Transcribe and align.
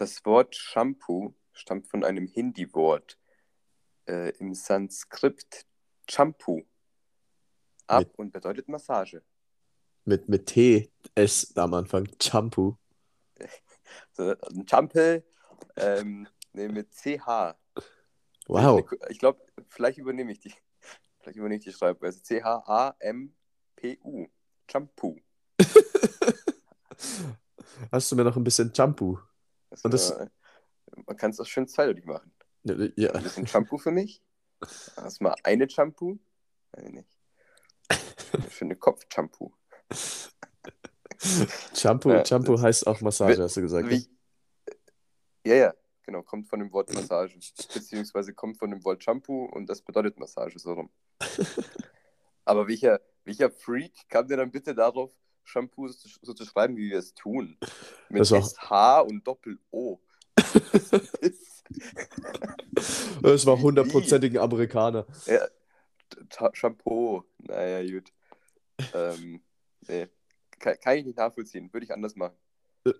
Das 0.00 0.24
Wort 0.24 0.56
Shampoo 0.56 1.34
stammt 1.52 1.86
von 1.86 2.02
einem 2.04 2.26
Hindi-Wort 2.26 3.18
äh, 4.08 4.30
im 4.38 4.54
Sanskrit 4.54 5.66
Champu 6.08 6.62
ab 7.86 8.04
Mit- 8.04 8.18
und 8.18 8.32
bedeutet 8.32 8.66
Massage. 8.66 9.20
Mit, 10.06 10.26
mit 10.26 10.46
T, 10.46 10.90
S 11.14 11.54
am 11.54 11.74
Anfang. 11.74 12.08
Shampoo. 12.18 12.78
So, 14.12 14.34
ein 14.40 14.66
Champel, 14.66 15.22
ähm, 15.76 16.26
nee, 16.52 16.68
mit 16.68 16.94
CH. 16.94 17.54
Wow. 18.46 18.90
Ich 19.10 19.18
glaube, 19.18 19.44
vielleicht 19.68 19.98
übernehme 19.98 20.32
ich 20.32 20.38
die. 20.38 20.54
Vielleicht 21.18 21.36
übernehme 21.36 21.58
ich 21.58 21.64
die 21.64 21.72
Schreibweise. 21.72 22.22
C-H-A-M-P-U. 22.22 24.28
Shampoo. 24.70 25.20
Hast 27.92 28.12
du 28.12 28.16
mir 28.16 28.24
noch 28.24 28.36
ein 28.36 28.44
bisschen 28.44 28.74
Shampoo? 28.74 29.18
Das, 29.70 29.82
Und 29.84 29.94
das- 29.94 30.10
äh, 30.10 30.28
man 31.06 31.16
kann 31.16 31.30
es 31.30 31.40
auch 31.40 31.46
schön 31.46 31.66
zweideutig 31.68 32.04
machen. 32.04 32.32
Ja. 32.64 33.12
Ein 33.12 33.22
bisschen 33.22 33.46
Shampoo 33.46 33.78
für 33.78 33.90
mich. 33.92 34.22
Erstmal 34.96 35.34
eine 35.44 35.68
Shampoo. 35.70 36.18
Nein, 36.76 36.92
nicht. 36.92 37.18
Eine 37.88 38.50
schöne 38.50 38.76
Kopf-Shampoo. 38.76 39.52
Shampoo, 41.74 42.10
Ja, 42.12 42.24
Shampoo 42.24 42.60
heißt 42.60 42.86
auch 42.86 43.00
Massage, 43.00 43.38
Wie- 43.38 43.42
hast 43.42 43.56
du 43.56 43.60
gesagt. 43.62 43.86
ne? 43.86 43.90
Wie, 43.92 44.08
ja, 45.48 45.54
ja, 45.54 45.74
genau. 46.02 46.22
Kommt 46.22 46.48
von 46.48 46.60
dem 46.60 46.72
Wort 46.72 46.92
Massage. 46.94 47.36
Beziehungsweise 47.74 48.34
kommt 48.34 48.58
von 48.58 48.70
dem 48.70 48.84
Wort 48.84 49.02
Shampoo 49.02 49.44
und 49.46 49.66
das 49.66 49.82
bedeutet 49.82 50.18
Massage, 50.18 50.58
so 50.58 50.72
rum. 50.74 50.90
Aber 52.44 52.66
welcher, 52.68 53.00
welcher 53.24 53.50
Freak 53.50 54.08
kam 54.08 54.26
denn 54.28 54.38
dann 54.38 54.50
bitte 54.50 54.74
darauf, 54.74 55.12
Shampoo 55.50 55.88
so, 55.88 56.32
zu- 56.32 56.44
schreiben, 56.46 56.76
wie 56.76 56.90
wir 56.90 56.98
es 56.98 57.12
tun? 57.14 57.58
Mit 58.08 58.20
Das 58.20 58.30
SH 58.30 59.00
und 59.02 59.26
Doppel-O. 59.26 59.98
Das 63.22 63.46
war 63.46 63.60
hundertprozentigen 63.60 64.38
Amerikaner. 64.42 65.06
Ja, 65.26 65.46
Shampoo. 66.52 67.22
Naja, 67.38 67.82
gut. 67.98 68.12
Ähm, 68.94 69.40
nee. 69.86 70.08
Kann, 70.58 70.76
kann 70.80 70.96
ich 70.98 71.04
nicht 71.04 71.18
nachvollziehen. 71.18 71.72
Würde 71.72 71.84
ich 71.84 71.92
anders 71.92 72.16
machen. 72.16 72.36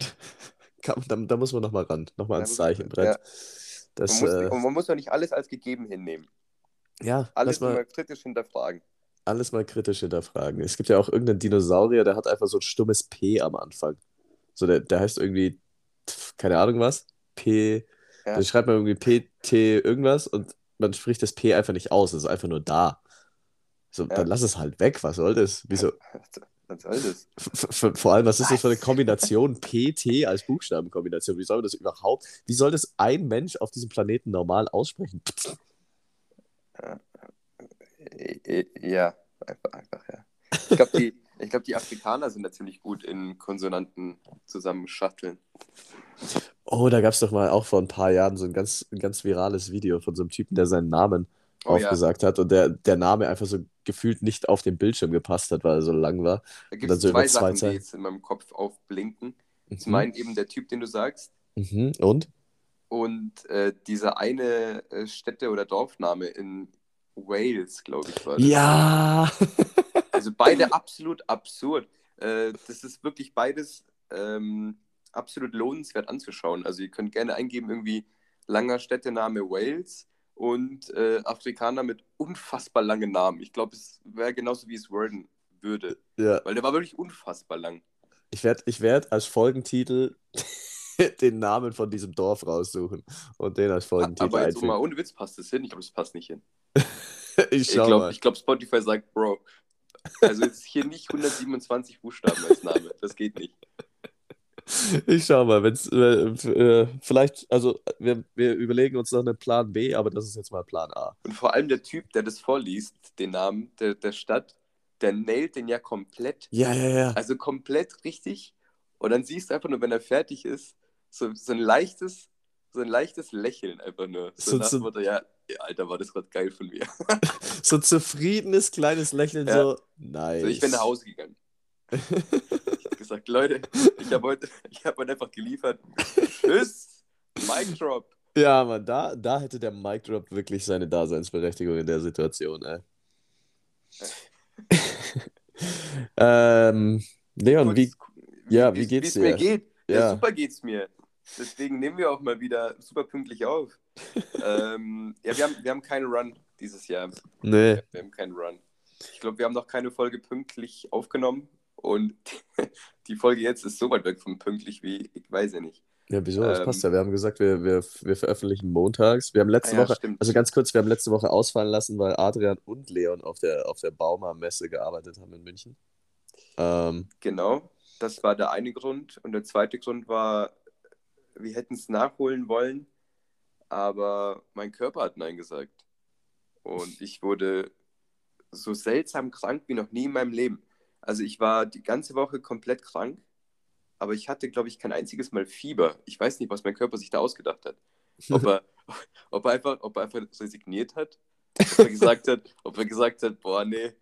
Da, 0.82 0.94
da 1.14 1.36
muss 1.36 1.52
man 1.52 1.60
nochmal 1.60 1.84
ran. 1.84 2.06
Nochmal 2.16 2.36
ans 2.38 2.56
Zeichenbrett. 2.56 3.04
ja. 3.04 3.18
Das, 3.96 4.18
Man 4.18 4.20
muss, 4.20 4.30
äh, 4.30 4.48
man 4.48 4.72
muss 4.72 4.86
doch 4.86 4.94
nicht 4.94 5.12
alles 5.12 5.30
als 5.30 5.46
gegeben 5.48 5.84
hinnehmen. 5.84 6.26
ja, 7.02 7.28
Alles 7.34 7.60
mal, 7.60 7.72
immer 7.72 7.84
kritisch 7.84 8.22
hinterfragen. 8.22 8.80
Alles 9.24 9.52
mal 9.52 9.64
kritisch 9.64 10.00
hinterfragen. 10.00 10.60
Es 10.62 10.76
gibt 10.76 10.88
ja 10.88 10.98
auch 10.98 11.08
irgendeinen 11.08 11.38
Dinosaurier, 11.38 12.04
der 12.04 12.16
hat 12.16 12.26
einfach 12.26 12.46
so 12.46 12.58
ein 12.58 12.62
stummes 12.62 13.02
P 13.04 13.40
am 13.40 13.54
Anfang. 13.56 13.96
So, 14.54 14.66
der, 14.66 14.80
der 14.80 15.00
heißt 15.00 15.18
irgendwie, 15.18 15.60
keine 16.36 16.58
Ahnung 16.58 16.80
was, 16.80 17.06
P, 17.34 17.86
Ja. 18.26 18.34
dann 18.34 18.44
schreibt 18.44 18.66
man 18.66 18.76
irgendwie 18.76 18.94
P, 18.94 19.30
T, 19.42 19.78
irgendwas 19.78 20.26
und 20.26 20.54
man 20.78 20.92
spricht 20.92 21.22
das 21.22 21.32
P 21.32 21.54
einfach 21.54 21.72
nicht 21.72 21.92
aus. 21.92 22.12
Es 22.12 22.24
ist 22.24 22.28
einfach 22.28 22.48
nur 22.48 22.60
da. 22.60 23.00
So, 23.90 24.04
Ja. 24.04 24.08
dann 24.08 24.26
lass 24.26 24.42
es 24.42 24.56
halt 24.56 24.80
weg. 24.80 25.02
Was 25.04 25.16
soll 25.16 25.34
das? 25.34 25.64
Wieso? 25.68 25.92
Was 26.68 26.82
soll 26.82 27.00
das? 27.00 27.26
Vor 27.98 28.12
allem, 28.14 28.26
was 28.26 28.38
ist 28.38 28.52
das 28.52 28.60
für 28.60 28.68
eine? 28.68 28.76
Kombination? 28.76 29.60
PT 29.60 30.24
als 30.26 30.46
Buchstabenkombination. 30.46 31.36
Wie 31.36 31.42
soll 31.42 31.56
man 31.56 31.64
das 31.64 31.74
überhaupt? 31.74 32.24
Wie 32.46 32.52
soll 32.52 32.70
das 32.70 32.94
ein 32.96 33.26
Mensch 33.26 33.56
auf 33.56 33.72
diesem 33.72 33.88
Planeten 33.88 34.30
normal 34.30 34.68
aussprechen? 34.68 35.20
Äh, 36.74 36.96
Ja, 38.80 39.14
einfach, 39.46 39.72
einfach, 39.72 40.08
ja. 40.08 40.24
Ich 40.70 40.76
glaube, 40.76 40.98
die, 40.98 41.14
ich 41.38 41.50
glaub, 41.50 41.64
die 41.64 41.76
Afrikaner 41.76 42.28
sind 42.30 42.42
da 42.42 42.50
ziemlich 42.50 42.80
gut 42.80 43.04
in 43.04 43.38
Konsonanten 43.38 44.18
zusammenschatteln. 44.46 45.38
Oh, 46.64 46.88
da 46.88 47.00
gab 47.00 47.12
es 47.12 47.20
doch 47.20 47.30
mal 47.30 47.48
auch 47.50 47.64
vor 47.64 47.80
ein 47.80 47.88
paar 47.88 48.10
Jahren 48.10 48.36
so 48.36 48.44
ein 48.44 48.52
ganz, 48.52 48.86
ein 48.92 48.98
ganz 48.98 49.24
virales 49.24 49.70
Video 49.72 50.00
von 50.00 50.14
so 50.14 50.22
einem 50.22 50.30
Typen, 50.30 50.54
der 50.54 50.66
seinen 50.66 50.88
Namen 50.88 51.26
Oh 51.64 51.76
ja, 51.76 51.86
aufgesagt 51.86 52.22
hat 52.22 52.38
und 52.38 52.50
der, 52.50 52.70
der 52.70 52.96
Name 52.96 53.28
einfach 53.28 53.46
so 53.46 53.58
gefühlt 53.84 54.22
nicht 54.22 54.48
auf 54.48 54.62
den 54.62 54.78
Bildschirm 54.78 55.10
gepasst 55.10 55.50
hat, 55.50 55.62
weil 55.64 55.76
er 55.76 55.82
so 55.82 55.92
lang 55.92 56.22
war. 56.24 56.42
da 56.70 56.76
gibt 56.76 56.90
es 56.90 57.00
so 57.02 57.10
zwei 57.10 57.26
zwei 57.26 57.26
Sachen, 57.26 57.54
die 57.54 57.60
Zeilen. 57.60 57.72
jetzt 57.74 57.94
in 57.94 58.00
meinem 58.00 58.22
Kopf 58.22 58.50
aufblinken. 58.52 59.34
Zum 59.78 59.92
Mhm. 59.92 59.96
einen 59.96 60.14
eben 60.14 60.34
der 60.34 60.46
Typ, 60.46 60.68
den 60.68 60.80
du 60.80 60.86
sagst, 60.86 61.32
Mhm. 61.56 61.92
Und? 62.00 62.28
und 62.88 63.44
äh, 63.46 63.72
dieser 63.86 64.18
eine 64.18 64.84
äh, 64.90 65.06
Städte- 65.06 65.50
oder 65.50 65.64
Dorfname 65.66 66.26
in 66.26 66.68
Wales, 67.26 67.82
glaube 67.84 68.10
ich, 68.10 68.26
war 68.26 68.36
das. 68.36 68.46
Ja! 68.46 69.30
Also 70.12 70.32
beide 70.36 70.70
absolut 70.70 71.26
absurd. 71.30 71.88
Äh, 72.16 72.52
das 72.66 72.84
ist 72.84 73.02
wirklich 73.02 73.32
beides 73.32 73.86
ähm, 74.10 74.76
absolut 75.12 75.54
lohnenswert 75.54 76.10
anzuschauen. 76.10 76.66
Also 76.66 76.82
ihr 76.82 76.90
könnt 76.90 77.12
gerne 77.12 77.34
eingeben, 77.36 77.70
irgendwie 77.70 78.04
langer 78.46 78.78
Städtename 78.78 79.40
Wales 79.48 80.08
und 80.34 80.90
äh, 80.90 81.22
Afrikaner 81.24 81.82
mit 81.82 82.04
unfassbar 82.18 82.82
langen 82.82 83.12
Namen. 83.12 83.40
Ich 83.40 83.52
glaube, 83.52 83.76
es 83.76 84.00
wäre 84.04 84.34
genauso, 84.34 84.68
wie 84.68 84.74
es 84.74 84.90
worden 84.90 85.28
würde. 85.62 85.98
ja. 86.18 86.44
Weil 86.44 86.54
der 86.54 86.62
war 86.62 86.72
wirklich 86.72 86.98
unfassbar 86.98 87.56
lang. 87.58 87.82
Ich 88.30 88.44
werde 88.44 88.62
ich 88.66 88.80
werd 88.80 89.12
als 89.12 89.24
Folgentitel 89.24 90.16
den 91.20 91.38
Namen 91.38 91.72
von 91.72 91.90
diesem 91.90 92.12
Dorf 92.12 92.46
raussuchen 92.46 93.02
und 93.38 93.56
den 93.58 93.70
als 93.70 93.84
Folgentitel 93.84 94.24
Aber 94.24 94.46
jetzt 94.46 94.62
mal 94.62 94.76
ohne 94.78 94.96
Witz 94.96 95.12
passt 95.12 95.38
das 95.38 95.50
hin. 95.50 95.64
Ich 95.64 95.70
glaube, 95.70 95.82
es 95.82 95.90
passt 95.90 96.14
nicht 96.14 96.26
hin. 96.28 96.42
Ich 97.50 97.62
Ich 97.62 97.70
schau 97.72 97.86
glaube, 97.86 98.06
mal. 98.06 98.14
glaub, 98.14 98.36
Spotify 98.36 98.82
sagt, 98.82 99.14
Bro. 99.14 99.38
Also 100.20 100.44
jetzt 100.44 100.64
hier 100.64 100.84
nicht 100.84 101.08
127 101.10 102.00
Buchstaben 102.00 102.44
als 102.48 102.62
Name. 102.62 102.90
Das 103.00 103.14
geht 103.14 103.38
nicht. 103.38 103.54
Ich 105.06 105.24
schau 105.24 105.44
mal, 105.44 105.62
wenn's, 105.62 105.88
äh, 105.88 105.96
äh, 106.50 106.86
vielleicht, 107.00 107.50
also 107.50 107.80
wir, 107.98 108.24
wir 108.34 108.54
überlegen 108.54 108.96
uns 108.96 109.10
noch 109.10 109.20
einen 109.20 109.36
Plan 109.36 109.72
B, 109.72 109.94
aber 109.94 110.10
das 110.10 110.26
ist 110.26 110.36
jetzt 110.36 110.52
mal 110.52 110.62
Plan 110.64 110.90
A. 110.92 111.16
Und 111.24 111.32
vor 111.32 111.54
allem 111.54 111.68
der 111.68 111.82
Typ, 111.82 112.12
der 112.12 112.22
das 112.22 112.38
vorliest, 112.38 112.94
den 113.18 113.30
Namen 113.30 113.72
der, 113.80 113.94
der 113.94 114.12
Stadt, 114.12 114.54
der 115.00 115.12
nailt 115.12 115.56
den 115.56 115.68
ja 115.68 115.78
komplett. 115.78 116.46
Ja, 116.50 116.72
ja, 116.72 116.88
ja. 116.88 117.10
Also 117.12 117.36
komplett 117.36 118.04
richtig. 118.04 118.54
Und 118.98 119.10
dann 119.10 119.24
siehst 119.24 119.50
du 119.50 119.54
einfach 119.54 119.68
nur, 119.68 119.80
wenn 119.80 119.92
er 119.92 120.00
fertig 120.00 120.44
ist, 120.44 120.76
so, 121.10 121.32
so 121.34 121.52
ein 121.52 121.58
leichtes, 121.58 122.28
so 122.72 122.80
ein 122.80 122.88
leichtes 122.88 123.32
Lächeln 123.32 123.80
einfach 123.80 124.06
nur. 124.06 124.32
So, 124.36 124.52
So- 124.52 124.56
nach 124.58 124.66
so- 124.66 124.78
Motto, 124.80 125.00
ja, 125.00 125.20
Alter, 125.58 125.88
war 125.88 125.98
das 125.98 126.12
gerade 126.12 126.28
geil 126.28 126.50
von 126.50 126.68
mir. 126.68 126.86
So 127.62 127.76
ein 127.76 127.82
zufriedenes 127.82 128.70
kleines 128.70 129.12
Lächeln, 129.12 129.46
Ja. 129.46 129.54
so 129.54 129.78
nice. 129.98 130.40
So, 130.42 130.46
ich 130.48 130.60
bin 130.60 130.70
nach 130.70 130.80
Hause 130.80 131.04
gegangen. 131.04 131.36
Ich 131.92 132.00
habe 132.86 132.96
gesagt, 132.96 133.28
Leute, 133.28 133.60
ich 133.98 134.12
habe 134.12 134.26
heute, 134.28 134.48
ich 134.70 134.84
habe 134.84 134.96
heute 134.98 135.12
einfach 135.12 135.30
geliefert. 135.30 135.80
Tschüss, 136.40 137.04
Mic 137.36 137.76
Drop. 137.78 138.08
Ja, 138.36 138.64
Mann, 138.64 138.86
da, 138.86 139.14
da 139.16 139.40
hätte 139.40 139.58
der 139.58 139.72
Mic 139.72 140.04
Drop 140.04 140.30
wirklich 140.30 140.64
seine 140.64 140.86
Daseinsberechtigung 140.88 141.78
in 141.78 141.86
der 141.86 142.00
Situation, 142.00 142.62
ey. 142.62 142.78
ähm, 146.16 147.02
Leon, 147.34 147.76
wie, 147.76 147.92
ja, 148.48 148.74
wie 148.74 148.86
geht's 148.86 149.08
es 149.10 149.16
mir 149.16 149.36
dir? 149.36 149.58
geht. 149.58 149.72
Ja. 149.88 149.98
Ja. 150.00 150.10
super 150.12 150.32
geht's 150.32 150.62
mir. 150.62 150.88
Deswegen 151.38 151.78
nehmen 151.78 151.96
wir 151.98 152.10
auch 152.10 152.20
mal 152.20 152.40
wieder 152.40 152.74
super 152.80 153.04
pünktlich 153.04 153.44
auf. 153.46 153.78
ähm, 154.44 155.14
ja, 155.24 155.36
wir 155.36 155.44
haben, 155.44 155.56
wir 155.62 155.70
haben 155.70 155.82
keinen 155.82 156.06
Run 156.06 156.38
dieses 156.58 156.88
Jahr. 156.88 157.10
nee, 157.42 157.82
Wir 157.92 158.00
haben 158.00 158.10
keinen 158.10 158.32
Run. 158.32 158.58
Ich 159.12 159.20
glaube, 159.20 159.38
wir 159.38 159.46
haben 159.46 159.54
noch 159.54 159.66
keine 159.66 159.90
Folge 159.90 160.18
pünktlich 160.18 160.88
aufgenommen. 160.92 161.48
Und 161.76 162.14
die 163.06 163.16
Folge 163.16 163.40
jetzt 163.40 163.64
ist 163.64 163.78
so 163.78 163.88
weit 163.90 164.04
weg 164.04 164.20
von 164.20 164.38
pünktlich 164.38 164.82
wie, 164.82 165.10
ich 165.14 165.30
weiß 165.30 165.52
ja 165.54 165.60
nicht. 165.60 165.82
ja, 166.10 166.24
wieso? 166.26 166.42
Das 166.42 166.58
Ähm, 166.58 166.64
passt 166.66 166.82
ja. 166.82 166.92
Wir 166.92 166.98
haben 166.98 167.10
gesagt, 167.10 167.40
wir, 167.40 167.62
wir, 167.64 167.82
wir 168.02 168.16
veröffentlichen 168.16 168.70
montags. 168.72 169.32
Wir 169.32 169.40
haben 169.40 169.48
letzte 169.48 169.76
Ah 169.76 169.78
ja, 169.80 169.84
Woche, 169.84 169.94
stimmt. 169.96 170.20
also 170.20 170.32
ganz 170.34 170.52
kurz, 170.52 170.74
wir 170.74 170.80
haben 170.80 170.88
letzte 170.88 171.10
Woche 171.10 171.30
ausfallen 171.30 171.68
lassen, 171.70 171.98
weil 171.98 172.14
Adrian 172.16 172.58
und 172.66 172.90
Leon 172.90 173.22
auf 173.22 173.38
der, 173.38 173.66
auf 173.68 173.80
der 173.80 173.92
Bauma-Messe 173.92 174.68
gearbeitet 174.68 175.18
haben 175.18 175.32
in 175.32 175.42
München. 175.42 175.76
Ähm, 176.58 177.08
Genau, 177.20 177.70
das 177.98 178.22
war 178.22 178.36
der 178.36 178.50
eine 178.50 178.72
Grund. 178.74 179.18
Und 179.22 179.32
der 179.32 179.44
zweite 179.44 179.78
Grund 179.78 180.08
war, 180.08 180.50
wir 181.42 181.54
hätten 181.54 181.74
es 181.74 181.88
nachholen 181.88 182.48
wollen, 182.48 182.86
aber 183.68 184.44
mein 184.54 184.72
Körper 184.72 185.02
hat 185.02 185.16
Nein 185.16 185.36
gesagt. 185.36 185.72
Und 186.62 187.00
ich 187.00 187.22
wurde 187.22 187.70
so 188.50 188.74
seltsam 188.74 189.30
krank 189.30 189.64
wie 189.66 189.74
noch 189.74 189.90
nie 189.92 190.04
in 190.04 190.12
meinem 190.12 190.32
Leben. 190.32 190.62
Also 191.00 191.22
ich 191.22 191.40
war 191.40 191.66
die 191.66 191.82
ganze 191.82 192.14
Woche 192.14 192.40
komplett 192.40 192.82
krank, 192.82 193.20
aber 193.98 194.12
ich 194.12 194.28
hatte, 194.28 194.50
glaube 194.50 194.68
ich, 194.68 194.78
kein 194.78 194.92
einziges 194.92 195.32
Mal 195.32 195.46
Fieber. 195.46 195.98
Ich 196.04 196.18
weiß 196.18 196.40
nicht, 196.40 196.50
was 196.50 196.64
mein 196.64 196.74
Körper 196.74 196.98
sich 196.98 197.10
da 197.10 197.18
ausgedacht 197.18 197.64
hat. 197.64 197.76
Ob 198.30 198.44
er, 198.44 198.64
ob 199.30 199.44
er, 199.44 199.52
einfach, 199.52 199.78
ob 199.80 199.96
er 199.96 200.02
einfach 200.02 200.20
resigniert 200.40 200.94
hat, 200.96 201.18
ob 201.58 201.78
er 201.78 201.88
gesagt 201.88 202.28
hat, 202.28 202.54
ob 202.64 202.76
er 202.76 202.84
gesagt 202.84 203.22
hat, 203.22 203.40
boah, 203.40 203.64
nee, 203.64 203.92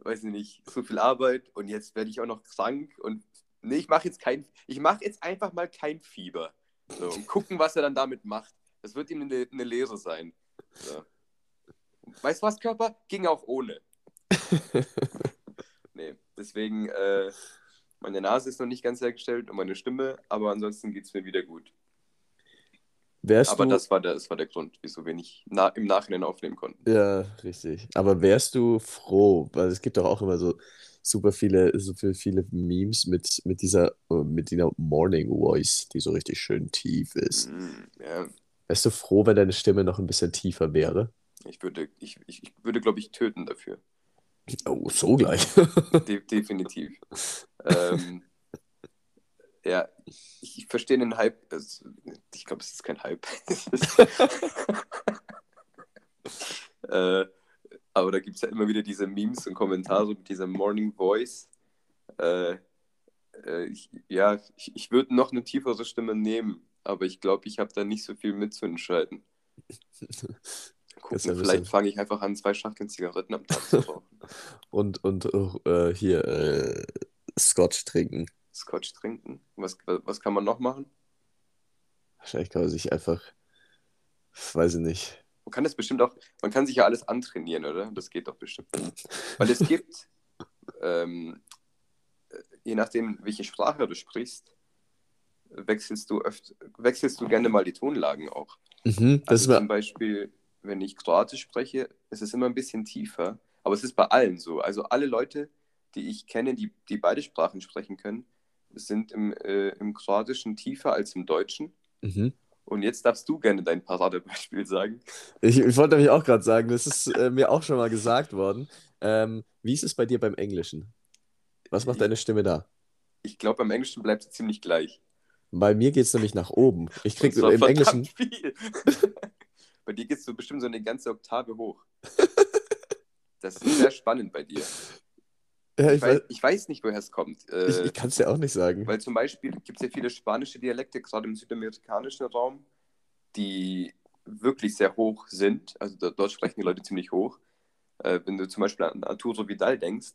weiß 0.00 0.24
ich 0.24 0.30
nicht, 0.30 0.70
so 0.70 0.82
viel 0.82 0.98
Arbeit 0.98 1.50
und 1.54 1.68
jetzt 1.68 1.94
werde 1.94 2.10
ich 2.10 2.20
auch 2.20 2.26
noch 2.26 2.42
krank 2.42 2.96
und 2.98 3.24
nee, 3.62 3.76
ich 3.76 3.88
mache 3.88 4.04
jetzt 4.04 4.20
kein, 4.20 4.46
ich 4.66 4.80
mache 4.80 5.04
jetzt 5.04 5.22
einfach 5.22 5.52
mal 5.52 5.68
kein 5.68 6.00
Fieber. 6.00 6.54
So, 6.98 7.10
und 7.10 7.26
gucken, 7.26 7.58
was 7.58 7.76
er 7.76 7.82
dann 7.82 7.94
damit 7.94 8.24
macht. 8.24 8.54
Das 8.82 8.94
wird 8.94 9.10
ihm 9.10 9.22
eine, 9.22 9.48
eine 9.50 9.64
Lehre 9.64 9.96
sein. 9.96 10.32
So. 10.74 11.04
Weißt 12.22 12.42
du 12.42 12.46
was, 12.46 12.58
Körper? 12.60 12.96
Ging 13.08 13.26
auch 13.26 13.42
ohne. 13.46 13.80
Nee, 15.96 16.14
deswegen, 16.36 16.90
äh, 16.90 17.30
meine 18.00 18.20
Nase 18.20 18.50
ist 18.50 18.60
noch 18.60 18.66
nicht 18.66 18.84
ganz 18.84 19.00
hergestellt 19.00 19.48
und 19.50 19.56
meine 19.56 19.74
Stimme, 19.74 20.18
aber 20.28 20.50
ansonsten 20.50 20.92
geht 20.92 21.04
es 21.04 21.14
mir 21.14 21.24
wieder 21.24 21.42
gut. 21.42 21.72
Wärst 23.22 23.50
Aber 23.52 23.64
du, 23.64 23.70
das 23.70 23.90
war 23.90 24.00
der, 24.00 24.12
das 24.12 24.28
war 24.28 24.36
der 24.36 24.46
Grund, 24.46 24.78
wieso 24.82 25.06
wir 25.06 25.14
nicht 25.14 25.44
na, 25.46 25.68
im 25.68 25.86
Nachhinein 25.86 26.22
aufnehmen 26.22 26.54
konnten. 26.54 26.88
ja, 26.88 27.22
richtig. 27.42 27.88
Aber 27.94 28.20
wärst 28.20 28.54
du 28.54 28.78
froh, 28.78 29.48
weil 29.54 29.68
es 29.68 29.80
gibt 29.80 29.96
doch 29.96 30.04
auch 30.04 30.20
immer 30.20 30.36
so 30.36 30.58
super 31.06 31.32
viele, 31.32 31.78
so 31.78 31.94
viel, 31.94 32.14
viele 32.14 32.44
Memes 32.50 33.06
mit, 33.06 33.40
mit 33.44 33.62
dieser, 33.62 33.92
äh, 34.10 34.24
mit 34.24 34.50
dieser 34.50 34.70
Morning 34.76 35.28
Voice, 35.28 35.88
die 35.88 36.00
so 36.00 36.10
richtig 36.10 36.40
schön 36.40 36.70
tief 36.72 37.14
ist. 37.14 37.50
Mm, 37.50 37.84
Ja, 38.00 38.26
Wärst 38.68 38.84
du 38.84 38.90
froh, 38.90 39.24
wenn 39.24 39.36
deine 39.36 39.52
Stimme 39.52 39.84
noch 39.84 39.98
ein 40.00 40.06
bisschen 40.08 40.32
tiefer 40.32 40.72
wäre? 40.74 41.12
ich 41.48 41.62
würde, 41.62 41.88
ich, 42.00 42.18
ich, 42.26 42.42
ich 42.42 42.52
würde, 42.64 42.80
glaube 42.80 42.98
ich, 42.98 43.12
töten 43.12 43.46
dafür. 43.46 43.78
Oh, 44.68 44.88
so 44.90 45.14
gleich. 45.16 45.46
De 46.08 46.20
definitiv. 46.20 46.98
ähm, 47.64 48.22
ja, 49.64 49.88
ich, 50.04 50.40
ich 50.42 50.66
verstehe 50.66 50.98
den 50.98 51.16
Hype. 51.16 51.52
Es, 51.52 51.84
ich 52.34 52.44
glaube, 52.44 52.62
es 52.62 52.72
ist 52.72 52.82
kein 52.82 53.00
Hype. 53.02 53.24
Es 53.48 53.66
ist, 53.68 53.98
äh, 56.88 57.24
aber 57.94 58.10
da 58.12 58.18
gibt 58.36 58.44
es 58.44 58.50
ja 58.50 58.54
immer 58.54 58.68
wieder 58.68 58.82
diese 58.82 59.06
Memes 59.06 59.46
und 59.46 59.54
Kommentare 59.54 60.08
mit 60.08 60.28
dieser 60.28 60.46
Morning 60.46 60.92
Voice. 60.92 61.48
Äh, 62.18 62.58
äh, 63.46 63.64
ich, 63.64 63.88
ja, 64.08 64.38
ich, 64.56 64.72
ich 64.74 64.90
würde 64.90 65.14
noch 65.14 65.32
eine 65.32 65.42
tiefere 65.42 65.86
Stimme 65.86 66.14
nehmen, 66.14 66.60
aber 66.84 67.06
ich 67.06 67.22
glaube, 67.22 67.48
ich 67.48 67.58
habe 67.58 67.72
da 67.72 67.82
nicht 67.82 68.04
so 68.04 68.14
viel 68.14 68.34
mitzuentscheiden. 68.34 69.24
Gucken, 71.00 71.18
ja 71.18 71.34
vielleicht 71.34 71.66
fange 71.68 71.88
ich 71.88 71.98
einfach 71.98 72.20
an, 72.20 72.36
zwei 72.36 72.52
Schachteln 72.52 72.90
Zigaretten 72.90 73.32
am 73.32 73.46
Tag 73.46 73.62
zu 73.62 73.78
rauchen. 73.78 74.20
Und, 74.70 75.02
und 75.04 75.32
äh, 75.64 75.94
hier 75.94 76.24
äh, 76.24 76.84
Scotch 77.38 77.84
trinken. 77.84 78.26
Scotch 78.52 78.92
trinken. 78.92 79.40
Was, 79.54 79.78
was 79.86 80.20
kann 80.20 80.34
man 80.34 80.44
noch 80.44 80.58
machen? 80.58 80.90
Wahrscheinlich 82.18 82.50
kann 82.50 82.62
man 82.62 82.70
sich 82.70 82.92
einfach, 82.92 83.22
weiß 84.52 84.74
ich 84.74 84.80
nicht. 84.80 85.25
Man 85.46 85.52
kann 85.52 85.64
das 85.64 85.76
bestimmt 85.76 86.02
auch, 86.02 86.14
man 86.42 86.50
kann 86.50 86.66
sich 86.66 86.76
ja 86.76 86.84
alles 86.84 87.06
antrainieren, 87.06 87.64
oder? 87.64 87.90
Das 87.92 88.10
geht 88.10 88.26
doch 88.26 88.34
bestimmt. 88.34 88.68
Weil 89.38 89.48
es 89.48 89.60
gibt, 89.60 90.08
ähm, 90.82 91.40
äh, 92.30 92.42
je 92.64 92.74
nachdem, 92.74 93.18
welche 93.22 93.44
Sprache 93.44 93.86
du 93.86 93.94
sprichst, 93.94 94.52
wechselst 95.50 96.10
du 96.10 96.20
öfter, 96.20 96.54
wechselst 96.78 97.20
du 97.20 97.28
gerne 97.28 97.48
mal 97.48 97.62
die 97.62 97.72
Tonlagen 97.72 98.28
auch. 98.28 98.58
Mhm, 98.84 99.22
das 99.24 99.42
Also 99.42 99.52
ist 99.52 99.58
zum 99.58 99.68
Beispiel, 99.68 100.32
wenn 100.62 100.80
ich 100.80 100.96
Kroatisch 100.96 101.42
spreche, 101.42 101.88
ist 102.10 102.22
es 102.22 102.34
immer 102.34 102.46
ein 102.46 102.54
bisschen 102.54 102.84
tiefer, 102.84 103.38
aber 103.62 103.74
es 103.76 103.84
ist 103.84 103.94
bei 103.94 104.06
allen 104.06 104.38
so. 104.38 104.60
Also 104.60 104.82
alle 104.82 105.06
Leute, 105.06 105.48
die 105.94 106.08
ich 106.08 106.26
kenne, 106.26 106.54
die, 106.54 106.72
die 106.88 106.96
beide 106.98 107.22
Sprachen 107.22 107.60
sprechen 107.60 107.96
können, 107.96 108.26
sind 108.74 109.12
im, 109.12 109.32
äh, 109.32 109.68
im 109.78 109.94
Kroatischen 109.94 110.56
tiefer 110.56 110.92
als 110.92 111.14
im 111.14 111.24
Deutschen. 111.24 111.72
mhm. 112.02 112.32
Und 112.66 112.82
jetzt 112.82 113.04
darfst 113.04 113.28
du 113.28 113.38
gerne 113.38 113.62
dein 113.62 113.82
Paradebeispiel 113.82 114.66
sagen. 114.66 115.00
Ich, 115.40 115.58
ich 115.58 115.76
wollte 115.76 115.94
nämlich 115.94 116.10
auch 116.10 116.24
gerade 116.24 116.42
sagen, 116.42 116.68
das 116.68 116.86
ist 116.86 117.06
äh, 117.06 117.30
mir 117.30 117.50
auch 117.50 117.62
schon 117.62 117.76
mal 117.76 117.88
gesagt 117.88 118.32
worden. 118.32 118.68
Ähm, 119.00 119.44
wie 119.62 119.72
ist 119.72 119.84
es 119.84 119.94
bei 119.94 120.04
dir 120.04 120.18
beim 120.18 120.34
Englischen? 120.34 120.92
Was 121.70 121.86
macht 121.86 122.00
deine 122.00 122.16
Stimme 122.16 122.42
da? 122.42 122.66
Ich 123.22 123.38
glaube, 123.38 123.58
beim 123.58 123.70
Englischen 123.70 124.02
bleibt 124.02 124.24
sie 124.24 124.30
ziemlich 124.30 124.60
gleich. 124.60 125.00
Bei 125.52 125.74
mir 125.74 125.92
geht 125.92 126.06
es 126.06 126.14
nämlich 126.14 126.34
nach 126.34 126.50
oben. 126.50 126.88
Ich 127.04 127.16
krieg 127.16 127.36
im 127.36 127.62
Englischen. 127.62 128.04
viel. 128.04 128.54
bei 129.84 129.92
dir 129.92 130.06
gehst 130.06 130.26
du 130.26 130.34
bestimmt 130.34 130.60
so 130.60 130.66
eine 130.66 130.82
ganze 130.82 131.10
Oktave 131.10 131.56
hoch. 131.56 131.84
Das 133.40 133.56
ist 133.56 133.78
sehr 133.78 133.90
spannend 133.92 134.32
bei 134.32 134.42
dir. 134.42 134.62
Ja, 135.78 135.90
Ich 135.90 135.96
ich 135.96 136.02
weiß, 136.02 136.20
ich 136.28 136.42
weiß 136.42 136.68
nicht, 136.68 136.84
woher 136.84 136.98
es 136.98 137.10
kommt. 137.10 137.48
Äh, 137.50 137.68
ich, 137.68 137.86
ich 137.86 137.94
kann 137.94 138.08
es 138.08 138.16
dir 138.16 138.30
auch 138.30 138.38
nicht 138.38 138.52
sagen. 138.52 138.86
Weil 138.86 139.00
zum 139.00 139.14
Beispiel 139.14 139.52
gibt 139.52 139.80
es 139.80 139.82
ja 139.82 139.88
viele 139.92 140.10
spanische 140.10 140.58
Dialekte, 140.58 141.00
gerade 141.02 141.26
im 141.26 141.34
südamerikanischen 141.36 142.26
Raum, 142.26 142.64
die 143.36 143.94
wirklich 144.24 144.76
sehr 144.76 144.96
hoch 144.96 145.28
sind. 145.28 145.74
Also 145.80 145.96
da, 145.96 146.10
dort 146.10 146.32
sprechen 146.32 146.60
die 146.60 146.64
Leute 146.64 146.82
ziemlich 146.82 147.12
hoch. 147.12 147.38
Äh, 147.98 148.20
wenn 148.24 148.36
du 148.38 148.48
zum 148.48 148.62
Beispiel 148.62 148.86
an 148.86 149.04
Arturo 149.04 149.48
Vidal 149.48 149.78
denkst, 149.78 150.12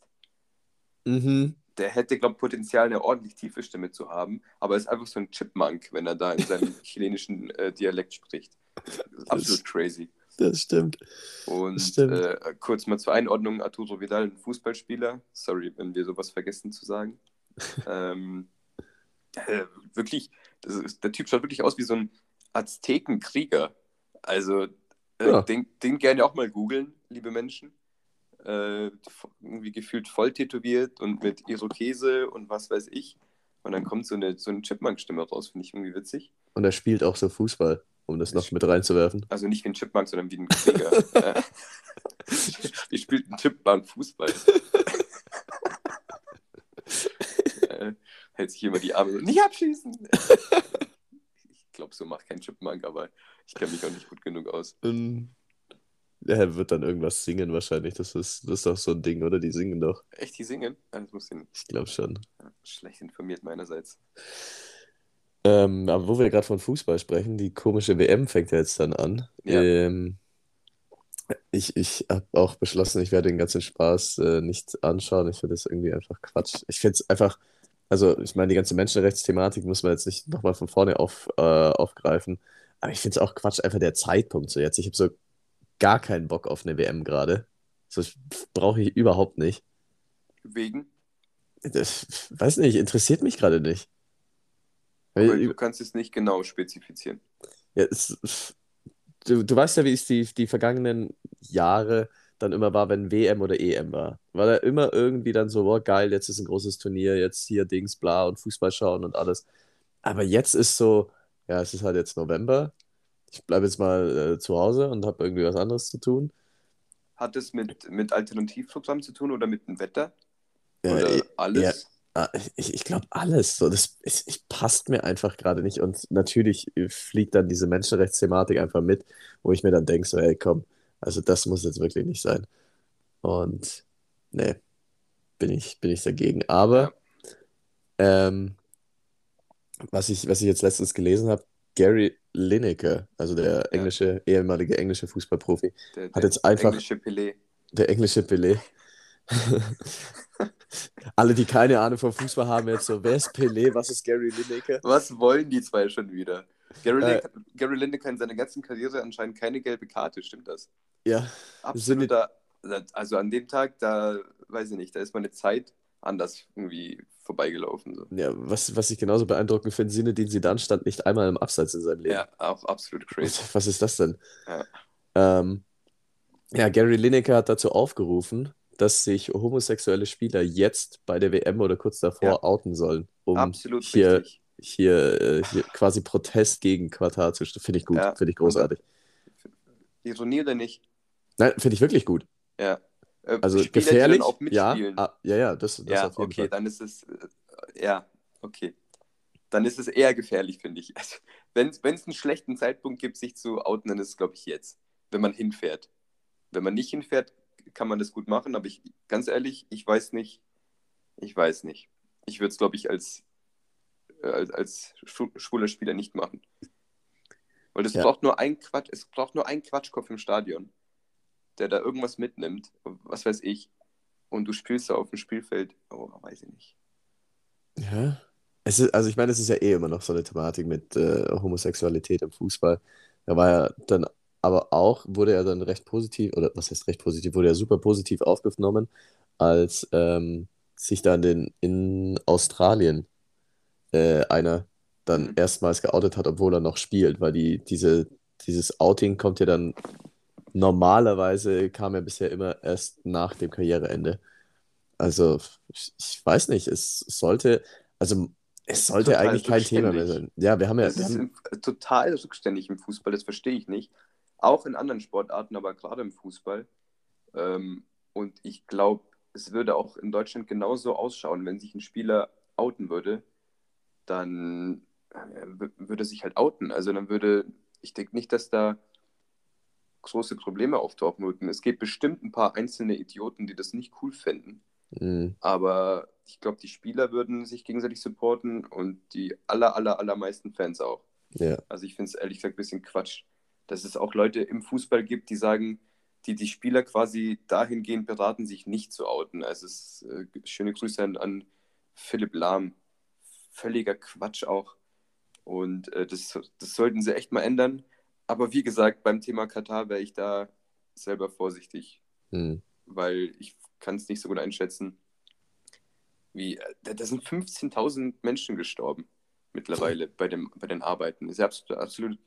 Mhm. 1.04 1.56
der 1.78 1.88
hätte, 1.88 2.18
glaube 2.18 2.34
ich, 2.34 2.38
Potenzial, 2.38 2.86
eine 2.86 3.02
ordentlich 3.02 3.34
tiefe 3.34 3.62
Stimme 3.62 3.90
zu 3.90 4.08
haben, 4.08 4.42
aber 4.60 4.76
ist 4.76 4.88
einfach 4.88 5.06
so 5.06 5.18
ein 5.18 5.30
Chipmunk, 5.30 5.88
wenn 5.92 6.06
er 6.06 6.14
da 6.14 6.32
in 6.32 6.44
seinem 6.44 6.74
chilenischen 6.82 7.50
äh, 7.50 7.72
Dialekt 7.72 8.14
spricht. 8.14 8.56
Absolut 9.28 9.64
crazy. 9.64 10.08
Das 10.38 10.60
stimmt. 10.62 10.96
Und 11.46 11.78
Stimmt. 11.78 12.12
äh, 12.12 12.54
kurz 12.58 12.86
mal 12.86 12.98
zur 12.98 13.12
Einordnung: 13.12 13.60
Arturo 13.62 14.00
Vidal, 14.00 14.24
ein 14.24 14.36
Fußballspieler. 14.36 15.20
Sorry, 15.32 15.72
wenn 15.76 15.94
wir 15.94 16.04
sowas 16.04 16.30
vergessen 16.30 16.72
zu 16.72 16.84
sagen. 16.84 17.18
ähm, 17.86 18.48
äh, 19.46 19.64
wirklich, 19.94 20.30
das 20.62 20.76
ist, 20.76 21.04
der 21.04 21.12
Typ 21.12 21.28
schaut 21.28 21.42
wirklich 21.42 21.62
aus 21.62 21.76
wie 21.78 21.82
so 21.82 21.94
ein 21.94 22.10
Aztekenkrieger. 22.52 23.74
Also, 24.22 24.64
äh, 24.64 24.68
Ja. 25.20 25.42
den, 25.42 25.66
den 25.82 25.98
gerne 25.98 26.24
auch 26.24 26.34
mal 26.34 26.50
googeln, 26.50 26.94
liebe 27.08 27.30
Menschen. 27.30 27.72
Äh, 28.44 28.90
irgendwie 29.40 29.70
gefühlt 29.70 30.08
voll 30.08 30.32
tätowiert 30.32 31.00
und 31.00 31.22
mit 31.22 31.48
Irokese 31.48 32.28
und 32.28 32.48
was 32.50 32.70
weiß 32.70 32.88
ich. 32.90 33.16
Und 33.62 33.72
dann 33.72 33.84
kommt 33.84 34.06
so 34.06 34.16
eine, 34.16 34.36
so 34.36 34.50
eine 34.50 34.62
Chipmunk-Stimme 34.62 35.22
raus, 35.22 35.50
finde 35.50 35.64
ich 35.66 35.72
irgendwie 35.74 35.94
witzig. 35.94 36.32
Und 36.54 36.64
er 36.64 36.72
spielt 36.72 37.04
auch 37.04 37.14
so 37.14 37.28
Fußball, 37.28 37.82
um 38.12 38.18
das 38.18 38.34
noch 38.34 38.50
mit 38.52 38.64
reinzuwerfen. 38.64 39.26
Also 39.28 39.48
nicht 39.48 39.64
wie 39.64 39.68
ein 39.70 39.74
Chipmunk, 39.74 40.08
sondern 40.08 40.30
wie 40.30 40.38
ein 40.38 40.48
Krieger. 40.48 40.92
Äh, 41.14 41.42
Wie 42.90 42.98
spielt 43.02 43.30
ein 43.30 43.36
Chipmunk 43.36 43.88
Fußball? 43.88 44.30
äh, 47.68 47.92
hält 48.32 48.50
sich 48.50 48.62
immer 48.64 48.78
die 48.78 48.94
Arme 48.94 49.12
und 49.12 49.24
nicht 49.24 49.42
abschießen. 49.42 50.08
ich 51.50 51.72
glaube, 51.72 51.94
so 51.94 52.04
macht 52.04 52.26
kein 52.28 52.40
Chipmunk, 52.40 52.84
aber 52.84 53.08
ich 53.46 53.54
kenne 53.54 53.72
mich 53.72 53.84
auch 53.84 53.90
nicht 53.90 54.08
gut 54.08 54.22
genug 54.22 54.48
aus. 54.48 54.76
Ähm, 54.82 55.30
Er 56.26 56.54
wird 56.54 56.70
dann 56.70 56.82
irgendwas 56.82 57.24
singen 57.24 57.52
wahrscheinlich. 57.52 57.94
Das 57.94 58.14
ist, 58.14 58.44
das 58.44 58.60
ist 58.60 58.66
doch 58.66 58.76
so 58.76 58.92
ein 58.92 59.02
Ding, 59.02 59.22
oder? 59.22 59.40
Die 59.40 59.52
singen 59.52 59.80
doch. 59.80 60.04
Echt, 60.10 60.38
die 60.38 60.44
singen? 60.44 60.76
Ich 60.94 61.12
nicht. 61.32 61.48
Ich 61.54 61.66
glaube 61.66 61.88
schon. 61.88 62.18
Schlecht 62.62 63.00
informiert 63.00 63.42
meinerseits. 63.42 63.98
Ähm, 65.44 65.88
aber 65.88 66.06
wo 66.06 66.18
wir 66.18 66.30
gerade 66.30 66.46
von 66.46 66.58
Fußball 66.58 66.98
sprechen, 66.98 67.36
die 67.36 67.52
komische 67.52 67.98
WM 67.98 68.28
fängt 68.28 68.52
ja 68.52 68.58
jetzt 68.58 68.78
dann 68.78 68.92
an. 68.92 69.28
Ja. 69.44 69.60
Ähm, 69.60 70.18
ich 71.50 71.76
ich 71.76 72.06
habe 72.10 72.26
auch 72.32 72.56
beschlossen, 72.56 73.02
ich 73.02 73.12
werde 73.12 73.28
den 73.28 73.38
ganzen 73.38 73.60
Spaß 73.60 74.18
äh, 74.18 74.40
nicht 74.40 74.82
anschauen. 74.84 75.28
Ich 75.28 75.40
finde 75.40 75.54
das 75.54 75.66
irgendwie 75.66 75.92
einfach 75.92 76.20
Quatsch. 76.20 76.62
Ich 76.68 76.78
finde 76.80 76.94
es 76.94 77.10
einfach, 77.10 77.38
also 77.88 78.18
ich 78.20 78.34
meine, 78.36 78.48
die 78.48 78.54
ganze 78.54 78.74
Menschenrechtsthematik 78.74 79.64
muss 79.64 79.82
man 79.82 79.92
jetzt 79.92 80.06
nicht 80.06 80.28
nochmal 80.28 80.54
von 80.54 80.68
vorne 80.68 80.98
auf, 81.00 81.28
äh, 81.36 81.42
aufgreifen. 81.42 82.38
Aber 82.80 82.92
ich 82.92 83.00
finde 83.00 83.16
es 83.16 83.22
auch 83.22 83.34
Quatsch, 83.34 83.60
einfach 83.64 83.78
der 83.78 83.94
Zeitpunkt 83.94 84.50
so 84.50 84.60
jetzt. 84.60 84.78
Ich 84.78 84.86
habe 84.86 84.96
so 84.96 85.10
gar 85.78 86.00
keinen 86.00 86.28
Bock 86.28 86.46
auf 86.46 86.64
eine 86.64 86.76
WM 86.78 87.04
gerade. 87.04 87.46
So 87.88 88.02
brauche 88.54 88.80
ich 88.80 88.96
überhaupt 88.96 89.38
nicht. 89.38 89.62
Wegen? 90.44 90.86
Das, 91.62 92.06
weiß 92.30 92.56
nicht, 92.58 92.76
interessiert 92.76 93.22
mich 93.22 93.36
gerade 93.36 93.60
nicht. 93.60 93.88
Weil- 95.14 95.28
Aber 95.30 95.38
du 95.38 95.54
kannst 95.54 95.80
es 95.80 95.94
nicht 95.94 96.12
genau 96.12 96.42
spezifizieren. 96.42 97.20
Ja, 97.74 97.84
es, 97.90 98.16
du, 99.26 99.42
du 99.44 99.56
weißt 99.56 99.76
ja, 99.78 99.84
wie 99.84 99.92
es 99.92 100.04
die, 100.06 100.24
die 100.24 100.46
vergangenen 100.46 101.16
Jahre 101.40 102.08
dann 102.38 102.52
immer 102.52 102.74
war, 102.74 102.88
wenn 102.88 103.10
WM 103.10 103.40
oder 103.40 103.60
EM 103.60 103.92
war. 103.92 104.18
War 104.32 104.46
da 104.46 104.56
immer 104.56 104.92
irgendwie 104.92 105.32
dann 105.32 105.48
so, 105.48 105.64
boah, 105.64 105.80
geil, 105.82 106.12
jetzt 106.12 106.28
ist 106.28 106.38
ein 106.40 106.46
großes 106.46 106.78
Turnier, 106.78 107.16
jetzt 107.18 107.46
hier 107.46 107.64
Dings, 107.64 107.96
bla 107.96 108.24
und 108.26 108.40
Fußball 108.40 108.72
schauen 108.72 109.04
und 109.04 109.16
alles. 109.16 109.46
Aber 110.02 110.22
jetzt 110.24 110.54
ist 110.54 110.76
so, 110.76 111.10
ja, 111.48 111.60
es 111.62 111.74
ist 111.74 111.82
halt 111.82 111.96
jetzt 111.96 112.16
November. 112.16 112.72
Ich 113.32 113.44
bleibe 113.46 113.66
jetzt 113.66 113.78
mal 113.78 114.34
äh, 114.34 114.38
zu 114.38 114.58
Hause 114.58 114.90
und 114.90 115.06
habe 115.06 115.24
irgendwie 115.24 115.44
was 115.44 115.56
anderes 115.56 115.88
zu 115.90 115.98
tun. 115.98 116.32
Hat 117.16 117.36
es 117.36 117.54
mit, 117.54 117.90
mit 117.90 118.12
Alternativprogramm 118.12 119.00
zu 119.02 119.12
tun 119.12 119.30
oder 119.30 119.46
mit 119.46 119.66
dem 119.66 119.78
Wetter? 119.78 120.14
Ja, 120.84 120.98
Oder 120.98 121.08
eh, 121.08 121.22
alles? 121.36 121.90
Ah, 122.14 122.28
Ich, 122.56 122.74
ich 122.74 122.84
glaube 122.84 123.06
alles. 123.10 123.56
So, 123.56 123.68
das 123.70 123.96
es, 124.02 124.22
es 124.26 124.38
passt 124.48 124.88
mir 124.90 125.02
einfach 125.04 125.36
gerade 125.36 125.62
nicht. 125.62 125.78
Und 125.80 126.10
natürlich 126.10 126.66
äh, 126.76 126.88
fliegt 126.88 127.34
dann 127.34 127.48
diese 127.48 127.66
Menschenrechtsthematik 127.66 128.58
einfach 128.58 128.82
mit, 128.82 129.04
wo 129.42 129.52
ich 129.52 129.62
mir 129.62 129.70
dann 129.70 129.86
denke, 129.86 130.06
so, 130.06 130.18
ey, 130.18 130.36
komm, 130.36 130.64
also 131.00 131.20
das 131.20 131.46
muss 131.46 131.64
jetzt 131.64 131.80
wirklich 131.80 132.04
nicht 132.06 132.20
sein. 132.22 132.46
Und 133.22 133.84
nee, 134.32 134.56
bin 135.38 135.50
ich, 135.50 135.80
bin 135.80 135.90
ich 135.90 136.02
dagegen. 136.02 136.42
Aber 136.48 136.92
ähm, 137.98 138.56
was 139.90 140.08
ich, 140.08 140.28
was 140.28 140.40
ich 140.40 140.46
jetzt 140.46 140.62
letztens 140.62 140.94
gelesen 140.94 141.28
habe, 141.28 141.44
Gary 141.74 142.16
Lineker, 142.34 143.08
also 143.16 143.34
der 143.34 143.72
englische, 143.72 144.22
ehemalige 144.26 144.76
englische 144.78 145.06
Fußballprofi, 145.06 145.72
Der, 145.96 146.04
hat 146.06 146.16
der 146.16 146.22
jetzt 146.24 146.44
einfach- 146.44 146.70
englische 146.72 146.94
Pelé. 146.94 147.34
der 147.72 147.88
englische 147.88 148.20
Pelé. 148.20 148.58
Alle, 151.16 151.34
die 151.34 151.44
keine 151.44 151.80
Ahnung 151.80 151.98
vom 151.98 152.12
Fußball 152.12 152.46
haben, 152.46 152.68
jetzt 152.68 152.86
so, 152.86 153.02
wer 153.02 153.16
ist 153.16 153.34
Pelé, 153.34 153.74
was 153.74 153.90
ist 153.90 154.04
Gary 154.04 154.30
Lineker? 154.30 154.80
Was 154.82 155.16
wollen 155.18 155.48
die 155.48 155.60
zwei 155.60 155.88
schon 155.88 156.10
wieder? 156.10 156.44
Gary, 156.82 157.02
Äh. 157.02 157.06
Lineker, 157.06 157.30
Gary 157.54 157.76
Lineker 157.76 158.08
in 158.08 158.18
seiner 158.18 158.34
ganzen 158.34 158.62
Karriere 158.62 159.02
anscheinend 159.02 159.38
keine 159.38 159.60
gelbe 159.60 159.86
Karte, 159.86 160.22
stimmt 160.22 160.48
das? 160.48 160.70
Ja, 161.04 161.26
Absoluter, 161.62 162.30
also 162.92 163.16
an 163.16 163.30
dem 163.30 163.46
Tag, 163.48 163.78
da 163.78 164.18
weiß 164.48 164.70
ich 164.70 164.76
nicht, 164.76 164.94
da 164.94 165.00
ist 165.00 165.14
meine 165.14 165.30
Zeit 165.30 165.72
anders 166.00 166.44
irgendwie 166.56 167.02
vorbeigelaufen. 167.22 167.94
So. 167.94 168.06
Ja, 168.10 168.30
was, 168.34 168.74
was 168.74 168.90
ich 168.90 168.98
genauso 168.98 169.26
beeindruckend 169.26 169.72
finde, 169.74 169.92
Sinne, 169.92 170.14
sie 170.16 170.40
dann 170.40 170.58
stand 170.58 170.86
nicht 170.86 171.06
einmal 171.06 171.28
im 171.28 171.36
Abseits 171.36 171.74
in 171.74 171.82
seinem 171.82 172.00
Leben. 172.00 172.14
Ja, 172.14 172.28
auch 172.38 172.64
absolut 172.64 173.06
crazy. 173.06 173.40
Was, 173.40 173.54
was 173.54 173.66
ist 173.66 173.82
das 173.82 173.96
denn? 173.96 174.18
Ja. 174.46 174.64
Ähm, 175.14 175.64
ja, 176.52 176.68
Gary 176.68 176.96
Lineker 176.96 177.36
hat 177.36 177.48
dazu 177.48 177.70
aufgerufen, 177.70 178.52
dass 178.82 179.04
sich 179.04 179.28
homosexuelle 179.28 180.06
Spieler 180.06 180.42
jetzt 180.42 181.06
bei 181.06 181.20
der 181.20 181.30
WM 181.30 181.60
oder 181.60 181.76
kurz 181.76 182.00
davor 182.00 182.28
Ja. 182.28 182.42
outen 182.42 182.74
sollen, 182.74 183.06
um 183.22 183.36
Absolut 183.38 183.84
hier, 183.84 184.18
richtig. 184.18 184.40
hier, 184.60 185.20
äh, 185.20 185.42
hier 185.52 185.62
quasi 185.62 186.00
Protest 186.00 186.60
gegen 186.60 186.90
Katar 186.90 187.32
zu 187.32 187.44
Finde 187.44 187.78
ich 187.78 187.86
gut, 187.86 187.98
Ja. 187.98 188.12
finde 188.16 188.30
ich 188.32 188.36
großartig. 188.36 188.80
Ironie 190.02 190.40
oder 190.40 190.56
nicht? 190.56 190.82
Nein, 191.38 191.52
finde 191.58 191.74
ich 191.76 191.80
wirklich 191.80 192.04
gut. 192.04 192.26
Ja. 192.58 192.80
Äh, 193.22 193.38
Also 193.40 193.58
Spieler, 193.60 193.84
gefährlich, 193.84 194.20
auch 194.20 194.40
ja, 194.50 194.74
mitspielen. 194.74 194.98
ah, 194.98 195.16
ja, 195.22 195.36
ja, 195.36 195.54
das, 195.54 195.76
das 195.76 195.86
ja, 195.86 196.08
auf 196.08 196.18
jeden 196.18 196.22
okay, 196.24 196.40
Fall. 196.42 196.48
dann 196.48 196.66
ist 196.66 196.80
es, 196.80 197.04
äh, 197.04 197.84
ja, 197.84 198.10
okay. 198.40 198.74
Dann 199.50 199.64
ist 199.64 199.78
es 199.78 199.86
eher 199.86 200.12
gefährlich, 200.12 200.58
finde 200.58 200.80
ich. 200.80 200.92
Also, 200.96 201.18
wenn 201.54 201.68
es 201.68 202.06
einen 202.06 202.14
schlechten 202.14 202.56
Zeitpunkt 202.56 203.00
gibt, 203.00 203.16
sich 203.16 203.36
zu 203.36 203.60
outen, 203.60 203.90
dann 203.90 204.00
ist 204.00 204.08
es, 204.08 204.16
glaube 204.16 204.34
ich, 204.34 204.46
jetzt, 204.46 204.80
wenn 205.12 205.20
man 205.20 205.32
hinfährt. 205.34 205.88
Wenn 206.50 206.64
man 206.64 206.74
nicht 206.74 206.90
hinfährt, 206.90 207.32
kann 207.74 207.88
man 207.88 207.98
das 207.98 208.12
gut 208.12 208.28
machen, 208.28 208.54
aber 208.54 208.66
ich, 208.66 208.82
ganz 209.08 209.28
ehrlich, 209.28 209.66
ich 209.70 209.86
weiß 209.86 210.12
nicht, 210.12 210.40
ich 211.16 211.36
weiß 211.36 211.64
nicht. 211.64 211.88
Ich 212.26 212.40
würde 212.40 212.48
es, 212.52 212.58
glaube 212.58 212.76
ich, 212.76 212.90
als, 212.90 213.22
äh, 214.22 214.28
als, 214.28 214.50
als 214.50 214.94
schwu- 215.04 215.36
schwuler 215.38 215.68
Spieler 215.68 215.94
nicht 215.94 216.14
machen. 216.14 216.42
Weil 217.74 217.86
es 217.86 217.94
Ja. 217.94 218.02
braucht 218.02 218.22
nur 218.22 218.38
ein 218.38 218.58
Quatsch, 218.58 218.88
es 218.92 219.06
braucht 219.06 219.34
nur 219.34 219.46
einen 219.46 219.62
Quatschkopf 219.62 220.10
im 220.10 220.18
Stadion, 220.18 220.70
der 221.58 221.68
da 221.68 221.78
irgendwas 221.78 222.18
mitnimmt, 222.18 222.72
was 222.84 223.24
weiß 223.24 223.40
ich, 223.42 223.70
und 224.28 224.44
du 224.46 224.52
spielst 224.52 224.90
da 224.90 224.94
auf 224.94 225.10
dem 225.10 225.16
Spielfeld, 225.16 225.74
oh, 225.90 226.10
weiß 226.22 226.42
ich 226.42 226.48
nicht. 226.52 226.76
Ja. 227.78 228.20
Es 228.64 228.78
ist, 228.78 228.94
also 228.94 229.08
ich 229.08 229.16
meine, 229.16 229.32
es 229.32 229.40
ist 229.40 229.48
ja 229.48 229.56
eh 229.56 229.72
immer 229.72 229.88
noch 229.88 230.02
so 230.02 230.12
eine 230.12 230.22
Thematik 230.22 230.66
mit 230.66 230.94
äh, 230.94 231.24
Homosexualität 231.30 232.22
im 232.22 232.30
Fußball. 232.30 232.80
Da 233.26 233.36
war 233.36 233.50
ja 233.50 233.74
dann 233.88 234.06
aber 234.42 234.72
auch, 234.72 235.04
wurde 235.08 235.34
er 235.34 235.44
dann 235.44 235.62
recht 235.62 235.84
positiv, 235.86 236.32
oder 236.36 236.52
was 236.54 236.70
heißt 236.70 236.88
recht 236.88 237.02
positiv, 237.02 237.34
wurde 237.34 237.48
er 237.48 237.54
super 237.54 237.78
positiv 237.78 238.22
aufgenommen, 238.22 238.88
als 239.38 239.88
ähm, 239.92 240.48
sich 240.76 241.02
dann 241.02 241.22
in, 241.24 241.54
in 241.60 242.20
Australien 242.26 243.06
äh, 243.92 244.24
einer 244.26 244.66
dann 245.04 245.30
Mhm. 245.30 245.34
erstmals 245.36 245.82
geoutet 245.82 246.16
hat, 246.16 246.26
obwohl 246.26 246.54
er 246.54 246.60
noch 246.60 246.76
spielt, 246.76 247.20
weil 247.20 247.32
die, 247.32 247.58
diese, 247.64 248.08
dieses 248.46 248.80
Outing 248.80 249.16
kommt 249.18 249.40
ja 249.40 249.46
dann 249.46 249.74
normalerweise 250.52 251.70
kam 251.70 251.94
er 251.94 252.02
bisher 252.02 252.30
immer 252.30 252.62
erst 252.62 253.04
nach 253.06 253.34
dem 253.34 253.50
Karriereende. 253.50 254.20
Also, 254.98 255.40
ich, 255.68 255.92
ich 255.98 256.22
weiß 256.24 256.48
nicht, 256.48 256.68
es 256.68 257.00
sollte, 257.00 257.62
also 257.98 258.28
es 258.66 258.86
sollte 258.86 259.12
Total 259.12 259.28
eigentlich 259.28 259.44
kein 259.44 259.64
Thema 259.64 259.92
mehr 259.92 260.06
sein. 260.06 260.30
Ja, 260.36 260.58
wir 260.60 260.68
haben 260.68 260.78
ja, 260.80 260.86
Das 260.86 260.96
wir 260.96 261.04
ist 261.04 261.14
haben, 261.14 261.32
total 261.62 262.14
rückständig 262.14 262.68
im 262.68 262.78
Fußball, 262.78 263.12
das 263.12 263.24
verstehe 263.24 263.54
ich 263.54 263.68
nicht. 263.68 263.92
Auch 264.42 264.66
in 264.66 264.76
anderen 264.76 265.00
Sportarten, 265.00 265.56
aber 265.56 265.74
gerade 265.74 266.02
im 266.02 266.12
Fußball. 266.12 266.68
Ähm, 267.34 267.86
und 268.12 268.40
ich 268.42 268.66
glaube, 268.66 269.04
es 269.34 269.52
würde 269.52 269.76
auch 269.76 269.96
in 269.96 270.12
Deutschland 270.12 270.48
genauso 270.48 270.96
ausschauen, 270.96 271.46
wenn 271.46 271.60
sich 271.60 271.74
ein 271.74 271.80
Spieler 271.80 272.30
outen 272.56 272.90
würde, 272.90 273.22
dann 274.06 274.86
äh, 275.10 275.46
würde 275.78 276.02
er 276.02 276.06
sich 276.06 276.24
halt 276.24 276.36
outen. 276.36 276.72
Also 276.72 276.92
dann 276.92 277.08
würde, 277.08 277.46
ich 277.80 277.94
denke 277.94 278.16
nicht, 278.16 278.32
dass 278.32 278.50
da 278.50 278.78
große 280.02 280.36
Probleme 280.36 280.78
auftauchen 280.80 281.24
würden. 281.24 281.48
Es 281.48 281.62
gibt 281.62 281.78
bestimmt 281.78 282.22
ein 282.22 282.32
paar 282.32 282.56
einzelne 282.56 282.96
Idioten, 282.96 283.46
die 283.46 283.54
das 283.54 283.72
nicht 283.72 283.94
cool 284.02 284.12
fänden. 284.12 284.64
mh, 284.90 285.34
Aber 285.40 286.08
ich 286.26 286.40
glaube, 286.40 286.58
die 286.58 286.68
Spieler 286.68 287.12
würden 287.12 287.44
sich 287.46 287.64
gegenseitig 287.64 288.00
supporten 288.00 288.66
und 288.66 289.00
die 289.14 289.36
aller, 289.46 289.76
aller, 289.76 290.00
allermeisten 290.00 290.52
Fans 290.52 290.80
auch. 290.80 291.04
ja, 291.34 291.58
Also 291.68 291.86
ich 291.86 291.96
finde 291.96 292.08
es 292.10 292.14
ehrlich 292.14 292.38
gesagt 292.38 292.54
ein 292.54 292.56
bisschen 292.56 292.82
Quatsch, 292.82 293.24
dass 293.66 293.84
es 293.84 293.96
auch 293.96 294.14
Leute 294.14 294.40
im 294.42 294.62
Fußball 294.62 295.04
gibt, 295.04 295.30
die 295.30 295.36
sagen, 295.36 295.80
die 296.26 296.34
die 296.34 296.46
Spieler 296.46 296.82
quasi 296.82 297.40
dahingehend 297.48 298.06
beraten, 298.06 298.46
sich 298.46 298.66
nicht 298.66 298.92
zu 298.92 299.06
outen. 299.06 299.42
Also 299.42 299.66
es 299.66 300.02
äh, 300.02 300.26
schöne 300.44 300.72
Grüße 300.72 301.02
an, 301.02 301.16
an 301.16 301.44
Philipp 301.94 302.34
Lahm. 302.34 302.74
Völliger 303.50 303.94
Quatsch 303.94 304.44
auch. 304.44 304.76
Und 305.44 305.92
äh, 305.92 306.06
das, 306.06 306.38
das 306.58 306.74
sollten 306.74 307.02
sie 307.02 307.14
echt 307.14 307.32
mal 307.32 307.42
ändern. 307.42 307.84
Aber 308.26 308.52
wie 308.52 308.62
gesagt, 308.62 309.02
beim 309.02 309.20
Thema 309.20 309.46
Katar 309.46 309.88
wäre 309.88 310.00
ich 310.00 310.12
da 310.12 310.48
selber 310.94 311.28
vorsichtig 311.28 312.00
mh, 312.30 312.62
weil 312.86 313.34
ich 313.38 313.56
kann 313.78 313.96
es 313.96 314.08
nicht 314.08 314.20
so 314.20 314.28
gut 314.28 314.38
einschätzen. 314.38 314.98
Wie, 316.32 316.56
äh, 316.56 316.74
da, 316.82 316.94
da 316.94 317.04
sind 317.04 317.24
15.000 317.24 318.14
Menschen 318.22 318.56
gestorben 318.56 319.08
mittlerweile 319.52 320.08
bei, 320.08 320.28
dem, 320.28 320.50
bei 320.56 320.66
den 320.66 320.82
Arbeiten. 320.82 321.26
Das 321.26 321.34
ist 321.34 321.38
ja 321.38 321.44
absolut, 321.46 321.78
absolut, 321.78 322.18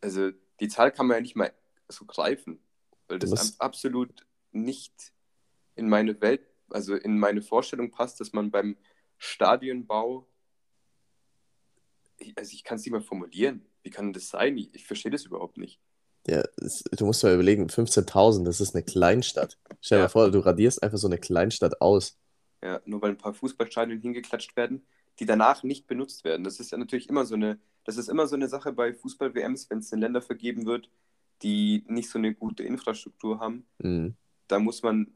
also 0.00 0.30
die 0.60 0.68
Zahl 0.68 0.92
kann 0.92 1.06
man 1.06 1.16
ja 1.16 1.20
nicht 1.20 1.36
mal 1.36 1.52
so 1.88 2.04
greifen, 2.04 2.60
weil 3.08 3.18
das 3.18 3.32
ab- 3.32 3.66
absolut 3.70 4.26
nicht 4.52 5.12
in 5.76 5.88
meine 5.88 6.20
Welt, 6.20 6.46
also 6.70 6.94
in 6.94 7.18
meine 7.18 7.42
Vorstellung 7.42 7.90
passt, 7.90 8.20
dass 8.20 8.32
man 8.32 8.50
beim 8.50 8.76
Stadionbau, 9.18 10.26
also 12.36 12.52
ich 12.52 12.64
kann 12.64 12.76
es 12.76 12.84
nicht 12.84 12.92
mal 12.92 13.00
formulieren. 13.00 13.64
Wie 13.82 13.90
kann 13.90 14.12
das 14.12 14.28
sein? 14.28 14.56
Ich, 14.58 14.74
ich 14.74 14.86
verstehe 14.86 15.12
das 15.12 15.24
überhaupt 15.24 15.56
nicht. 15.56 15.80
ja, 16.26 16.42
es, 16.56 16.82
du 16.82 17.06
musst 17.06 17.22
mal 17.22 17.32
überlegen, 17.34 17.68
15.000, 17.68 18.46
das 18.46 18.60
ist 18.60 18.74
eine 18.74 18.84
Kleinstadt. 18.84 19.58
Stell 19.80 19.98
dir 19.98 20.00
Ja. 20.00 20.04
mal 20.06 20.08
vor, 20.08 20.30
du 20.30 20.40
radierst 20.40 20.82
einfach 20.82 20.98
so 20.98 21.06
eine 21.06 21.18
Kleinstadt 21.18 21.80
aus. 21.80 22.18
Ja, 22.62 22.80
nur 22.84 23.00
weil 23.00 23.10
ein 23.10 23.18
paar 23.18 23.34
Fußballstadien 23.34 24.00
hingeklatscht 24.00 24.56
werden, 24.56 24.84
die 25.18 25.26
danach 25.26 25.62
nicht 25.62 25.86
benutzt 25.86 26.24
werden. 26.24 26.44
Das 26.44 26.60
ist 26.60 26.70
ja 26.70 26.78
natürlich 26.78 27.08
immer 27.08 27.24
so 27.24 27.34
eine, 27.34 27.58
das 27.84 27.96
ist 27.96 28.08
immer 28.08 28.26
so 28.26 28.36
eine 28.36 28.48
Sache 28.48 28.72
bei 28.72 28.92
Fußball-WMs, 28.94 29.70
wenn 29.70 29.78
es 29.78 29.92
in 29.92 30.00
Länder 30.00 30.22
vergeben 30.22 30.66
wird, 30.66 30.90
die 31.42 31.84
nicht 31.88 32.10
so 32.10 32.18
eine 32.18 32.34
gute 32.34 32.62
Infrastruktur 32.62 33.40
haben. 33.40 33.66
Mh, 33.78 34.12
Da 34.48 34.58
muss 34.58 34.82
man 34.82 35.12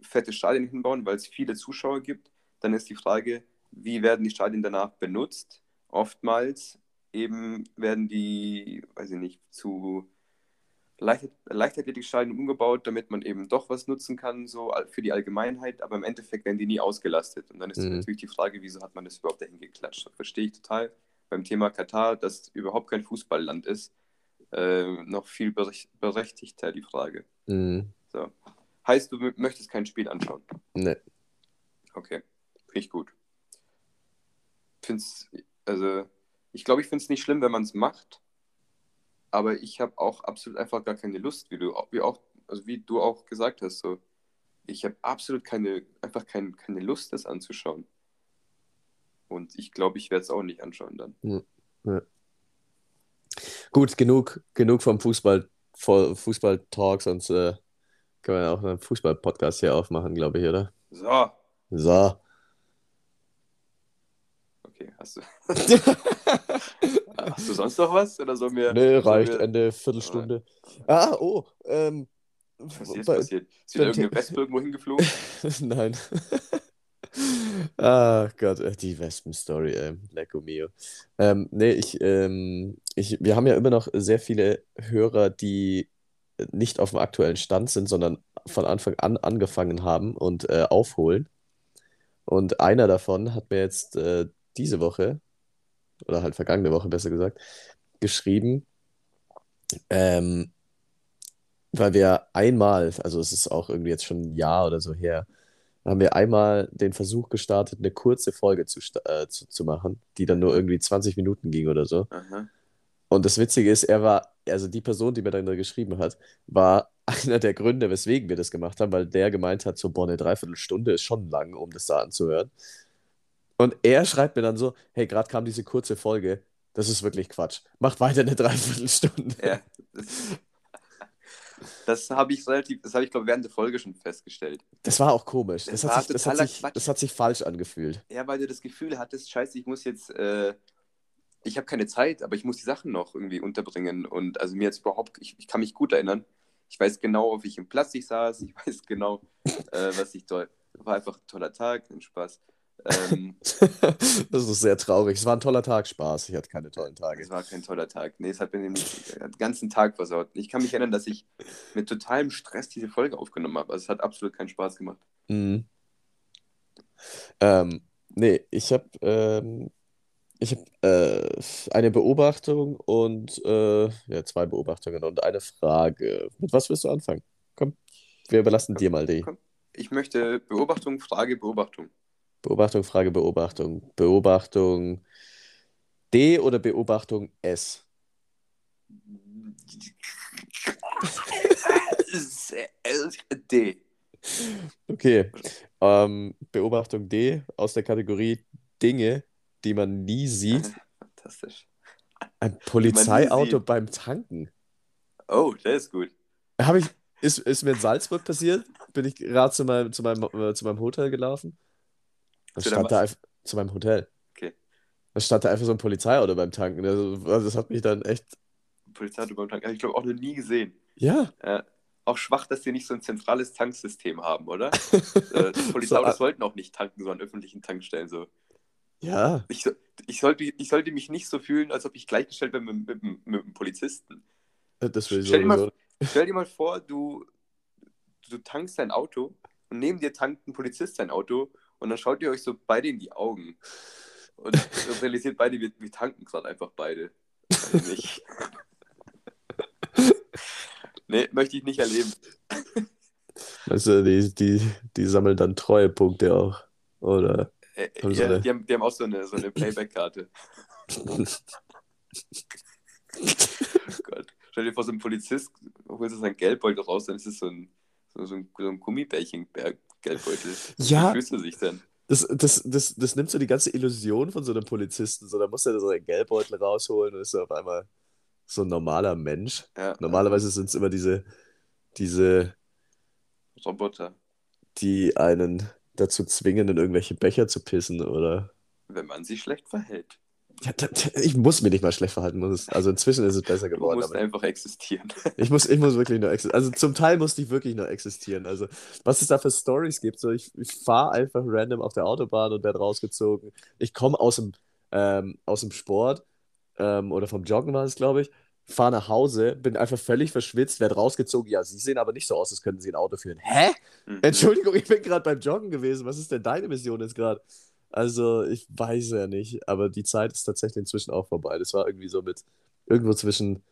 fette 0.00 0.32
Stadien 0.32 0.68
hinbauen, 0.68 1.04
weil 1.04 1.16
es 1.16 1.26
viele 1.26 1.54
Zuschauer 1.54 2.02
gibt. 2.02 2.30
Dann 2.60 2.74
ist 2.74 2.88
die 2.88 2.94
Frage, 2.94 3.42
wie 3.70 4.02
werden 4.02 4.24
die 4.24 4.30
Stadien 4.30 4.62
danach 4.62 4.90
benutzt? 4.90 5.62
Oftmals 5.88 6.78
eben 7.12 7.64
werden 7.76 8.08
die, 8.08 8.82
weiß 8.94 9.10
ich 9.12 9.18
nicht, 9.18 9.40
zu 9.50 10.08
Leichtathletikstadien 11.00 12.36
umgebaut, 12.36 12.86
damit 12.86 13.10
man 13.10 13.22
eben 13.22 13.48
doch 13.48 13.68
was 13.70 13.86
nutzen 13.86 14.16
kann, 14.16 14.46
so 14.48 14.72
für 14.90 15.00
die 15.02 15.12
Allgemeinheit, 15.12 15.80
aber 15.82 15.96
im 15.96 16.04
Endeffekt 16.04 16.44
werden 16.44 16.58
die 16.58 16.66
nie 16.66 16.80
ausgelastet. 16.80 17.50
Und 17.50 17.60
dann 17.60 17.70
ist 17.70 17.78
Mhm. 17.78 17.96
natürlich 17.96 18.18
die 18.20 18.26
Frage, 18.26 18.60
wieso 18.62 18.80
hat 18.82 18.94
man 18.94 19.04
das 19.04 19.18
überhaupt 19.18 19.40
dahin 19.40 19.58
geklatscht? 19.60 20.06
Das 20.06 20.14
verstehe 20.14 20.46
ich 20.46 20.52
total. 20.52 20.92
Beim 21.30 21.44
Thema 21.44 21.70
Katar, 21.70 22.16
das 22.16 22.48
überhaupt 22.48 22.90
kein 22.90 23.04
Fußballland 23.04 23.66
ist, 23.66 23.94
äh, 24.52 24.84
noch 25.04 25.26
viel 25.26 25.52
berech 25.52 25.88
berechtigter 26.00 26.72
die 26.72 26.82
Frage. 26.82 27.24
mh, 27.46 27.84
So. 28.08 28.32
Heißt, 28.86 29.12
du 29.12 29.18
möchtest 29.36 29.70
kein 29.70 29.84
Spiel 29.86 30.08
anschauen? 30.08 30.42
ne, 30.74 30.98
Okay, 31.94 32.22
finde 32.66 32.78
ich 32.78 32.88
gut. 32.90 33.12
Find's, 34.82 35.28
also, 35.66 36.08
ich 36.52 36.64
glaube, 36.64 36.80
ich 36.80 36.86
finde 36.88 37.02
es 37.02 37.08
nicht 37.10 37.22
schlimm, 37.22 37.42
wenn 37.42 37.52
man 37.52 37.62
es 37.64 37.74
macht, 37.74 38.22
aber 39.30 39.60
ich 39.62 39.80
habe 39.80 39.92
auch 39.96 40.24
absolut 40.24 40.58
einfach 40.58 40.84
gar 40.84 40.94
keine 40.94 41.18
Lust, 41.18 41.50
wie 41.50 41.58
du, 41.58 41.74
wie 41.90 42.00
auch, 42.00 42.20
also 42.46 42.66
wie 42.66 42.78
du 42.78 43.00
auch 43.00 43.26
gesagt 43.26 43.62
hast, 43.62 43.80
so. 43.80 43.98
Ich 44.66 44.84
habe 44.84 44.96
absolut 45.00 45.44
keine, 45.44 45.86
einfach 46.02 46.26
kein, 46.26 46.54
keine 46.54 46.80
Lust, 46.80 47.12
das 47.14 47.24
anzuschauen. 47.24 47.86
Und 49.28 49.54
ich 49.58 49.72
glaube, 49.72 49.96
ich 49.98 50.10
werde 50.10 50.22
es 50.22 50.30
auch 50.30 50.42
nicht 50.42 50.62
anschauen 50.62 50.98
dann. 50.98 51.14
Gut, 53.72 53.96
genug, 53.96 54.42
genug 54.54 54.82
vom 54.82 55.00
Fußball, 55.00 55.48
Fußball-Talk, 55.74 57.02
sonst 57.02 57.30
äh, 57.30 57.54
können 58.22 58.38
wir 58.38 58.42
ja 58.42 58.52
auch 58.52 58.62
einen 58.62 58.78
Fußball-Podcast 58.78 59.60
hier 59.60 59.74
aufmachen, 59.74 60.14
glaube 60.14 60.38
ich, 60.38 60.46
oder? 60.46 60.72
So, 60.90 61.30
So. 61.70 62.20
okay, 64.64 64.92
hast 64.98 65.16
du, 65.16 65.20
hast 67.30 67.48
du 67.48 67.52
sonst 67.54 67.78
noch 67.78 67.92
was? 67.92 68.18
Oder 68.20 68.36
sollen 68.36 68.56
wir. 68.56 68.72
Nee, 68.72 68.96
reicht, 68.96 69.32
wir- 69.32 69.40
Ende, 69.40 69.72
Viertelstunde. 69.72 70.42
Ah, 70.86 71.16
oh, 71.20 71.44
ähm, 71.64 72.06
Was 72.58 72.80
ist 72.80 72.96
jetzt 72.96 73.06
bei- 73.06 73.16
passiert? 73.16 73.46
Ist 73.66 73.74
wieder 73.74 73.86
irgendeine 73.86 74.14
Wespe 74.16 74.40
irgendwo 74.40 74.60
hingeflogen? 74.60 75.06
Nein. 75.60 75.96
Ah 77.76 78.28
Gott, 78.36 78.60
äh, 78.60 78.72
die 78.72 78.98
Wespen-Story, 78.98 79.72
ey. 79.72 79.96
Lecco 80.12 80.40
mio. 80.40 80.68
Ähm, 81.18 81.48
nee, 81.50 81.70
ich, 81.72 82.00
ähm, 82.00 82.76
ich, 82.94 83.16
wir 83.20 83.34
haben 83.34 83.46
ja 83.46 83.54
immer 83.56 83.70
noch 83.70 83.88
sehr 83.92 84.18
viele 84.18 84.62
Hörer, 84.78 85.30
die 85.30 85.88
nicht 86.52 86.80
auf 86.80 86.90
dem 86.90 86.98
aktuellen 86.98 87.36
Stand 87.36 87.70
sind, 87.70 87.88
sondern 87.88 88.18
von 88.46 88.64
Anfang 88.66 88.94
an 88.98 89.16
angefangen 89.16 89.82
haben 89.82 90.16
und 90.16 90.48
äh, 90.50 90.66
aufholen. 90.68 91.28
Und 92.24 92.60
einer 92.60 92.86
davon 92.86 93.34
hat 93.34 93.50
mir 93.50 93.60
jetzt 93.60 93.96
äh, 93.96 94.26
diese 94.56 94.78
Woche, 94.80 95.20
oder 96.06 96.22
halt 96.22 96.34
vergangene 96.34 96.70
Woche 96.70 96.88
besser 96.88 97.10
gesagt, 97.10 97.38
geschrieben, 98.00 98.66
ähm, 99.90 100.52
weil 101.72 101.94
wir 101.94 102.26
einmal, 102.32 102.92
also 103.02 103.20
es 103.20 103.32
ist 103.32 103.48
auch 103.48 103.68
irgendwie 103.68 103.90
jetzt 103.90 104.04
schon 104.04 104.22
ein 104.22 104.36
Jahr 104.36 104.66
oder 104.66 104.80
so 104.80 104.94
her, 104.94 105.26
haben 105.84 106.00
wir 106.00 106.14
einmal 106.14 106.68
den 106.72 106.92
Versuch 106.92 107.28
gestartet, 107.28 107.78
eine 107.78 107.90
kurze 107.90 108.32
Folge 108.32 108.66
zu, 108.66 108.80
äh, 109.04 109.26
zu, 109.28 109.48
zu 109.48 109.64
machen, 109.64 110.00
die 110.18 110.26
dann 110.26 110.38
nur 110.38 110.54
irgendwie 110.54 110.78
20 110.78 111.16
Minuten 111.16 111.50
ging 111.50 111.68
oder 111.68 111.86
so. 111.86 112.06
Aha. 112.10 112.48
Und 113.08 113.24
das 113.24 113.38
Witzige 113.38 113.70
ist, 113.70 113.84
er 113.84 114.02
war, 114.02 114.34
also 114.48 114.68
die 114.68 114.82
Person, 114.82 115.14
die 115.14 115.22
mir 115.22 115.30
dann 115.30 115.46
da 115.46 115.54
geschrieben 115.54 115.98
hat, 115.98 116.18
war 116.46 116.90
einer 117.06 117.38
der 117.38 117.54
Gründe, 117.54 117.88
weswegen 117.90 118.28
wir 118.28 118.36
das 118.36 118.50
gemacht 118.50 118.80
haben, 118.80 118.92
weil 118.92 119.06
der 119.06 119.30
gemeint 119.30 119.64
hat, 119.66 119.78
so, 119.78 119.88
boah, 119.88 120.06
eine 120.06 120.16
Dreiviertelstunde 120.16 120.92
ist 120.92 121.02
schon 121.02 121.30
lang, 121.30 121.54
um 121.54 121.70
das 121.70 121.86
da 121.86 122.00
anzuhören. 122.00 122.50
Und 123.58 123.76
er 123.82 124.04
schreibt 124.04 124.36
mir 124.36 124.42
dann 124.42 124.56
so, 124.56 124.74
hey, 124.92 125.06
gerade 125.06 125.28
kam 125.28 125.44
diese 125.44 125.64
kurze 125.64 125.96
Folge, 125.96 126.42
das 126.74 126.88
ist 126.88 127.02
wirklich 127.02 127.28
Quatsch. 127.28 127.60
Macht 127.80 127.98
weiter 127.98 128.20
eine 128.20 128.36
Dreiviertelstunde. 128.36 129.34
Ja, 129.44 129.60
das, 131.86 132.08
habe 132.10 132.32
ich 132.32 132.46
relativ, 132.46 132.80
das 132.82 132.94
habe 132.94 133.04
ich 133.04 133.10
glaube 133.10 133.26
während 133.26 133.44
der 133.44 133.50
Folge 133.50 133.80
schon 133.80 133.94
festgestellt. 133.94 134.62
Das 134.84 135.00
war 135.00 135.12
auch 135.12 135.24
komisch. 135.24 135.64
Das 135.64 135.80
Das, 135.80 135.96
hat 135.96 136.04
sich, 136.04 136.12
das, 136.12 136.26
hat 136.26 136.36
sich, 136.38 136.62
das 136.62 136.88
hat 136.88 136.98
sich 136.98 137.12
falsch 137.12 137.42
angefühlt. 137.42 138.04
Ja, 138.10 138.26
weil 138.28 138.38
du 138.38 138.46
das 138.46 138.60
Gefühl 138.60 138.96
hattest, 138.96 139.28
scheiße, 139.28 139.58
ich 139.58 139.66
muss 139.66 139.82
jetzt, 139.82 140.10
äh, 140.10 140.54
ich 141.42 141.56
habe 141.56 141.66
keine 141.66 141.88
Zeit, 141.88 142.22
aber 142.22 142.36
ich 142.36 142.44
muss 142.44 142.58
die 142.58 142.64
Sachen 142.64 142.92
noch 142.92 143.14
irgendwie 143.14 143.40
unterbringen. 143.40 144.06
Und 144.06 144.40
also 144.40 144.54
mir 144.54 144.64
jetzt 144.64 144.78
überhaupt, 144.78 145.18
ich, 145.20 145.34
ich 145.38 145.48
kann 145.48 145.60
mich 145.60 145.74
gut 145.74 145.92
erinnern. 145.92 146.24
Ich 146.70 146.78
weiß 146.78 147.00
genau, 147.00 147.32
auf 147.32 147.42
welchem 147.42 147.68
Platz 147.68 147.92
ich 147.94 148.06
saß. 148.06 148.42
Ich 148.42 148.54
weiß 148.54 148.82
genau, 148.82 149.22
äh, 149.72 149.90
was 149.96 150.14
ich 150.14 150.26
dort. 150.26 150.50
War 150.74 150.94
einfach 150.94 151.16
ein 151.16 151.26
toller 151.26 151.52
Tag, 151.52 151.90
ein 151.90 152.00
Spaß. 152.00 152.40
Ähm, 152.84 153.36
Das 154.30 154.48
ist 154.48 154.60
sehr 154.60 154.76
traurig. 154.76 155.18
Es 155.18 155.24
war 155.24 155.36
ein 155.36 155.40
toller 155.40 155.62
Tag, 155.62 155.86
Spaß. 155.86 156.28
Ich 156.28 156.34
hatte 156.34 156.48
keine 156.48 156.70
tollen 156.70 156.94
es 156.94 157.00
Tage. 157.00 157.30
war 157.30 157.42
kein 157.42 157.62
toller 157.62 157.88
Tag. 157.88 158.14
Nee, 158.18 158.30
es 158.30 158.40
hat 158.40 158.52
mir 158.52 158.60
den 158.60 158.74
ganzen 159.38 159.70
Tag 159.70 159.96
versaut. 159.96 160.28
Ich 160.34 160.48
kann 160.48 160.62
mich 160.62 160.72
erinnern, 160.72 160.90
dass 160.90 161.06
ich 161.06 161.26
mit 161.74 161.88
totalem 161.88 162.30
Stress 162.30 162.68
diese 162.68 162.88
Folge 162.88 163.18
aufgenommen 163.18 163.58
habe. 163.58 163.72
Also 163.72 163.84
es 163.84 163.88
hat 163.88 164.00
absolut 164.00 164.34
keinen 164.36 164.48
Spaß 164.48 164.76
gemacht. 164.76 164.98
Mhm. 165.28 165.64
Ähm, 167.40 167.80
nee, 168.08 168.40
ich 168.50 168.72
habe 168.72 168.88
ähm, 169.02 169.70
ich 170.40 170.52
hab, 170.52 170.60
äh, 170.84 171.28
eine 171.72 171.90
Beobachtung 171.90 172.76
und 172.76 173.44
äh, 173.44 173.88
ja, 174.06 174.24
zwei 174.24 174.46
Beobachtungen 174.46 175.02
und 175.02 175.22
eine 175.22 175.40
Frage. 175.40 176.28
Mit 176.38 176.52
was 176.52 176.68
willst 176.70 176.84
du 176.84 176.90
anfangen? 176.90 177.22
Komm, 177.56 177.76
wir 178.28 178.40
überlassen 178.40 178.74
dir 178.76 178.90
mal 178.90 179.06
die 179.06 179.22
Komm. 179.22 179.38
Ich 179.72 179.90
möchte 179.90 180.40
Beobachtung, 180.40 180.98
Frage, 180.98 181.36
Beobachtung. 181.36 181.90
Beobachtung, 182.42 182.84
Frage, 182.84 183.10
Beobachtung. 183.10 183.90
Beobachtung 183.96 185.02
D 186.12 186.38
oder 186.38 186.58
Beobachtung 186.58 187.30
S? 187.42 187.84
D. 193.50 193.82
Okay. 194.88 195.30
Ähm, 195.80 196.34
Beobachtung 196.52 197.08
D 197.08 197.42
aus 197.56 197.74
der 197.74 197.82
Kategorie 197.82 198.44
Dinge, 198.82 199.24
die 199.64 199.74
man 199.74 200.04
nie 200.04 200.26
sieht. 200.26 200.72
Fantastisch. 200.98 201.68
Ein 202.40 202.58
Polizeiauto 202.58 203.60
beim 203.60 203.90
Tanken. 203.90 204.50
Oh, 205.28 205.54
der 205.64 205.74
ist 205.74 205.92
gut. 205.92 206.10
Habe 206.60 206.80
ich, 206.80 206.86
ist, 207.20 207.38
ist 207.38 207.62
mir 207.62 207.72
in 207.72 207.80
Salzburg 207.80 208.24
passiert, 208.24 208.64
bin 208.92 209.04
ich 209.04 209.16
gerade 209.16 209.52
zu 209.52 209.64
meinem, 209.64 209.92
zu 209.92 210.02
meinem, 210.02 210.24
äh, 210.24 210.54
zu 210.54 210.64
meinem 210.64 210.80
Hotel 210.80 211.10
gelaufen. 211.10 211.56
Da 212.58 212.62
Zu 212.62 212.68
stand 212.70 212.90
da 212.90 213.00
einfach, 213.00 213.16
zu 213.44 213.56
meinem 213.56 213.72
Hotel. 213.72 214.08
Okay. 214.36 214.54
Da 215.14 215.20
stand 215.20 215.44
da 215.44 215.50
einfach 215.50 215.66
so 215.66 215.72
ein 215.72 215.78
Polizeiauto 215.78 216.34
beim 216.34 216.50
Tanken. 216.50 216.84
Also, 216.84 217.12
also 217.24 217.44
das 217.44 217.56
hat 217.56 217.70
mich 217.70 217.82
dann 217.82 218.02
echt. 218.02 218.24
Polizeiauto 218.94 219.34
beim 219.34 219.48
Tank. 219.48 219.64
Habe 219.64 219.74
ich 219.74 219.80
glaube 219.80 219.96
auch 219.96 220.04
noch 220.04 220.14
nie 220.14 220.34
gesehen. 220.34 220.74
Ja. 220.96 221.32
Äh, 221.38 221.62
auch 222.04 222.18
schwach, 222.18 222.46
dass 222.46 222.62
die 222.62 222.72
nicht 222.72 222.86
so 222.86 222.94
ein 222.94 223.02
zentrales 223.02 223.52
Tanksystem 223.52 224.22
haben, 224.22 224.48
oder? 224.48 224.70
äh, 225.32 225.52
die 225.52 225.72
Polizeiautos 225.72 226.14
So, 226.14 226.18
sollten 226.18 226.42
auch 226.42 226.54
nicht 226.54 226.74
tanken, 226.74 227.02
so 227.04 227.10
an 227.10 227.20
öffentlichen 227.20 227.62
Tankstellen. 227.62 228.08
So. 228.08 228.26
Ja. 229.00 229.44
Ich, 229.48 229.64
ich, 230.06 230.20
sollte, 230.20 230.44
ich 230.44 230.68
sollte 230.68 230.90
mich 230.90 231.10
nicht 231.10 231.28
so 231.28 231.38
fühlen, 231.38 231.70
als 231.70 231.86
ob 231.86 231.94
ich 231.94 232.06
gleichgestellt 232.06 232.52
bin 232.52 232.64
mit, 232.64 232.86
mit, 232.86 233.02
mit, 233.02 233.26
mit 233.26 233.44
einem 233.44 233.54
Polizisten. 233.54 234.24
Das 234.80 235.10
will 235.10 235.20
ich 235.20 235.28
Stell 235.28 235.40
dir 235.40 235.46
mal-. 235.46 235.72
Stell 236.02 236.26
dir 236.26 236.34
mal 236.34 236.46
vor, 236.46 236.80
du, 236.80 237.24
du 238.30 238.38
tankst 238.38 238.78
dein 238.78 238.90
Auto 238.90 239.34
und 239.68 239.78
neben 239.78 239.98
dir 239.98 240.12
tankt 240.12 240.46
ein 240.46 240.52
Polizist 240.52 240.96
sein 240.96 241.10
Auto 241.10 241.50
und 241.78 241.90
dann 241.90 241.98
schaut 241.98 242.22
ihr 242.22 242.30
euch 242.30 242.42
so 242.42 242.56
beide 242.66 242.88
in 242.88 242.98
die 242.98 243.12
Augen 243.12 243.56
und 244.36 244.54
realisiert 245.02 245.36
beide, 245.36 245.60
wir, 245.60 245.70
wir 245.78 245.90
tanken 245.90 246.24
gerade 246.24 246.48
einfach 246.48 246.70
beide. 246.74 247.10
Also 247.50 247.78
nicht. 247.90 248.22
nee, 251.08 251.28
möchte 251.32 251.56
ich 251.56 251.64
nicht 251.64 251.78
erleben. 251.78 252.12
Weißt 253.66 253.86
du, 253.86 254.02
die, 254.02 254.34
die, 254.34 254.60
die 254.96 255.06
sammeln 255.06 255.36
dann 255.36 255.54
Treuepunkte 255.54 256.34
auch. 256.34 256.64
Oder? 257.00 257.52
Äh, 257.74 257.90
Haben 258.02 258.12
ja, 258.12 258.26
eine- 258.26 258.40
die, 258.40 258.48
haben, 258.48 258.66
die 258.66 258.74
haben 258.74 258.82
auch 258.82 258.90
so 258.90 259.04
eine, 259.04 259.24
so 259.26 259.36
eine 259.36 259.50
Playback-Karte. 259.50 260.28
Oh 260.96 261.24
Gott. 264.04 264.26
Stell 264.50 264.64
dir 264.64 264.72
vor, 264.72 264.82
so 264.84 264.90
ein 264.90 264.98
Polizist 264.98 265.50
holt 265.88 266.10
so 266.10 266.16
sein 266.18 266.36
Geldbeutel 266.36 266.82
raus, 266.82 267.06
dann 267.06 267.16
ist 267.16 267.26
es 267.26 267.38
so 267.38 267.46
ein, 267.46 267.70
so, 268.08 268.24
so 268.26 268.34
ein, 268.34 268.50
so 268.58 268.68
ein 268.68 268.80
Gummibärchen-Geldbeutel. 270.02 270.54
Ja. 270.78 271.08
Wie 271.08 271.12
fühlst 271.14 271.32
du 271.32 271.36
dich 271.38 271.56
denn? 271.58 271.80
Das, 272.06 272.26
das, 272.30 272.62
das, 272.64 272.94
das 272.94 273.16
nimmt 273.16 273.30
so 273.30 273.38
die 273.38 273.46
ganze 273.46 273.70
Illusion 273.70 274.32
von 274.32 274.42
so 274.42 274.52
einem 274.52 274.64
Polizisten. 274.64 275.28
So, 275.28 275.38
da 275.38 275.46
muss 275.46 275.66
er 275.66 275.78
so 275.78 275.88
einen 275.88 276.04
Geldbeutel 276.04 276.56
rausholen 276.56 277.14
und 277.14 277.20
ist 277.20 277.32
so 277.32 277.42
auf 277.42 277.50
einmal 277.50 277.86
so 278.46 278.62
ein 278.62 278.68
normaler 278.68 279.14
Mensch. 279.14 279.64
Ja, 279.76 279.94
Normalerweise 280.00 280.50
sind 280.50 280.70
es 280.70 280.74
immer 280.74 280.88
diese, 280.88 281.24
diese, 281.98 282.54
Roboter. 283.64 284.14
die 284.78 285.16
einen 285.16 285.68
dazu 285.94 286.24
zwingen, 286.24 286.68
in 286.68 286.76
irgendwelche 286.78 287.14
Becher 287.14 287.46
zu 287.46 287.60
pissen, 287.60 288.00
oder? 288.00 288.50
Wenn 288.88 289.06
man 289.06 289.24
sich 289.24 289.42
schlecht 289.42 289.68
verhält. 289.68 290.18
Ich 291.14 291.36
muss 291.36 291.62
mich 291.62 291.72
nicht 291.72 291.82
mal 291.82 291.92
schlecht 291.92 292.14
verhalten. 292.14 292.38
Muss 292.38 292.62
es, 292.62 292.68
also 292.68 292.90
inzwischen 292.90 293.24
ist 293.24 293.36
es 293.36 293.42
besser 293.42 293.68
Du 293.68 293.76
geworden. 293.76 293.96
musst 293.96 294.10
Aber 294.10 294.18
einfach 294.20 294.42
existieren. 294.42 295.08
ich 295.36 295.50
muss, 295.50 295.66
ich 295.66 295.78
muss 295.78 295.96
wirklich 295.96 296.20
nur 296.20 296.30
existieren. 296.32 296.54
Also 296.54 296.70
zum 296.72 296.94
Teil 296.94 297.18
musste 297.18 297.42
ich 297.42 297.50
wirklich 297.50 297.74
nur 297.76 297.88
existieren. 297.88 298.46
Also 298.46 298.66
was 299.04 299.22
es 299.22 299.28
da 299.28 299.38
für 299.38 299.50
Stories 299.50 300.00
gibt. 300.00 300.18
So, 300.18 300.30
ich 300.30 300.50
ich 300.58 300.72
fahre 300.72 301.12
einfach 301.12 301.42
random 301.44 301.80
auf 301.80 301.92
der 301.92 302.04
Autobahn 302.06 302.52
und 302.52 302.64
werde 302.64 302.78
rausgezogen. 302.78 303.52
Ich 303.78 303.94
komme 303.94 304.18
aus 304.18 304.36
dem, 304.36 304.52
ähm, 304.90 305.38
aus 305.46 305.60
dem 305.60 305.70
Sport 305.70 306.24
ähm, 306.78 307.12
oder 307.12 307.28
vom 307.28 307.44
Joggen 307.44 307.72
war 307.74 307.84
es, 307.84 307.94
glaube 307.94 308.22
ich. 308.22 308.30
Fahre 308.70 308.90
nach 308.92 309.08
Hause, 309.08 309.56
bin 309.56 309.76
einfach 309.78 309.98
völlig 309.98 310.30
verschwitzt, 310.30 310.78
werde 310.80 310.96
rausgezogen. 310.96 311.50
Ja, 311.50 311.64
Sie 311.64 311.78
sehen 311.78 311.96
aber 311.98 312.12
nicht 312.12 312.26
so 312.26 312.36
aus, 312.36 312.50
als 312.52 312.60
könnten 312.60 312.82
Sie 312.82 312.90
ein 312.90 312.96
Auto 312.96 313.16
führen. 313.16 313.38
Hä? 313.38 313.70
Mhm. 314.06 314.18
Entschuldigung, 314.22 314.74
ich 314.74 314.86
bin 314.86 315.02
gerade 315.02 315.22
beim 315.22 315.40
Joggen 315.40 315.70
gewesen. 315.70 316.04
Was 316.04 316.18
ist 316.18 316.30
denn 316.32 316.42
deine 316.42 316.68
Mission 316.68 317.00
jetzt 317.00 317.14
gerade? 317.14 317.40
Also, 317.90 318.44
ich 318.44 318.66
weiß 318.70 319.10
ja 319.10 319.26
nicht, 319.26 319.68
aber 319.68 319.88
die 319.88 320.04
Zeit 320.04 320.32
ist 320.32 320.44
tatsächlich 320.44 320.78
inzwischen 320.78 321.10
auch 321.10 321.28
vorbei. 321.28 321.58
Das 321.58 321.72
war 321.74 321.86
irgendwie 321.86 322.08
so 322.08 322.22
mit 322.22 322.44
irgendwo 322.86 323.14
zwischen 323.14 323.62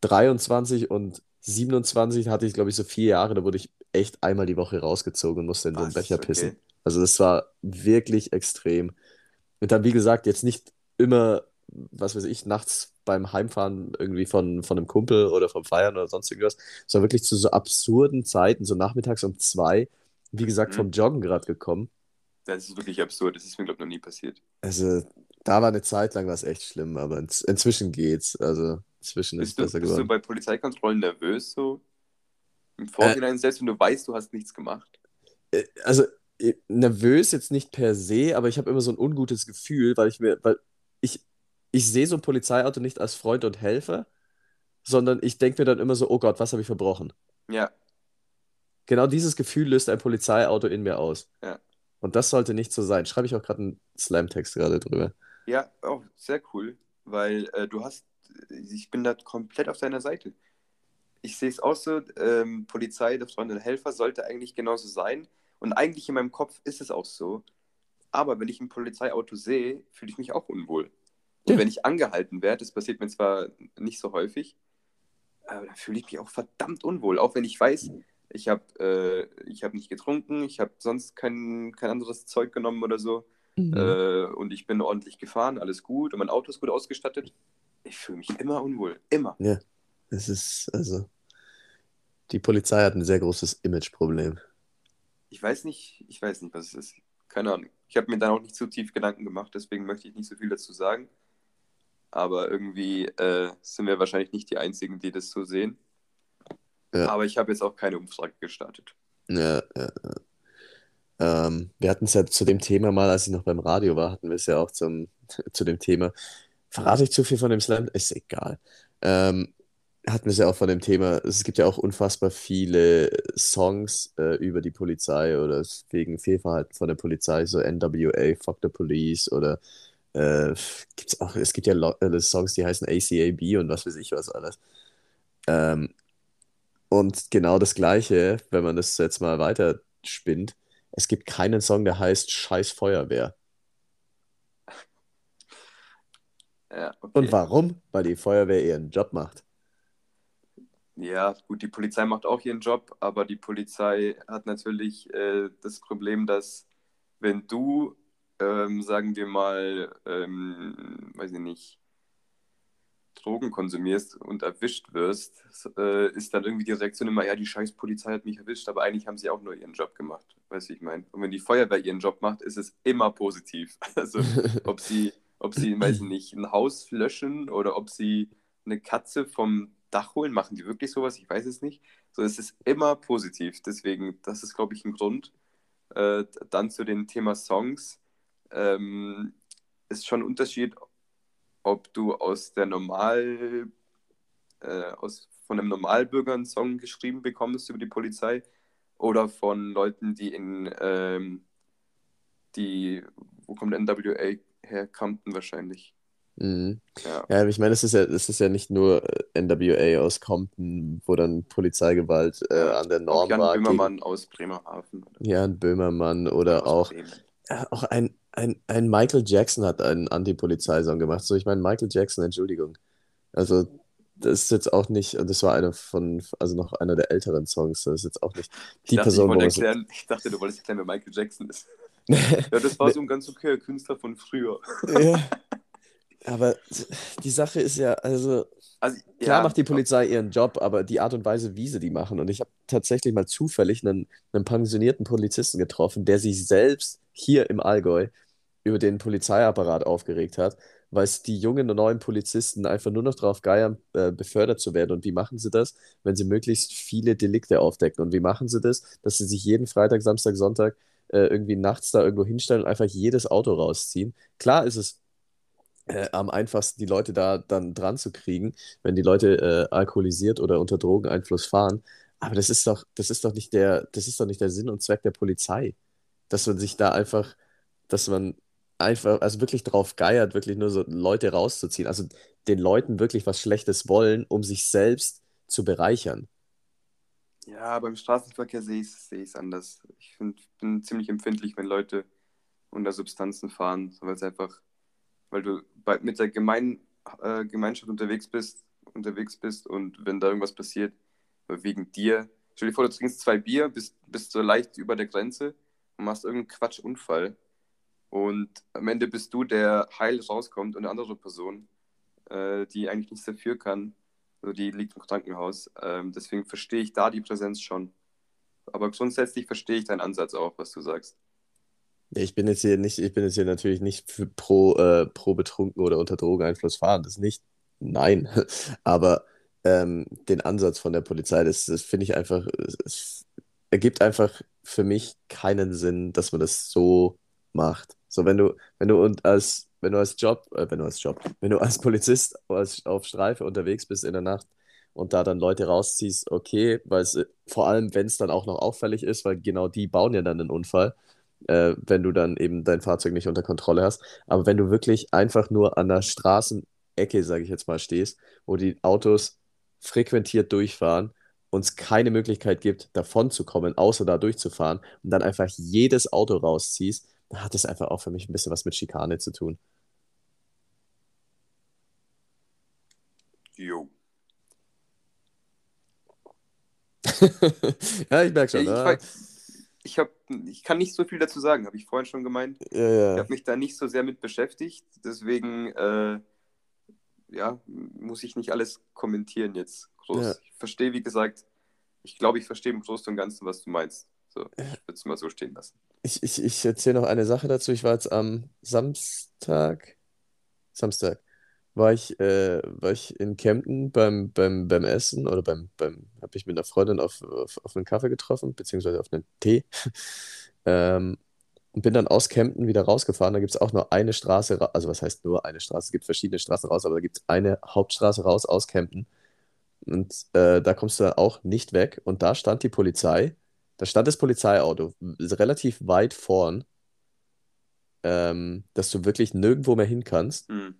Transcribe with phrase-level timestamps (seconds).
[0.00, 3.34] 23 und 27 hatte ich, glaube ich, so vier Jahre.
[3.34, 5.94] Da wurde ich echt einmal die Woche rausgezogen und musste in so einen Was?
[5.94, 6.26] Becher Okay.
[6.26, 6.56] pissen.
[6.84, 8.92] Also, das war wirklich extrem.
[9.60, 14.62] Und dann, wie gesagt, jetzt nicht immer, was weiß ich, nachts beim Heimfahren irgendwie von,
[14.62, 18.64] von einem Kumpel oder vom Feiern oder sonst irgendwas, sondern wirklich zu so absurden Zeiten,
[18.64, 19.88] so nachmittags um zwei,
[20.32, 20.76] wie gesagt, Mhm.
[20.76, 21.90] vom Joggen gerade gekommen.
[22.44, 23.36] Das ist wirklich absurd.
[23.36, 24.42] Das ist mir, glaube ich, noch nie passiert.
[24.60, 25.02] Also,
[25.44, 28.36] da war eine Zeit lang was echt schlimm, aber in, inzwischen geht's.
[28.36, 30.08] Also, inzwischen ist es Bist du, besser bist du geworden.
[30.08, 31.84] bei Polizeikontrollen nervös so?
[32.78, 32.82] Äh.
[32.82, 34.88] Im Vorhinein, selbst wenn du weißt, du hast nichts gemacht?
[35.52, 36.04] Äh, Also,
[36.38, 40.08] äh, nervös jetzt nicht per se, aber ich habe immer so ein ungutes Gefühl, weil
[40.08, 40.58] ich mir, weil
[41.00, 41.24] ich,
[41.70, 44.06] ich sehe so ein Polizeiauto nicht als Freund und Helfer,
[44.82, 47.12] sondern ich denke mir dann immer so, oh Gott, was habe ich verbrochen?
[47.48, 47.70] Ja,
[48.86, 51.30] Genau dieses Gefühl löst ein Polizeiauto in mir aus.
[51.42, 51.60] Ja.
[52.02, 53.06] Und das sollte nicht so sein.
[53.06, 55.14] Schreibe ich auch gerade einen Slam-Text gerade drüber.
[55.46, 58.06] ja, auch sehr cool, weil äh, du hast,
[58.50, 60.34] ich bin da komplett auf deiner Seite.
[61.22, 65.28] Ich sehe es auch so, ähm, Polizei, der Freund und Helfer sollte eigentlich genauso sein.
[65.60, 67.44] Und eigentlich in meinem Kopf ist es auch so.
[68.12, 70.90] Aber wenn ich ein Polizeiauto sehe, fühle ich mich auch unwohl.
[71.44, 71.58] Und Ja.
[71.58, 74.56] wenn ich angehalten werde, das passiert mir zwar nicht so häufig,
[75.46, 77.18] aber dann fühle ich mich auch verdammt unwohl.
[77.20, 77.90] Auch wenn ich weiß,
[78.34, 82.82] Ich habe äh, ich hab nicht getrunken, ich habe sonst kein, kein anderes Zeug genommen
[82.82, 83.26] oder so.
[83.56, 83.74] Mhm.
[83.76, 87.34] Äh, und ich bin ordentlich gefahren, alles gut und mein Auto ist gut ausgestattet.
[87.84, 89.36] Ich fühle mich immer unwohl, immer.
[89.38, 89.58] Ja,
[90.08, 91.08] es ist, also,
[92.30, 94.38] die Polizei hat ein sehr großes Imageproblem.
[95.28, 96.94] Ich weiß nicht, ich weiß nicht, was es ist.
[97.28, 97.70] Keine Ahnung.
[97.88, 100.36] Ich habe mir da auch nicht zu tief Gedanken gemacht, deswegen möchte ich nicht so
[100.36, 101.08] viel dazu sagen.
[102.10, 105.78] Aber irgendwie äh, sind wir wahrscheinlich nicht die Einzigen, die das so sehen.
[106.94, 107.08] Ja.
[107.08, 108.94] Aber ich habe jetzt auch keine Umfrage gestartet.
[109.28, 111.46] Ja, ja, ja.
[111.46, 114.10] Ähm, wir hatten es ja zu dem Thema mal, als ich noch beim Radio war,
[114.12, 115.08] hatten wir es ja auch zum,
[115.52, 116.12] zu dem Thema.
[116.70, 117.88] Verrate ich zu viel von dem Slam?
[117.92, 118.58] Ist egal.
[119.02, 119.54] Ähm,
[120.08, 121.18] hatten wir es ja auch von dem Thema.
[121.24, 126.88] Es gibt ja auch unfassbar viele Songs äh, über die Polizei oder wegen Fehlverhalten von
[126.88, 129.60] der Polizei, so NWA, Fuck the Police oder
[130.14, 130.54] äh,
[130.96, 134.28] gibt's auch, es gibt ja äh, Songs, die heißen ACAB und was weiß ich was
[134.28, 134.58] alles.
[135.46, 135.94] Ähm,
[136.92, 140.56] und genau das Gleiche, wenn man das jetzt mal weiter spinnt,
[140.90, 143.34] es gibt keinen Song, der heißt Scheiß Feuerwehr.
[146.70, 147.18] Ja, okay.
[147.18, 147.80] Und warum?
[147.92, 149.42] Weil die Feuerwehr ihren Job macht.
[150.96, 155.80] Ja, gut, die Polizei macht auch ihren Job, aber die Polizei hat natürlich äh, das
[155.80, 156.66] Problem, dass
[157.20, 157.96] wenn du,
[158.38, 161.81] ähm, sagen wir mal, ähm, weiß ich nicht,
[163.14, 165.44] Drogen konsumierst und erwischt wirst,
[165.76, 168.82] äh, ist dann irgendwie die Reaktion immer, ja, die scheiß Polizei hat mich erwischt, aber
[168.82, 170.26] eigentlich haben sie auch nur ihren Job gemacht.
[170.48, 171.04] Weißt du, ich meine?
[171.12, 173.76] Und wenn die Feuerwehr ihren Job macht, ist es immer positiv.
[173.94, 174.20] Also,
[174.64, 178.30] ob sie, ob sie, weiß ich nicht, ein Haus löschen oder ob sie
[178.64, 181.18] eine Katze vom Dach holen, machen die wirklich sowas?
[181.18, 181.82] Ich weiß es nicht.
[182.12, 183.60] So, es ist immer positiv.
[183.62, 185.32] Deswegen, das ist, glaube ich, ein Grund.
[185.94, 188.00] Äh, dann zu dem Thema Songs.
[188.50, 189.34] Ähm,
[189.88, 190.74] ist schon ein Unterschied,
[191.62, 193.68] ob du aus der Normal,
[194.60, 198.42] äh, aus, von einem Normalbürger einen Song geschrieben bekommst über die Polizei
[198.98, 201.44] oder von Leuten, die in, ähm,
[202.56, 203.02] die,
[203.46, 204.86] wo kommt NWA her?
[204.86, 205.94] Compton wahrscheinlich.
[206.36, 206.80] Mhm.
[207.04, 207.24] Ja.
[207.28, 209.02] Ja, ich meine, es ist ja, es ist ja nicht nur
[209.34, 213.64] äh, NWA aus Compton, wo dann Polizeigewalt äh, an der Auch Norm Jan war, gegen
[213.64, 215.02] Böhmermann aus Bremerhaven.
[215.04, 217.12] Oder Jan Böhmermann oder aus auch, Bremen.
[217.48, 221.24] äh, auch ein, ein, ein Michael Jackson hat einen Anti-Polizei-Song gemacht.
[221.24, 222.76] So, ich meine, Michael Jackson, Entschuldigung.
[223.32, 223.66] Also,
[224.16, 227.46] das ist jetzt auch nicht, und das war einer von, also noch einer der älteren
[227.46, 228.52] Songs, das ist jetzt auch nicht
[228.84, 229.58] Ich die dachte, ich Person, wollte wo es.
[229.58, 231.68] erklären, ich dachte, du wolltest erklären, wer Michael Jackson ist.
[232.52, 234.60] Ja, das war so ein ganz okayer Künstler von früher.
[234.86, 235.20] Ja,
[236.24, 236.56] aber
[237.22, 238.46] die Sache ist ja, also.
[238.80, 241.78] Also, Klar ja, macht die Polizei ihren Job, aber die Art und Weise, wie sie
[241.78, 242.18] die machen.
[242.18, 247.48] Und ich habe tatsächlich mal zufällig einen, einen pensionierten Polizisten getroffen, der sich selbst hier
[247.48, 248.08] im Allgäu
[248.64, 250.56] über den Polizeiapparat aufgeregt hat,
[250.90, 254.74] weil es die jungen und neuen Polizisten einfach nur noch darauf geiern, äh, befördert zu
[254.74, 254.92] werden.
[254.92, 255.74] Und wie machen sie das?
[256.02, 258.02] Wenn sie möglichst viele Delikte aufdecken.
[258.04, 258.82] Und wie machen sie das?
[259.02, 260.76] Dass sie sich jeden Freitag, Samstag, Sonntag
[261.08, 264.14] äh, irgendwie nachts da irgendwo hinstellen und einfach jedes Auto rausziehen.
[264.38, 265.01] Klar ist es
[265.86, 270.40] äh, am einfachsten, die Leute da dann dran zu kriegen, wenn die Leute äh, alkoholisiert
[270.40, 271.82] oder unter Drogeneinfluss fahren.
[272.20, 274.70] Aber das ist doch, das ist doch nicht der, das ist doch nicht der Sinn
[274.70, 275.74] und Zweck der Polizei,
[276.28, 277.36] dass man sich da einfach,
[277.88, 278.36] dass man
[278.78, 282.04] einfach, also wirklich drauf geiert, wirklich nur so Leute rauszuziehen, also
[282.48, 286.28] den Leuten wirklich was Schlechtes wollen, um sich selbst zu bereichern.
[287.46, 289.80] Ja, beim Straßenverkehr sehe ich es ich's anders.
[289.98, 292.04] Ich find, bin ziemlich empfindlich, wenn Leute
[292.70, 294.62] unter Substanzen fahren, weil es einfach,
[295.32, 296.80] weil du bei, mit der Gemein,
[297.20, 298.64] äh, Gemeinschaft unterwegs bist,
[298.94, 300.94] unterwegs bist und wenn da irgendwas passiert,
[301.48, 305.06] wegen dir, stell dir vor, du trinkst zwei Bier, bist, bist so leicht über der
[305.06, 305.54] Grenze
[305.96, 307.36] und machst irgendeinen Quatschunfall
[308.10, 311.66] und am Ende bist du, der heil rauskommt und eine andere Person,
[312.30, 313.94] äh, die eigentlich nichts dafür kann,
[314.42, 315.70] also die liegt im Krankenhaus.
[315.80, 317.92] Ähm, deswegen verstehe ich da die Präsenz schon.
[318.66, 321.16] Aber grundsätzlich verstehe ich deinen Ansatz auch, was du sagst.
[322.14, 325.34] Ich bin jetzt hier nicht, ich bin jetzt hier natürlich nicht für pro, äh, pro
[325.34, 327.42] betrunken oder unter Drogeneinfluss fahren, das nicht.
[327.80, 328.28] Nein.
[328.84, 329.24] Aber
[329.64, 333.26] ähm, den Ansatz von der Polizei, das, das finde ich einfach, es, es
[333.70, 337.18] ergibt einfach für mich keinen Sinn, dass man das so
[337.52, 337.96] macht.
[338.08, 341.02] So, wenn du, wenn du und als, wenn du als Job, äh, wenn du als
[341.02, 344.46] Job, wenn du als Polizist als, auf Streife unterwegs bist in der Nacht
[344.92, 348.46] und da dann Leute rausziehst, okay, weil es, äh, vor allem, wenn es dann auch
[348.46, 350.94] noch auffällig ist, weil genau die bauen ja dann einen Unfall,
[351.48, 354.02] äh, wenn du dann eben dein Fahrzeug nicht unter Kontrolle hast.
[354.26, 358.56] Aber wenn du wirklich einfach nur an der Straßenecke, sage ich jetzt mal, stehst, wo
[358.56, 359.38] die Autos
[359.80, 361.12] frequentiert durchfahren
[361.50, 366.12] und es keine Möglichkeit gibt, davon zu kommen, außer da durchzufahren und dann einfach jedes
[366.12, 369.32] Auto rausziehst, dann hat es einfach auch für mich ein bisschen was mit Schikane zu
[369.32, 369.58] tun.
[373.56, 373.88] Jo.
[378.10, 378.60] ja, ich merke schon.
[378.62, 379.31] Ich, Ja, weiß-
[379.84, 380.10] ich, hab,
[380.46, 382.58] ich kann nicht so viel dazu sagen, habe ich vorhin schon gemeint.
[382.70, 383.18] ja, Ich ja.
[383.18, 386.20] habe mich da nicht so sehr mit beschäftigt, deswegen äh,
[387.28, 390.24] ja, muss ich nicht alles kommentieren jetzt groß.
[390.24, 390.34] Ja.
[390.42, 391.44] Ich verstehe, wie gesagt,
[392.02, 394.08] ich glaube, ich verstehe im Großen und Ganzen, was du meinst.
[394.28, 395.78] So, ich würde es mal so stehen lassen.
[396.02, 397.70] Ich, ich, ich erzähle noch eine Sache dazu.
[397.70, 399.96] Ich war jetzt am Samstag,
[400.72, 401.20] Samstag,
[401.74, 406.36] war ich, äh, war ich in Kempten beim, beim, beim Essen oder beim, beim, habe
[406.36, 409.64] ich mit einer Freundin auf, auf, auf einen Kaffee getroffen, beziehungsweise auf einen Tee.
[410.64, 411.18] Ähm,
[411.72, 413.34] und bin dann aus Kempten wieder rausgefahren.
[413.34, 415.86] Da gibt es auch nur eine Straße, ra- also was heißt nur eine Straße?
[415.86, 419.06] Es gibt verschiedene Straßen raus, aber da gibt es eine Hauptstraße raus aus Kempten.
[419.86, 422.00] Und äh, da kommst du dann auch nicht weg.
[422.04, 423.36] Und da stand die Polizei.
[423.78, 426.64] Da stand das Polizeiauto relativ weit vorn,
[428.02, 430.74] ähm, dass du wirklich nirgendwo mehr hin kannst, Hm.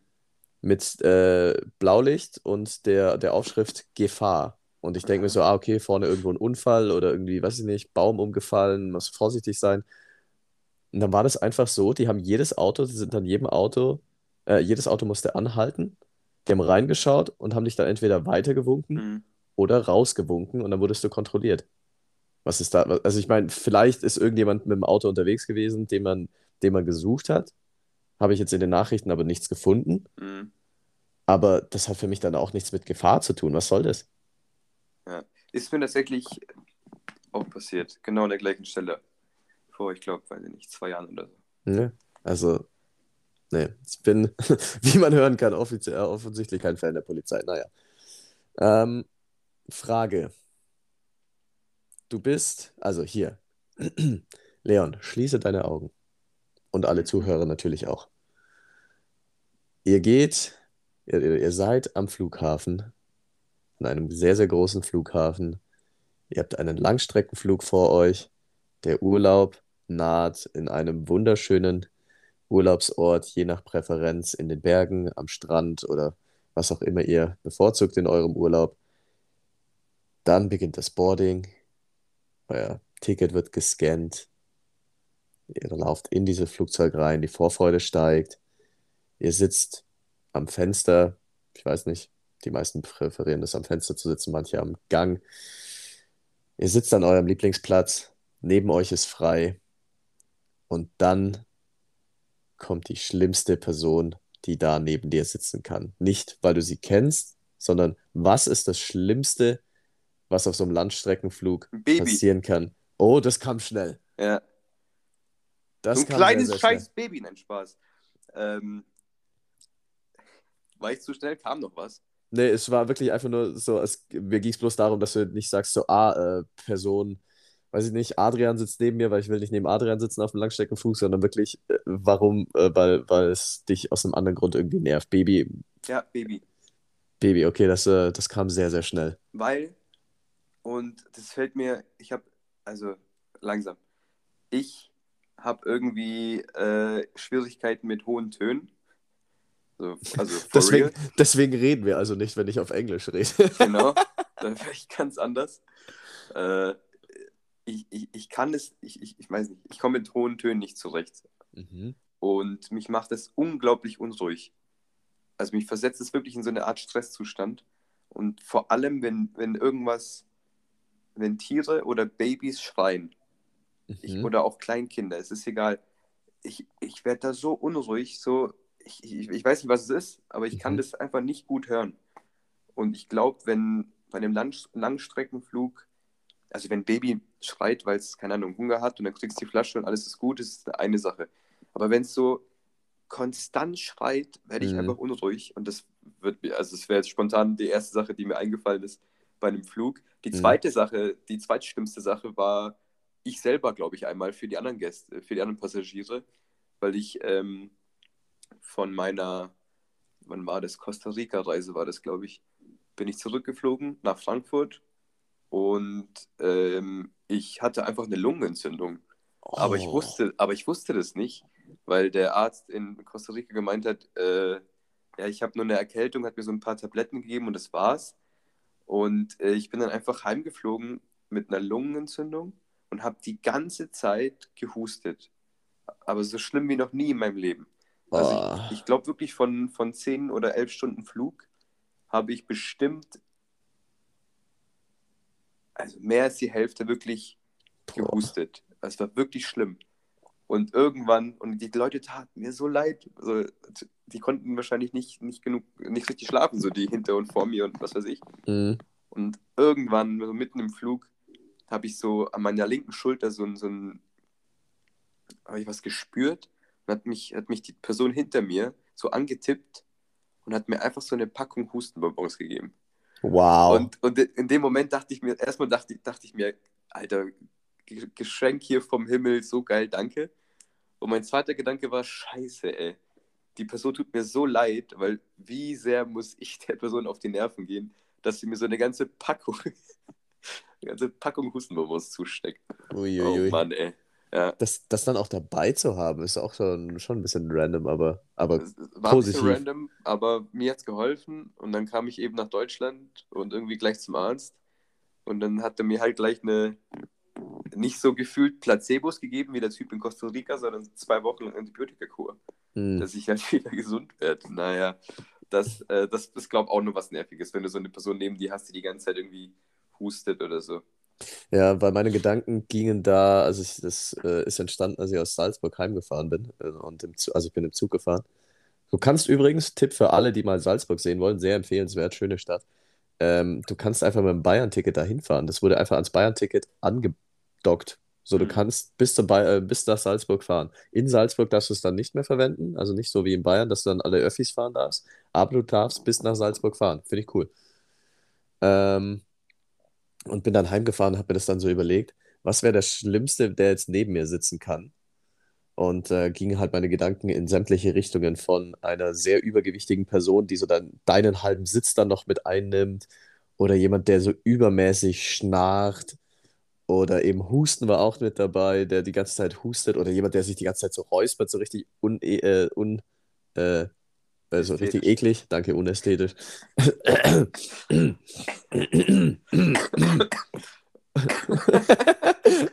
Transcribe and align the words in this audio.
Mit 0.62 1.00
äh, 1.02 1.54
Blaulicht 1.78 2.40
und 2.44 2.86
der, 2.86 3.18
der 3.18 3.34
Aufschrift 3.34 3.86
Gefahr. 3.94 4.58
Und 4.80 4.96
ich 4.96 5.04
denke 5.04 5.22
mir 5.22 5.28
so, 5.28 5.42
ah, 5.42 5.54
okay, 5.54 5.80
vorne 5.80 6.06
irgendwo 6.06 6.30
ein 6.32 6.36
Unfall 6.36 6.90
oder 6.90 7.12
irgendwie, 7.12 7.42
weiß 7.42 7.58
ich 7.60 7.66
nicht, 7.66 7.94
Baum 7.94 8.20
umgefallen, 8.20 8.92
muss 8.92 9.08
vorsichtig 9.08 9.58
sein. 9.58 9.84
Und 10.92 11.00
dann 11.00 11.12
war 11.12 11.22
das 11.24 11.36
einfach 11.36 11.68
so, 11.68 11.92
die 11.92 12.08
haben 12.08 12.18
jedes 12.18 12.56
Auto, 12.58 12.84
die 12.86 12.92
sind 12.92 13.14
an 13.14 13.24
jedem 13.24 13.46
Auto, 13.46 14.00
äh, 14.46 14.58
jedes 14.58 14.88
Auto 14.88 15.06
musste 15.06 15.34
anhalten, 15.34 15.96
die 16.46 16.52
haben 16.52 16.60
reingeschaut 16.60 17.30
und 17.38 17.54
haben 17.54 17.64
dich 17.64 17.76
dann 17.76 17.88
entweder 17.88 18.26
weitergewunken 18.26 18.96
Hm. 18.98 19.24
oder 19.56 19.80
rausgewunken 19.86 20.62
und 20.62 20.70
dann 20.70 20.80
wurdest 20.80 21.04
du 21.04 21.08
kontrolliert. 21.08 21.66
Was 22.44 22.60
ist 22.60 22.74
da? 22.74 22.82
Also 22.82 23.18
ich 23.18 23.28
meine, 23.28 23.48
vielleicht 23.50 24.02
ist 24.02 24.16
irgendjemand 24.18 24.66
mit 24.66 24.76
dem 24.76 24.84
Auto 24.84 25.08
unterwegs 25.08 25.46
gewesen, 25.46 25.86
den 25.86 26.02
man, 26.02 26.28
den 26.62 26.72
man 26.72 26.84
gesucht 26.84 27.28
hat. 27.28 27.52
Habe 28.22 28.32
ich 28.32 28.38
jetzt 28.38 28.52
in 28.52 28.60
den 28.60 28.70
Nachrichten 28.70 29.10
aber 29.10 29.24
nichts 29.24 29.48
gefunden. 29.48 30.04
Hm. 30.18 30.52
Aber 31.26 31.60
das 31.60 31.88
hat 31.88 31.96
für 31.96 32.06
mich 32.06 32.20
dann 32.20 32.36
auch 32.36 32.52
nichts 32.52 32.70
mit 32.70 32.86
Gefahr 32.86 33.20
zu 33.20 33.32
tun. 33.32 33.52
Was 33.52 33.66
soll 33.66 33.82
das? 33.82 34.08
Ist 35.52 35.70
mir 35.70 35.80
tatsächlich 35.80 36.26
auch 37.30 37.48
passiert, 37.48 38.02
genau 38.02 38.24
an 38.24 38.30
der 38.30 38.38
gleichen 38.38 38.64
Stelle. 38.64 39.02
Vor, 39.70 39.92
ich 39.92 40.00
glaube, 40.00 40.22
weiß 40.28 40.42
ich 40.44 40.52
nicht, 40.52 40.70
zwei 40.70 40.88
Jahren 40.88 41.08
oder 41.10 41.28
so. 41.28 41.36
Ne? 41.64 41.92
Also, 42.22 42.66
nee, 43.50 43.68
ich 43.86 44.00
bin, 44.02 44.34
wie 44.82 44.98
man 44.98 45.12
hören 45.12 45.36
kann, 45.36 45.52
offiziell, 45.52 45.98
offensichtlich 45.98 46.60
kein 46.60 46.78
Fan 46.78 46.94
der 46.94 47.02
Polizei. 47.02 47.42
Naja. 47.46 47.64
Ähm, 48.58 49.04
Frage. 49.68 50.32
Du 52.08 52.18
bist, 52.18 52.74
also 52.80 53.02
hier, 53.02 53.38
Leon, 54.62 54.96
schließe 55.00 55.38
deine 55.38 55.66
Augen. 55.66 55.90
Und 56.70 56.86
alle 56.86 57.04
Zuhörer 57.04 57.44
natürlich 57.44 57.86
auch. 57.86 58.08
Ihr 59.84 59.98
geht, 60.00 60.56
ihr, 61.06 61.20
ihr 61.20 61.52
seid 61.52 61.96
am 61.96 62.06
Flughafen, 62.06 62.92
an 63.80 63.86
einem 63.86 64.10
sehr, 64.12 64.36
sehr 64.36 64.46
großen 64.46 64.84
Flughafen. 64.84 65.60
Ihr 66.28 66.40
habt 66.40 66.58
einen 66.58 66.76
Langstreckenflug 66.76 67.64
vor 67.64 67.90
euch. 67.90 68.30
Der 68.84 69.02
Urlaub 69.02 69.60
naht 69.88 70.46
in 70.54 70.68
einem 70.68 71.08
wunderschönen 71.08 71.86
Urlaubsort, 72.48 73.26
je 73.34 73.44
nach 73.44 73.64
Präferenz, 73.64 74.34
in 74.34 74.48
den 74.48 74.60
Bergen, 74.60 75.10
am 75.16 75.26
Strand 75.26 75.88
oder 75.88 76.16
was 76.54 76.70
auch 76.70 76.82
immer 76.82 77.02
ihr 77.02 77.36
bevorzugt 77.42 77.96
in 77.96 78.06
eurem 78.06 78.36
Urlaub. 78.36 78.76
Dann 80.22 80.48
beginnt 80.48 80.76
das 80.76 80.90
Boarding. 80.90 81.48
Euer 82.46 82.80
Ticket 83.00 83.32
wird 83.32 83.50
gescannt. 83.50 84.28
Ihr 85.48 85.68
lauft 85.70 86.06
in 86.08 86.24
dieses 86.24 86.52
Flugzeug 86.52 86.94
rein, 86.94 87.20
die 87.20 87.28
Vorfreude 87.28 87.80
steigt. 87.80 88.38
Ihr 89.22 89.32
sitzt 89.32 89.84
am 90.32 90.48
Fenster. 90.48 91.16
Ich 91.54 91.64
weiß 91.64 91.86
nicht, 91.86 92.10
die 92.44 92.50
meisten 92.50 92.82
präferieren 92.82 93.44
es 93.44 93.54
am 93.54 93.62
Fenster 93.62 93.94
zu 93.94 94.08
sitzen, 94.08 94.32
manche 94.32 94.58
am 94.58 94.76
Gang. 94.88 95.22
Ihr 96.58 96.68
sitzt 96.68 96.92
an 96.92 97.04
eurem 97.04 97.28
Lieblingsplatz. 97.28 98.10
Neben 98.40 98.68
euch 98.68 98.90
ist 98.90 99.04
frei. 99.04 99.60
Und 100.66 100.90
dann 100.98 101.44
kommt 102.56 102.88
die 102.88 102.96
schlimmste 102.96 103.56
Person, 103.56 104.16
die 104.44 104.58
da 104.58 104.80
neben 104.80 105.08
dir 105.08 105.24
sitzen 105.24 105.62
kann. 105.62 105.94
Nicht, 106.00 106.38
weil 106.42 106.54
du 106.54 106.62
sie 106.62 106.78
kennst, 106.78 107.36
sondern 107.58 107.94
was 108.14 108.48
ist 108.48 108.66
das 108.66 108.80
Schlimmste, 108.80 109.62
was 110.30 110.48
auf 110.48 110.56
so 110.56 110.64
einem 110.64 110.72
Landstreckenflug 110.72 111.68
Baby. 111.70 112.00
passieren 112.00 112.42
kann? 112.42 112.74
Oh, 112.98 113.20
das 113.20 113.38
kam 113.38 113.60
schnell. 113.60 114.00
Ja. 114.18 114.42
Das 115.80 116.00
so 116.00 116.06
ein 116.06 116.12
kleines 116.12 116.58
scheiß 116.58 116.88
Baby, 116.88 117.20
nein, 117.20 117.36
Spaß. 117.36 117.76
Ähm, 118.34 118.84
war 120.82 120.92
ich 120.92 121.00
zu 121.00 121.14
schnell? 121.14 121.36
Kam 121.36 121.60
noch 121.60 121.76
was? 121.76 122.02
Nee, 122.30 122.48
es 122.48 122.70
war 122.70 122.88
wirklich 122.88 123.12
einfach 123.12 123.28
nur 123.28 123.58
so, 123.58 123.78
es, 123.80 124.06
mir 124.10 124.40
ging 124.40 124.52
es 124.52 124.58
bloß 124.58 124.76
darum, 124.76 124.98
dass 124.98 125.12
du 125.12 125.26
nicht 125.26 125.50
sagst, 125.50 125.74
so, 125.74 125.86
ah, 125.86 126.40
äh, 126.40 126.44
Person, 126.64 127.20
weiß 127.72 127.86
ich 127.86 127.92
nicht, 127.92 128.18
Adrian 128.18 128.56
sitzt 128.56 128.80
neben 128.80 128.96
mir, 128.96 129.10
weil 129.10 129.20
ich 129.20 129.28
will 129.28 129.38
nicht 129.38 129.52
neben 129.52 129.66
Adrian 129.66 130.00
sitzen 130.00 130.22
auf 130.22 130.30
dem 130.32 130.40
Langstreckenflug, 130.40 130.96
sondern 130.96 131.22
wirklich, 131.22 131.60
äh, 131.68 131.78
warum, 131.84 132.46
äh, 132.54 132.70
weil, 132.74 133.08
weil 133.08 133.30
es 133.30 133.64
dich 133.66 133.92
aus 133.92 134.04
einem 134.04 134.14
anderen 134.14 134.34
Grund 134.34 134.54
irgendwie 134.54 134.80
nervt. 134.80 135.10
Baby, 135.10 135.46
Ja, 135.86 136.06
Baby. 136.12 136.42
Baby, 137.20 137.46
okay, 137.46 137.66
das, 137.66 137.86
äh, 137.86 138.12
das 138.12 138.28
kam 138.28 138.50
sehr, 138.50 138.70
sehr 138.70 138.82
schnell. 138.82 139.18
Weil, 139.32 139.74
und 140.62 141.04
das 141.12 141.32
fällt 141.32 141.54
mir, 141.54 141.84
ich 141.98 142.12
habe, 142.12 142.24
also 142.64 142.96
langsam, 143.40 143.76
ich 144.50 144.90
habe 145.38 145.68
irgendwie 145.68 146.40
äh, 146.54 147.06
Schwierigkeiten 147.14 147.86
mit 147.86 148.06
hohen 148.06 148.30
Tönen. 148.30 148.70
So, 149.82 149.98
also 150.16 150.38
for 150.38 150.48
Deswegen, 150.54 150.88
real. 150.90 151.10
deswegen 151.18 151.54
reden 151.54 151.84
wir 151.84 151.98
also 151.98 152.14
nicht, 152.14 152.36
wenn 152.36 152.46
ich 152.46 152.60
auf 152.60 152.70
Englisch 152.70 153.08
rede. 153.08 153.50
Genau, 153.58 153.94
da 154.36 154.44
wäre 154.60 154.70
ich 154.70 154.88
ganz 154.88 155.18
anders. 155.18 155.60
Äh, 156.36 156.74
ich, 157.64 157.86
ich, 157.90 158.08
ich 158.12 158.28
kann 158.28 158.54
es, 158.54 158.76
ich, 158.80 159.02
ich, 159.02 159.18
ich 159.18 159.28
weiß 159.28 159.48
nicht, 159.48 159.60
ich 159.72 159.80
komme 159.80 159.98
mit 159.98 160.14
hohen 160.14 160.38
Tönen 160.38 160.60
nicht 160.60 160.78
zurecht. 160.78 161.24
Mhm. 161.52 161.96
Und 162.20 162.70
mich 162.70 162.88
macht 162.88 163.10
es 163.10 163.32
unglaublich 163.34 163.98
unruhig. 163.98 164.52
Also 165.36 165.56
mich 165.56 165.66
versetzt 165.66 166.00
es 166.00 166.12
wirklich 166.12 166.36
in 166.36 166.44
so 166.44 166.50
eine 166.50 166.64
Art 166.64 166.78
Stresszustand. 166.78 167.64
Und 168.08 168.40
vor 168.40 168.70
allem, 168.70 169.02
wenn, 169.02 169.30
wenn 169.34 169.56
irgendwas, 169.56 170.24
wenn 171.16 171.38
Tiere 171.38 171.82
oder 171.84 172.06
Babys 172.06 172.62
schreien, 172.62 173.16
ich, 174.00 174.14
Mhm. 174.14 174.24
oder 174.24 174.44
auch 174.44 174.58
Kleinkinder, 174.58 175.18
es 175.18 175.32
ist 175.32 175.44
egal. 175.48 175.80
Ich, 176.44 176.66
ich 176.78 177.04
werde 177.04 177.18
da 177.18 177.34
so 177.34 177.52
unruhig, 177.52 178.20
so, 178.20 178.54
ich, 178.84 179.02
ich, 179.04 179.28
ich 179.30 179.44
weiß 179.44 179.62
nicht, 179.62 179.68
was 179.68 179.82
es 179.82 179.90
ist, 179.90 180.22
aber 180.28 180.46
ich 180.46 180.58
kann 180.58 180.74
Mhm. 180.74 180.78
das 180.78 180.94
einfach 180.94 181.20
nicht 181.20 181.46
gut 181.46 181.68
hören. 181.68 181.96
Und 182.74 182.96
ich 182.96 183.08
glaube, 183.08 183.40
wenn 183.44 183.92
bei 184.10 184.18
einem 184.18 184.32
Lang 184.32 184.54
Langstreckenflug, 184.72 185.86
also 186.50 186.68
wenn 186.70 186.84
Baby 186.84 187.20
schreit, 187.40 187.86
weil 187.86 187.96
es, 187.98 188.16
keine 188.18 188.34
Ahnung, 188.34 188.56
Hunger 188.58 188.80
hat 188.80 188.98
und 188.98 189.04
dann 189.04 189.14
kriegst 189.14 189.40
du 189.40 189.44
die 189.44 189.50
Flasche 189.50 189.78
und 189.78 189.84
alles 189.84 190.06
ist 190.06 190.18
gut, 190.18 190.40
ist 190.40 190.66
es 190.68 190.74
eine 190.74 190.98
Sache. 190.98 191.28
Aber 191.72 191.90
wenn 191.90 192.02
es 192.02 192.12
so 192.14 192.46
konstant 193.08 193.78
schreit, 193.78 194.40
werde 194.44 194.64
ich 194.66 194.72
Mhm. 194.72 194.80
einfach 194.80 194.96
unruhig. 194.96 195.54
Und 195.56 195.68
das 195.68 195.86
wird 196.20 196.42
mir, 196.42 196.56
also 196.56 196.76
das 196.76 196.88
wäre 196.88 196.98
jetzt 196.98 197.10
spontan 197.10 197.56
die 197.56 197.68
erste 197.68 197.92
Sache, 197.92 198.14
die 198.14 198.24
mir 198.24 198.36
eingefallen 198.36 198.82
ist 198.82 199.00
bei 199.40 199.48
einem 199.48 199.64
Flug. 199.64 200.00
Die 200.24 200.30
Mhm. 200.30 200.34
zweite 200.34 200.70
Sache, 200.70 201.16
die 201.28 201.38
zweitschlimmste 201.38 202.00
Sache 202.00 202.36
war 202.36 202.78
ich 203.22 203.40
selber, 203.40 203.72
glaube 203.74 203.96
ich, 203.96 204.06
einmal 204.06 204.32
für 204.32 204.48
die 204.48 204.56
anderen 204.58 204.78
Gäste, 204.78 205.22
für 205.22 205.34
die 205.34 205.40
anderen 205.42 205.60
Passagiere, 205.60 206.24
weil 206.80 206.96
ich 206.96 207.18
ähm, 207.22 207.70
von 208.60 208.92
meiner, 208.94 209.54
wann 210.22 210.46
war 210.46 210.60
das, 210.60 210.78
Costa 210.78 211.10
Rica-Reise 211.10 211.74
war 211.74 211.86
das, 211.86 212.02
glaube 212.02 212.26
ich, 212.26 212.42
bin 212.96 213.08
ich 213.08 213.18
zurückgeflogen 213.18 213.98
nach 214.02 214.18
Frankfurt 214.18 214.82
und 215.50 216.08
ähm, 216.40 217.12
ich 217.28 217.62
hatte 217.62 217.86
einfach 217.86 218.06
eine 218.06 218.16
Lungenentzündung. 218.16 219.00
Aber 219.56 219.76
ich 219.76 219.84
Oh. 219.84 219.92
wusste, 219.92 220.34
aber 220.38 220.52
ich 220.52 220.66
wusste 220.66 220.92
das 220.94 221.14
nicht, 221.14 221.44
weil 221.86 222.10
der 222.10 222.36
Arzt 222.36 222.70
in 222.70 223.04
Costa 223.04 223.32
Rica 223.32 223.54
gemeint 223.54 223.86
hat, 223.86 224.08
äh, 224.16 224.60
ja, 225.18 225.26
ich 225.28 225.42
habe 225.42 225.52
nur 225.56 225.64
eine 225.64 225.78
Erkältung, 225.78 226.24
hat 226.26 226.36
mir 226.36 226.42
so 226.42 226.52
ein 226.52 226.60
paar 226.60 226.76
Tabletten 226.76 227.22
gegeben 227.22 227.46
und 227.48 227.54
das 227.54 227.72
war's. 227.72 228.16
Und 228.86 229.40
äh, 229.40 229.52
ich 229.52 229.70
bin 229.70 229.80
dann 229.80 229.90
einfach 229.90 230.24
heimgeflogen 230.24 231.00
mit 231.30 231.48
einer 231.50 231.60
Lungenentzündung 231.60 232.54
und 232.90 233.02
habe 233.02 233.18
die 233.24 233.40
ganze 233.42 233.90
Zeit 233.90 234.50
gehustet. 234.56 235.30
Aber 236.00 236.24
so 236.24 236.38
schlimm 236.38 236.68
wie 236.68 236.76
noch 236.76 236.92
nie 236.92 237.10
in 237.10 237.18
meinem 237.18 237.36
Leben. 237.36 237.66
Also 238.12 238.32
Oh. 238.34 238.66
ich, 238.70 238.78
ich 238.78 238.84
glaube 238.84 239.06
wirklich 239.06 239.34
von, 239.34 239.68
von 239.68 239.94
10 239.94 240.30
oder 240.30 240.54
11 240.54 240.70
Stunden 240.70 241.02
Flug 241.04 241.48
habe 242.08 242.32
ich 242.32 242.46
bestimmt, 242.46 243.20
also 245.74 245.98
mehr 246.00 246.24
als 246.24 246.36
die 246.36 246.50
Hälfte 246.50 246.86
wirklich 246.86 247.38
gehustet. 247.94 248.62
Es 248.82 249.00
war 249.00 249.14
wirklich 249.16 249.46
schlimm. 249.46 249.78
Und 250.46 250.74
irgendwann, 250.74 251.32
und 251.38 251.58
die 251.58 251.70
Leute 251.74 252.02
taten 252.02 252.40
mir 252.40 252.52
so 252.52 252.68
leid, 252.68 253.08
also, 253.16 253.44
die 254.06 254.20
konnten 254.20 254.54
wahrscheinlich 254.56 254.92
nicht, 254.92 255.22
nicht 255.22 255.42
genug, 255.42 255.64
nicht 255.78 256.10
richtig 256.10 256.28
schlafen, 256.28 256.60
so 256.60 256.68
die 256.68 256.86
hinter 256.86 257.16
und 257.16 257.32
vor 257.32 257.46
mir 257.46 257.64
und 257.64 257.80
was 257.80 257.94
weiß 257.94 258.04
ich. 258.04 258.20
Mhm. 258.46 258.76
Und 259.08 259.38
irgendwann, 259.56 260.20
so 260.20 260.34
mitten 260.34 260.60
im 260.60 260.68
Flug, 260.68 261.08
habe 261.70 261.86
ich 261.86 261.98
so 261.98 262.26
an 262.26 262.42
meiner 262.42 262.66
linken 262.66 262.92
Schulter 262.92 263.30
so 263.30 263.54
so 263.54 263.66
ein 263.66 264.02
habe 265.46 265.60
ich 265.60 265.66
was 265.66 265.80
gespürt 265.80 266.50
und 266.86 266.94
hat 266.94 267.06
mich, 267.06 267.34
hat 267.34 267.48
mich 267.48 267.62
die 267.62 267.72
Person 267.72 268.12
hinter 268.12 268.42
mir 268.42 268.74
so 268.94 269.10
angetippt 269.10 269.84
und 270.44 270.54
hat 270.54 270.68
mir 270.68 270.82
einfach 270.82 271.02
so 271.02 271.14
eine 271.14 271.26
Packung 271.26 271.72
Hustenbonbons 271.72 272.38
gegeben. 272.38 272.74
Wow. 273.22 273.76
Und, 273.76 274.02
und 274.02 274.18
in 274.18 274.48
dem 274.48 274.62
Moment 274.62 274.92
dachte 274.92 275.14
ich 275.14 275.22
mir, 275.22 275.38
erstmal 275.38 275.68
dachte, 275.68 275.96
dachte 275.98 276.26
ich 276.26 276.34
mir, 276.34 276.54
Alter, 276.90 277.26
Geschenk 277.86 278.62
hier 278.62 278.82
vom 278.82 279.06
Himmel, 279.06 279.42
so 279.42 279.62
geil, 279.62 279.88
danke. 279.88 280.30
Und 280.98 281.10
mein 281.10 281.24
zweiter 281.24 281.54
Gedanke 281.54 281.90
war, 281.90 282.04
scheiße, 282.04 282.78
ey. 282.78 282.96
Die 283.58 283.64
Person 283.64 283.92
tut 283.92 284.12
mir 284.14 284.24
so 284.24 284.46
leid, 284.46 284.94
weil 284.96 285.20
wie 285.36 285.76
sehr 285.76 286.06
muss 286.06 286.34
ich 286.38 286.58
der 286.58 286.76
Person 286.76 287.06
auf 287.06 287.18
die 287.18 287.28
Nerven 287.28 287.66
gehen, 287.66 287.94
dass 288.22 288.40
sie 288.40 288.46
mir 288.46 288.56
so 288.56 288.64
eine 288.64 288.78
ganze 288.78 289.06
Packung, 289.06 289.58
eine 290.80 290.88
ganze 290.88 291.08
Packung 291.10 291.52
Hustenbonbons 291.52 292.10
zusteckt. 292.10 292.62
Uiuiui. 292.92 293.48
Oh 293.48 293.50
Mann, 293.50 293.72
ey. 293.72 293.92
Ja. 294.32 294.52
Das, 294.52 294.86
das 294.88 295.04
dann 295.04 295.16
auch 295.16 295.28
dabei 295.28 295.72
zu 295.72 295.96
haben, 295.96 296.22
ist 296.22 296.38
auch 296.38 296.54
schon, 296.54 296.98
schon 296.98 297.18
ein 297.18 297.22
bisschen 297.22 297.50
random, 297.50 297.86
aber, 297.86 298.22
aber 298.34 298.60
war 298.94 299.12
ein 299.12 299.16
positiv. 299.16 299.42
bisschen 299.42 299.48
random, 299.56 299.90
aber 300.04 300.46
mir 300.52 300.70
hat 300.70 300.78
es 300.78 300.84
geholfen. 300.84 301.52
Und 301.56 301.72
dann 301.72 301.86
kam 301.86 302.08
ich 302.08 302.18
eben 302.18 302.34
nach 302.34 302.48
Deutschland 302.48 303.26
und 303.30 303.52
irgendwie 303.52 303.76
gleich 303.76 304.00
zum 304.00 304.14
Arzt. 304.14 304.54
Und 305.24 305.40
dann 305.40 305.62
hat 305.62 305.78
er 305.78 305.84
mir 305.84 306.00
halt 306.00 306.16
gleich 306.16 306.42
eine, 306.42 306.76
nicht 307.74 308.00
so 308.00 308.14
gefühlt 308.14 308.60
Placebos 308.60 309.20
gegeben 309.20 309.54
wie 309.54 309.60
der 309.60 309.70
Typ 309.70 309.92
in 309.92 310.00
Costa 310.00 310.26
Rica, 310.28 310.58
sondern 310.58 310.84
zwei 310.96 311.22
Wochen 311.22 311.44
lang 311.44 311.56
Antibiotikakur, 311.56 312.38
Hm. 312.74 313.00
dass 313.00 313.14
ich 313.14 313.28
halt 313.28 313.52
wieder 313.52 313.70
gesund 313.70 314.18
werde. 314.20 314.52
Naja, 314.52 314.98
das, 315.50 315.82
äh, 315.82 316.08
das 316.08 316.26
ist, 316.26 316.48
glaube 316.48 316.68
ich, 316.68 316.72
auch 316.72 316.80
nur 316.82 316.94
was 316.94 317.10
Nerviges, 317.10 317.52
wenn 317.54 317.62
du 317.62 317.68
so 317.68 317.78
eine 317.78 317.90
Person 317.90 318.18
neben 318.18 318.36
dir 318.38 318.52
hast, 318.52 318.68
die 318.68 318.72
die 318.72 318.82
ganze 318.82 319.06
Zeit 319.06 319.16
irgendwie 319.18 319.52
hustet 319.98 320.42
oder 320.42 320.60
so. 320.60 320.82
Ja, 321.50 321.80
weil 321.80 321.92
meine 321.92 322.10
Gedanken 322.10 322.66
gingen 322.68 323.02
da, 323.02 323.42
also 323.42 323.62
ich, 323.62 323.76
das 323.80 324.14
äh, 324.24 324.44
ist 324.44 324.58
entstanden, 324.58 325.00
als 325.00 325.12
ich 325.12 325.18
aus 325.18 325.34
Salzburg 325.34 325.76
heimgefahren 325.78 326.30
bin. 326.30 326.52
Äh, 326.60 326.68
und 326.68 327.02
im, 327.04 327.16
Zu- 327.16 327.34
also 327.34 327.48
ich 327.48 327.52
bin 327.52 327.64
im 327.64 327.72
Zug 327.72 327.90
gefahren. 327.90 328.22
Du 328.90 328.98
kannst 328.98 329.28
übrigens, 329.28 329.74
Tipp 329.74 329.94
für 329.94 330.12
alle, 330.12 330.32
die 330.32 330.42
mal 330.44 330.60
Salzburg 330.60 331.00
sehen 331.00 331.20
wollen, 331.20 331.38
sehr 331.40 331.56
empfehlenswert, 331.56 332.14
schöne 332.14 332.38
Stadt. 332.38 332.64
Ähm, 333.20 333.62
du 333.66 333.76
kannst 333.76 334.04
einfach 334.04 334.22
mit 334.22 334.30
dem 334.30 334.42
Bayern-Ticket 334.42 334.96
da 334.96 335.04
hinfahren. 335.04 335.46
Das 335.46 335.62
wurde 335.62 335.78
einfach 335.78 335.96
ans 335.96 336.10
Bayern-Ticket 336.10 336.68
angedockt. 336.82 337.98
So, 338.24 338.38
du 338.38 338.46
Mhm. 338.46 338.48
kannst 338.48 338.96
bis, 338.98 339.14
Bay- 339.16 339.58
äh, 339.58 339.60
bis 339.60 339.86
nach 339.86 339.98
Salzburg 339.98 340.44
fahren. 340.44 340.70
In 340.92 341.08
Salzburg 341.08 341.50
darfst 341.50 341.70
du 341.70 341.74
es 341.74 341.80
dann 341.82 341.94
nicht 341.96 342.14
mehr 342.14 342.24
verwenden, 342.24 342.76
also 342.78 342.94
nicht 342.94 343.10
so 343.12 343.24
wie 343.24 343.34
in 343.34 343.42
Bayern, 343.42 343.68
dass 343.70 343.84
du 343.84 343.90
dann 343.90 344.00
alle 344.02 344.18
Öffis 344.18 344.52
fahren 344.52 344.74
darfst, 344.74 345.06
aber 345.32 345.52
du 345.54 345.62
darfst 345.62 346.04
bis 346.04 346.22
nach 346.22 346.36
Salzburg 346.36 346.76
fahren. 346.76 347.02
Finde 347.06 347.22
ich 347.22 347.34
cool. 347.34 347.50
Ähm, 348.60 349.22
und 350.28 350.44
bin 350.44 350.52
dann 350.54 350.70
heimgefahren, 350.70 351.18
habe 351.18 351.32
mir 351.32 351.34
das 351.34 351.46
dann 351.46 351.60
so 351.60 351.68
überlegt, 351.70 352.14
was 352.42 352.62
wäre 352.62 352.72
der 352.72 352.82
Schlimmste, 352.82 353.50
der 353.52 353.70
jetzt 353.70 353.88
neben 353.88 354.12
mir 354.12 354.26
sitzen 354.26 354.58
kann? 354.58 354.92
Und 355.74 356.10
äh, 356.10 356.30
gingen 356.30 356.58
halt 356.58 356.72
meine 356.72 356.88
Gedanken 356.88 357.28
in 357.30 357.48
sämtliche 357.48 357.94
Richtungen 357.94 358.36
von 358.36 358.76
einer 358.82 359.14
sehr 359.14 359.42
übergewichtigen 359.42 360.06
Person, 360.06 360.46
die 360.46 360.56
so 360.56 360.66
dann 360.66 361.00
deinen 361.06 361.42
halben 361.42 361.66
Sitz 361.66 361.94
dann 361.94 362.08
noch 362.08 362.26
mit 362.26 362.46
einnimmt, 362.46 363.08
oder 363.56 363.74
jemand, 363.74 364.08
der 364.08 364.20
so 364.20 364.32
übermäßig 364.44 365.30
schnarcht, 365.30 366.16
oder 366.86 367.24
eben 367.24 367.48
Husten 367.50 367.88
war 367.88 368.00
auch 368.00 368.20
mit 368.20 368.38
dabei, 368.38 368.84
der 368.84 369.02
die 369.02 369.12
ganze 369.12 369.36
Zeit 369.36 369.64
hustet, 369.64 369.96
oder 369.96 370.10
jemand, 370.10 370.34
der 370.34 370.44
sich 370.44 370.56
die 370.56 370.64
ganze 370.64 370.82
Zeit 370.82 370.94
so 370.94 371.02
räuspert, 371.02 371.50
so 371.50 371.58
richtig 371.58 371.86
un, 372.02 372.20
äh, 372.22 372.68
un, 372.76 373.02
äh, 373.54 373.86
äh, 374.52 374.62
so 374.62 374.74
richtig 374.74 375.04
eklig, 375.04 375.46
danke, 375.48 375.74
unästhetisch. 375.74 376.34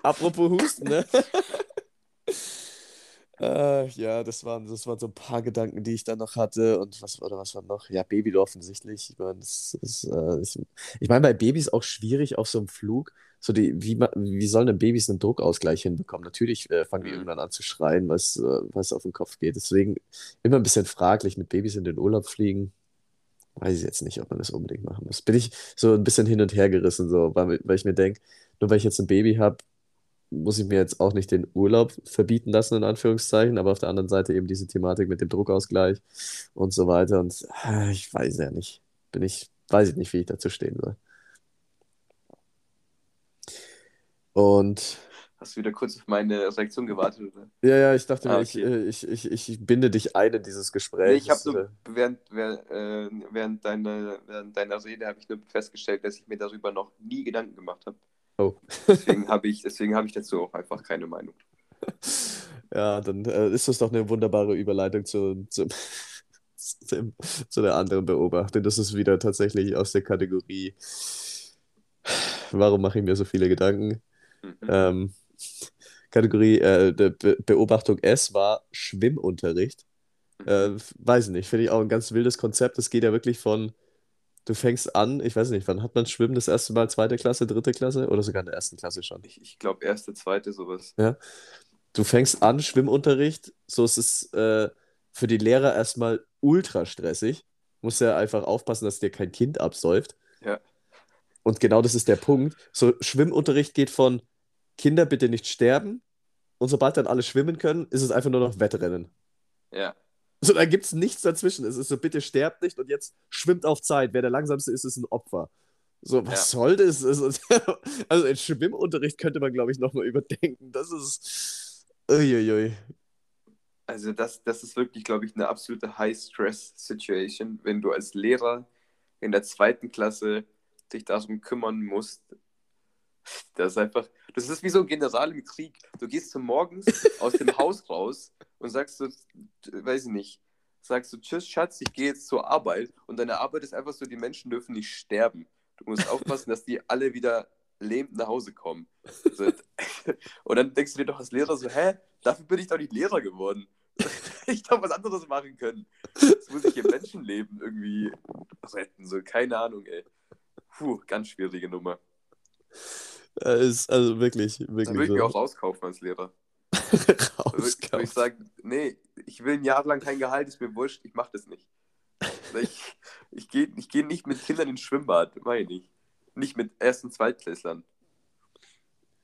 Apropos 0.03 0.49
Husten, 0.49 0.89
ne? 0.89 1.05
Äh, 3.39 3.87
ja, 3.91 4.23
das 4.23 4.43
waren, 4.43 4.67
das 4.67 4.85
waren 4.85 4.99
so 4.99 5.07
ein 5.07 5.13
paar 5.13 5.41
Gedanken, 5.41 5.83
die 5.83 5.93
ich 5.93 6.03
dann 6.03 6.19
noch 6.19 6.35
hatte. 6.35 6.79
Und 6.79 7.01
was, 7.01 7.21
oder 7.21 7.37
was 7.37 7.55
war 7.55 7.61
noch? 7.61 7.89
Ja, 7.89 8.03
Baby 8.03 8.35
offensichtlich. 8.35 9.11
Ich 9.11 9.17
meine, 9.17 9.39
äh, 9.39 10.41
ich, 10.41 10.59
ich 10.99 11.09
meine, 11.09 11.21
bei 11.21 11.33
Babys 11.33 11.69
auch 11.69 11.83
schwierig 11.83 12.37
auf 12.37 12.49
so 12.49 12.59
einem 12.59 12.67
Flug. 12.67 13.13
So 13.39 13.53
die, 13.53 13.73
wie, 13.81 13.99
wie 14.15 14.47
sollen 14.47 14.67
denn 14.67 14.77
Babys 14.79 15.09
einen 15.09 15.19
Druckausgleich 15.19 15.83
hinbekommen? 15.83 16.25
Natürlich 16.25 16.69
äh, 16.71 16.85
fangen 16.85 17.05
die 17.05 17.11
Mhm. 17.11 17.15
irgendwann 17.15 17.39
an 17.39 17.51
zu 17.51 17.63
schreien, 17.63 18.07
was, 18.09 18.37
äh, 18.37 18.41
was 18.73 18.93
auf 18.93 19.03
den 19.03 19.13
Kopf 19.13 19.39
geht. 19.39 19.55
Deswegen 19.55 19.95
immer 20.43 20.57
ein 20.57 20.63
bisschen 20.63 20.85
fraglich, 20.85 21.37
mit 21.37 21.49
Babys 21.49 21.75
in 21.75 21.83
den 21.85 21.97
Urlaub 21.99 22.27
fliegen. 22.27 22.73
Weiß 23.55 23.77
ich 23.77 23.83
jetzt 23.83 24.01
nicht, 24.03 24.21
ob 24.21 24.29
man 24.29 24.39
das 24.39 24.51
unbedingt 24.51 24.85
machen 24.85 25.05
muss. 25.05 25.21
Bin 25.21 25.35
ich 25.35 25.51
so 25.75 25.93
ein 25.93 26.03
bisschen 26.03 26.25
hin 26.27 26.41
und 26.41 26.53
her 26.55 26.69
gerissen, 26.69 27.09
so, 27.09 27.35
weil, 27.35 27.59
weil 27.63 27.75
ich 27.75 27.85
mir 27.85 27.93
denke, 27.93 28.21
nur 28.61 28.69
weil 28.69 28.77
ich 28.77 28.83
jetzt 28.85 28.99
ein 28.99 29.07
Baby 29.07 29.35
habe, 29.35 29.57
muss 30.31 30.59
ich 30.59 30.67
mir 30.67 30.77
jetzt 30.77 30.99
auch 30.99 31.13
nicht 31.13 31.31
den 31.31 31.47
Urlaub 31.53 31.93
verbieten 32.05 32.51
lassen, 32.51 32.75
in 32.75 32.83
Anführungszeichen, 32.83 33.57
aber 33.57 33.71
auf 33.71 33.79
der 33.79 33.89
anderen 33.89 34.09
Seite 34.09 34.33
eben 34.33 34.47
diese 34.47 34.67
Thematik 34.67 35.09
mit 35.09 35.21
dem 35.21 35.29
Druckausgleich 35.29 35.99
und 36.53 36.73
so 36.73 36.87
weiter. 36.87 37.19
Und 37.19 37.45
äh, 37.65 37.91
ich 37.91 38.13
weiß 38.13 38.37
ja 38.37 38.51
nicht. 38.51 38.81
Bin 39.11 39.23
ich, 39.23 39.49
weiß 39.69 39.89
ich 39.89 39.95
nicht, 39.97 40.13
wie 40.13 40.19
ich 40.19 40.25
dazu 40.27 40.49
stehen 40.49 40.77
soll. 40.81 40.95
Und 44.39 44.97
Hast 45.37 45.55
du 45.55 45.59
wieder 45.61 45.71
kurz 45.71 45.97
auf 45.97 46.07
meine 46.07 46.55
Reaktion 46.55 46.85
gewartet, 46.85 47.33
oder? 47.35 47.49
ja, 47.61 47.75
ja, 47.77 47.95
ich 47.95 48.05
dachte 48.05 48.29
Ah, 48.29 48.29
mir, 48.29 48.41
ich, 48.41 48.57
okay. 48.57 48.63
äh, 48.63 48.83
ich, 48.87 49.07
ich, 49.07 49.31
ich 49.49 49.65
binde 49.65 49.89
dich 49.91 50.15
ein 50.15 50.33
in 50.33 50.43
dieses 50.43 50.71
Nee, 51.01 51.13
Gespräch. 51.13 51.17
ich 51.17 51.29
habe 51.29 51.41
so, 51.43 51.57
äh, 51.57 51.69
während, 51.85 52.19
während, 52.31 52.69
äh, 52.69 53.09
während, 53.31 53.63
deiner, 53.65 54.19
während 54.27 54.55
deiner 54.57 54.83
Rede 54.83 55.07
habe 55.07 55.19
ich 55.19 55.29
nur 55.29 55.39
festgestellt, 55.47 56.03
dass 56.03 56.15
ich 56.17 56.27
mir 56.27 56.37
darüber 56.37 56.71
noch 56.71 56.91
nie 56.99 57.23
Gedanken 57.23 57.55
gemacht 57.55 57.85
habe. 57.85 57.97
Oh. 58.39 58.55
Deswegen 58.89 59.27
habe 59.29 59.47
ich, 59.49 59.63
deswegen 59.63 59.95
habe 59.95 60.07
ich 60.07 60.13
dazu 60.13 60.41
auch 60.43 60.53
einfach 60.53 60.83
keine 60.83 61.07
Meinung. 61.07 61.35
Ja, 62.73 63.01
dann 63.01 63.25
äh, 63.25 63.49
ist 63.49 63.67
das 63.67 63.79
doch 63.79 63.91
eine 63.91 64.07
wunderbare 64.09 64.55
Überleitung 64.55 65.05
zu, 65.05 65.45
zu, 65.49 65.67
zu, 66.57 67.13
zu 67.49 67.61
der 67.61 67.75
anderen 67.75 68.05
Beobachtung. 68.05 68.63
Das 68.63 68.77
ist 68.77 68.95
wieder 68.95 69.19
tatsächlich 69.19 69.75
aus 69.75 69.91
der 69.91 70.03
Kategorie, 70.03 70.75
warum 72.51 72.81
mache 72.81 72.99
ich 72.99 73.05
mir 73.05 73.15
so 73.15 73.25
viele 73.25 73.49
Gedanken? 73.49 74.01
Mhm. 74.41 74.57
Ähm, 74.67 75.13
Kategorie 76.11 76.59
äh, 76.59 76.93
der 76.93 77.11
Be 77.11 77.37
Beobachtung 77.45 77.99
S 77.99 78.33
war 78.33 78.65
Schwimmunterricht. 78.71 79.85
Äh, 80.45 80.71
weiß 80.97 81.29
nicht, 81.29 81.49
finde 81.49 81.65
ich 81.65 81.69
auch 81.69 81.81
ein 81.81 81.89
ganz 81.89 82.11
wildes 82.11 82.37
Konzept. 82.37 82.77
Es 82.77 82.89
geht 82.89 83.03
ja 83.03 83.11
wirklich 83.11 83.39
von, 83.39 83.73
du 84.45 84.53
fängst 84.53 84.95
an, 84.95 85.19
ich 85.19 85.35
weiß 85.35 85.49
nicht, 85.49 85.67
wann 85.67 85.83
hat 85.83 85.95
man 85.95 86.05
Schwimmen 86.05 86.35
das 86.35 86.47
erste 86.47 86.73
Mal? 86.73 86.89
Zweite 86.89 87.17
Klasse, 87.17 87.45
dritte 87.45 87.71
Klasse 87.71 88.07
oder 88.07 88.23
sogar 88.23 88.41
in 88.41 88.47
der 88.47 88.55
ersten 88.55 88.77
Klasse 88.77 89.03
schon? 89.03 89.21
Ich, 89.23 89.41
ich 89.41 89.59
glaube, 89.59 89.85
erste, 89.85 90.13
zweite, 90.13 90.53
sowas. 90.53 90.95
Du 91.93 92.03
fängst 92.03 92.41
an, 92.41 92.59
Schwimmunterricht, 92.61 93.53
so 93.67 93.83
ist 93.83 93.97
es 93.97 94.31
äh, 94.33 94.69
für 95.11 95.27
die 95.27 95.37
Lehrer 95.37 95.75
erstmal 95.75 96.25
ultra 96.39 96.85
stressig. 96.85 97.45
Musst 97.81 98.01
ja 98.01 98.17
einfach 98.17 98.43
aufpassen, 98.43 98.85
dass 98.85 98.99
dir 98.99 99.09
kein 99.09 99.31
Kind 99.31 99.59
absäuft. 99.59 100.15
Ja. 100.43 100.59
Und 101.49 101.59
genau 101.59 101.81
das 101.81 101.95
ist 101.95 102.07
der 102.07 102.15
Punkt. 102.15 102.55
So, 102.71 102.93
Schwimmunterricht 103.01 103.73
geht 103.73 103.89
von 103.89 104.21
Kinder 104.77 105.07
bitte 105.07 105.29
nicht 105.29 105.47
sterben. 105.47 106.03
Und 106.59 106.69
sobald 106.69 106.95
dann 106.95 107.07
alle 107.07 107.23
schwimmen 107.23 107.57
können, 107.57 107.87
ist 107.89 108.03
es 108.03 108.11
einfach 108.11 108.29
nur 108.29 108.39
noch 108.39 108.59
Wettrennen. 108.59 109.09
Ja. 109.73 109.95
So, 110.41 110.53
da 110.53 110.65
gibt 110.65 110.85
es 110.85 110.93
nichts 110.93 111.23
dazwischen. 111.23 111.65
Es 111.65 111.75
ist 111.75 111.87
so, 111.87 111.97
bitte 111.97 112.21
sterbt 112.21 112.61
nicht 112.61 112.77
und 112.77 112.87
jetzt 112.87 113.15
schwimmt 113.29 113.65
auf 113.65 113.81
Zeit. 113.81 114.13
Wer 114.13 114.21
der 114.21 114.29
langsamste 114.29 114.71
ist, 114.71 114.85
ist 114.85 114.97
ein 114.97 115.05
Opfer. 115.05 115.49
So, 116.01 116.23
was 116.27 116.51
soll 116.51 116.75
das? 116.75 117.03
Also, 118.09 118.25
in 118.27 118.35
Schwimmunterricht 118.35 119.17
könnte 119.17 119.39
man, 119.39 119.51
glaube 119.51 119.71
ich, 119.71 119.79
nochmal 119.79 120.05
überdenken. 120.05 120.71
Das 120.71 120.91
ist. 120.91 121.87
Uiuiui. 122.11 122.73
Also 123.87 124.13
das, 124.13 124.43
das 124.43 124.61
ist 124.61 124.75
wirklich, 124.75 125.03
glaube 125.03 125.25
ich, 125.25 125.35
eine 125.35 125.47
absolute 125.47 125.97
High-Stress-Situation, 125.97 127.59
wenn 127.63 127.81
du 127.81 127.91
als 127.91 128.13
Lehrer 128.13 128.67
in 129.19 129.31
der 129.31 129.41
zweiten 129.41 129.91
Klasse 129.91 130.45
dich 130.89 131.05
darum 131.05 131.41
kümmern 131.41 131.83
musst. 131.83 132.23
Das 133.55 133.73
ist 133.73 133.77
einfach, 133.77 134.07
das 134.33 134.49
ist 134.49 134.63
wie 134.63 134.69
so 134.69 134.79
ein 134.79 134.87
General 134.87 135.31
im 135.31 135.43
Krieg. 135.43 135.77
Du 135.99 136.07
gehst 136.07 136.31
so 136.31 136.39
morgens 136.39 136.85
aus 137.19 137.33
dem 137.33 137.55
Haus 137.57 137.89
raus 137.89 138.33
und 138.57 138.69
sagst 138.69 138.97
so, 138.97 139.07
weiß 139.71 140.05
ich 140.05 140.11
nicht, 140.11 140.41
sagst 140.81 141.13
du, 141.13 141.17
tschüss 141.17 141.47
Schatz, 141.47 141.81
ich 141.81 141.93
gehe 141.93 142.07
jetzt 142.07 142.27
zur 142.27 142.49
Arbeit 142.49 142.93
und 143.05 143.17
deine 143.17 143.39
Arbeit 143.39 143.63
ist 143.63 143.73
einfach 143.73 143.93
so, 143.93 144.05
die 144.05 144.15
Menschen 144.15 144.49
dürfen 144.49 144.73
nicht 144.73 144.89
sterben. 144.95 145.47
Du 145.77 145.85
musst 145.85 146.09
aufpassen, 146.09 146.49
dass 146.49 146.65
die 146.65 146.81
alle 146.89 147.13
wieder 147.13 147.47
lebend 147.79 148.17
nach 148.17 148.27
Hause 148.27 148.53
kommen. 148.53 148.87
Und 150.43 150.55
dann 150.57 150.73
denkst 150.73 150.93
du 150.93 150.97
dir 150.99 151.05
doch 151.05 151.19
als 151.19 151.31
Lehrer 151.31 151.55
so, 151.57 151.69
hä, 151.69 151.93
dafür 152.21 152.45
bin 152.45 152.59
ich 152.59 152.67
doch 152.67 152.77
nicht 152.77 152.93
Lehrer 152.93 153.21
geworden. 153.21 153.67
Ich 154.45 154.63
doch 154.63 154.81
was 154.81 154.89
anderes 154.89 155.27
machen 155.27 155.57
können. 155.57 155.85
Jetzt 156.19 156.51
muss 156.51 156.65
ich 156.65 156.73
hier 156.73 156.89
Menschenleben 156.89 157.61
irgendwie 157.61 158.11
retten. 158.73 159.05
So, 159.05 159.21
keine 159.21 159.55
Ahnung, 159.55 159.85
ey. 159.85 160.03
Puh, 160.79 161.01
ganz 161.05 161.27
schwierige 161.27 161.67
Nummer. 161.69 161.99
Äh, 163.41 163.65
ist 163.67 163.89
also 163.89 164.19
wirklich, 164.19 164.59
Da 164.59 164.67
wirklich 164.75 164.95
würde 164.95 165.05
ich 165.05 165.13
mir 165.13 165.25
auch 165.25 165.35
rauskaufen 165.35 165.83
als 165.85 166.01
Lehrer. 166.01 166.33
Da 167.51 167.57
würde 167.57 167.75
würd 167.91 168.03
ich 168.03 168.09
Rauskaufen. 168.11 168.13
sagen, 168.13 168.51
nee, 168.63 168.97
ich 169.25 169.43
will 169.43 169.55
ein 169.55 169.63
Jahr 169.65 169.85
lang 169.85 169.99
kein 169.99 170.19
Gehalt, 170.19 170.47
ist 170.47 170.61
mir 170.61 170.73
wurscht, 170.75 171.01
ich 171.03 171.13
mache 171.13 171.31
das 171.33 171.47
nicht. 171.47 171.67
Ich, 172.61 172.97
ich 173.31 173.49
gehe 173.49 173.71
ich 173.75 173.89
geh 173.89 174.03
nicht 174.03 174.27
mit 174.27 174.43
Kindern 174.43 174.67
ins 174.69 174.81
Schwimmbad, 174.81 175.35
meine 175.43 175.71
ich. 175.71 175.89
Nicht 176.35 176.57
mit 176.57 176.71
Erst- 176.79 177.03
und 177.03 177.13
Zweitklässlern. 177.13 177.83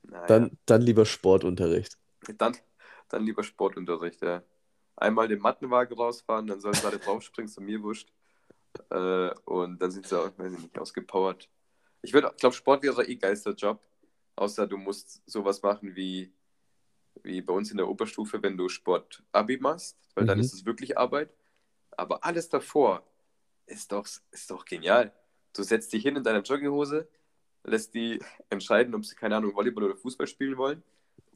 Naja, 0.03 0.25
Dann, 0.27 0.57
dann 0.65 0.81
lieber 0.81 1.05
Sportunterricht. 1.05 1.97
dann, 2.37 2.57
dann 3.09 3.23
lieber 3.23 3.43
Sportunterricht, 3.43 4.21
ja. 4.21 4.43
Einmal 4.95 5.27
den 5.27 5.39
Mattenwagen 5.39 5.97
rausfahren, 5.97 6.47
dann 6.47 6.61
sollen 6.61 6.73
sie 6.75 6.85
alle 6.87 6.99
draufspringen, 6.99 7.49
ist 7.49 7.59
mir 7.59 7.81
wurscht. 7.81 8.11
Äh, 8.89 9.31
und 9.45 9.81
dann 9.81 9.91
sind 9.91 10.07
sie 10.07 10.19
auch, 10.19 10.31
weiß 10.37 10.53
ich 10.53 10.59
nicht, 10.59 10.77
ausgepowert. 10.77 11.49
Ich 12.01 12.11
glaube, 12.11 12.51
Sport 12.53 12.83
wäre 12.83 13.05
eh 13.07 13.15
geilster 13.15 13.53
Job. 13.53 13.81
Außer 14.35 14.67
du 14.67 14.77
musst 14.77 15.21
sowas 15.25 15.61
machen 15.61 15.95
wie, 15.95 16.33
wie 17.23 17.41
bei 17.41 17.53
uns 17.53 17.71
in 17.71 17.77
der 17.77 17.87
Oberstufe, 17.87 18.41
wenn 18.43 18.57
du 18.57 18.67
Sport-Abi 18.69 19.57
machst, 19.57 19.97
weil 20.13 20.25
dann 20.25 20.37
Mhm. 20.37 20.43
ist 20.43 20.53
es 20.53 20.65
wirklich 20.65 20.97
Arbeit. 20.97 21.33
Aber 21.91 22.23
alles 22.23 22.49
davor 22.49 23.03
ist 23.65 23.91
doch, 23.91 24.05
ist 24.31 24.51
doch 24.51 24.65
genial. 24.65 25.13
Du 25.53 25.63
setzt 25.63 25.93
dich 25.93 26.03
hin 26.03 26.17
in 26.17 26.23
deiner 26.23 26.41
Jogginghose, 26.41 27.07
lässt 27.63 27.93
die 27.93 28.19
entscheiden, 28.49 28.93
ob 28.93 29.05
sie, 29.05 29.15
keine 29.15 29.37
Ahnung, 29.37 29.55
Volleyball 29.55 29.85
oder 29.85 29.95
Fußball 29.95 30.27
spielen 30.27 30.57
wollen, 30.57 30.83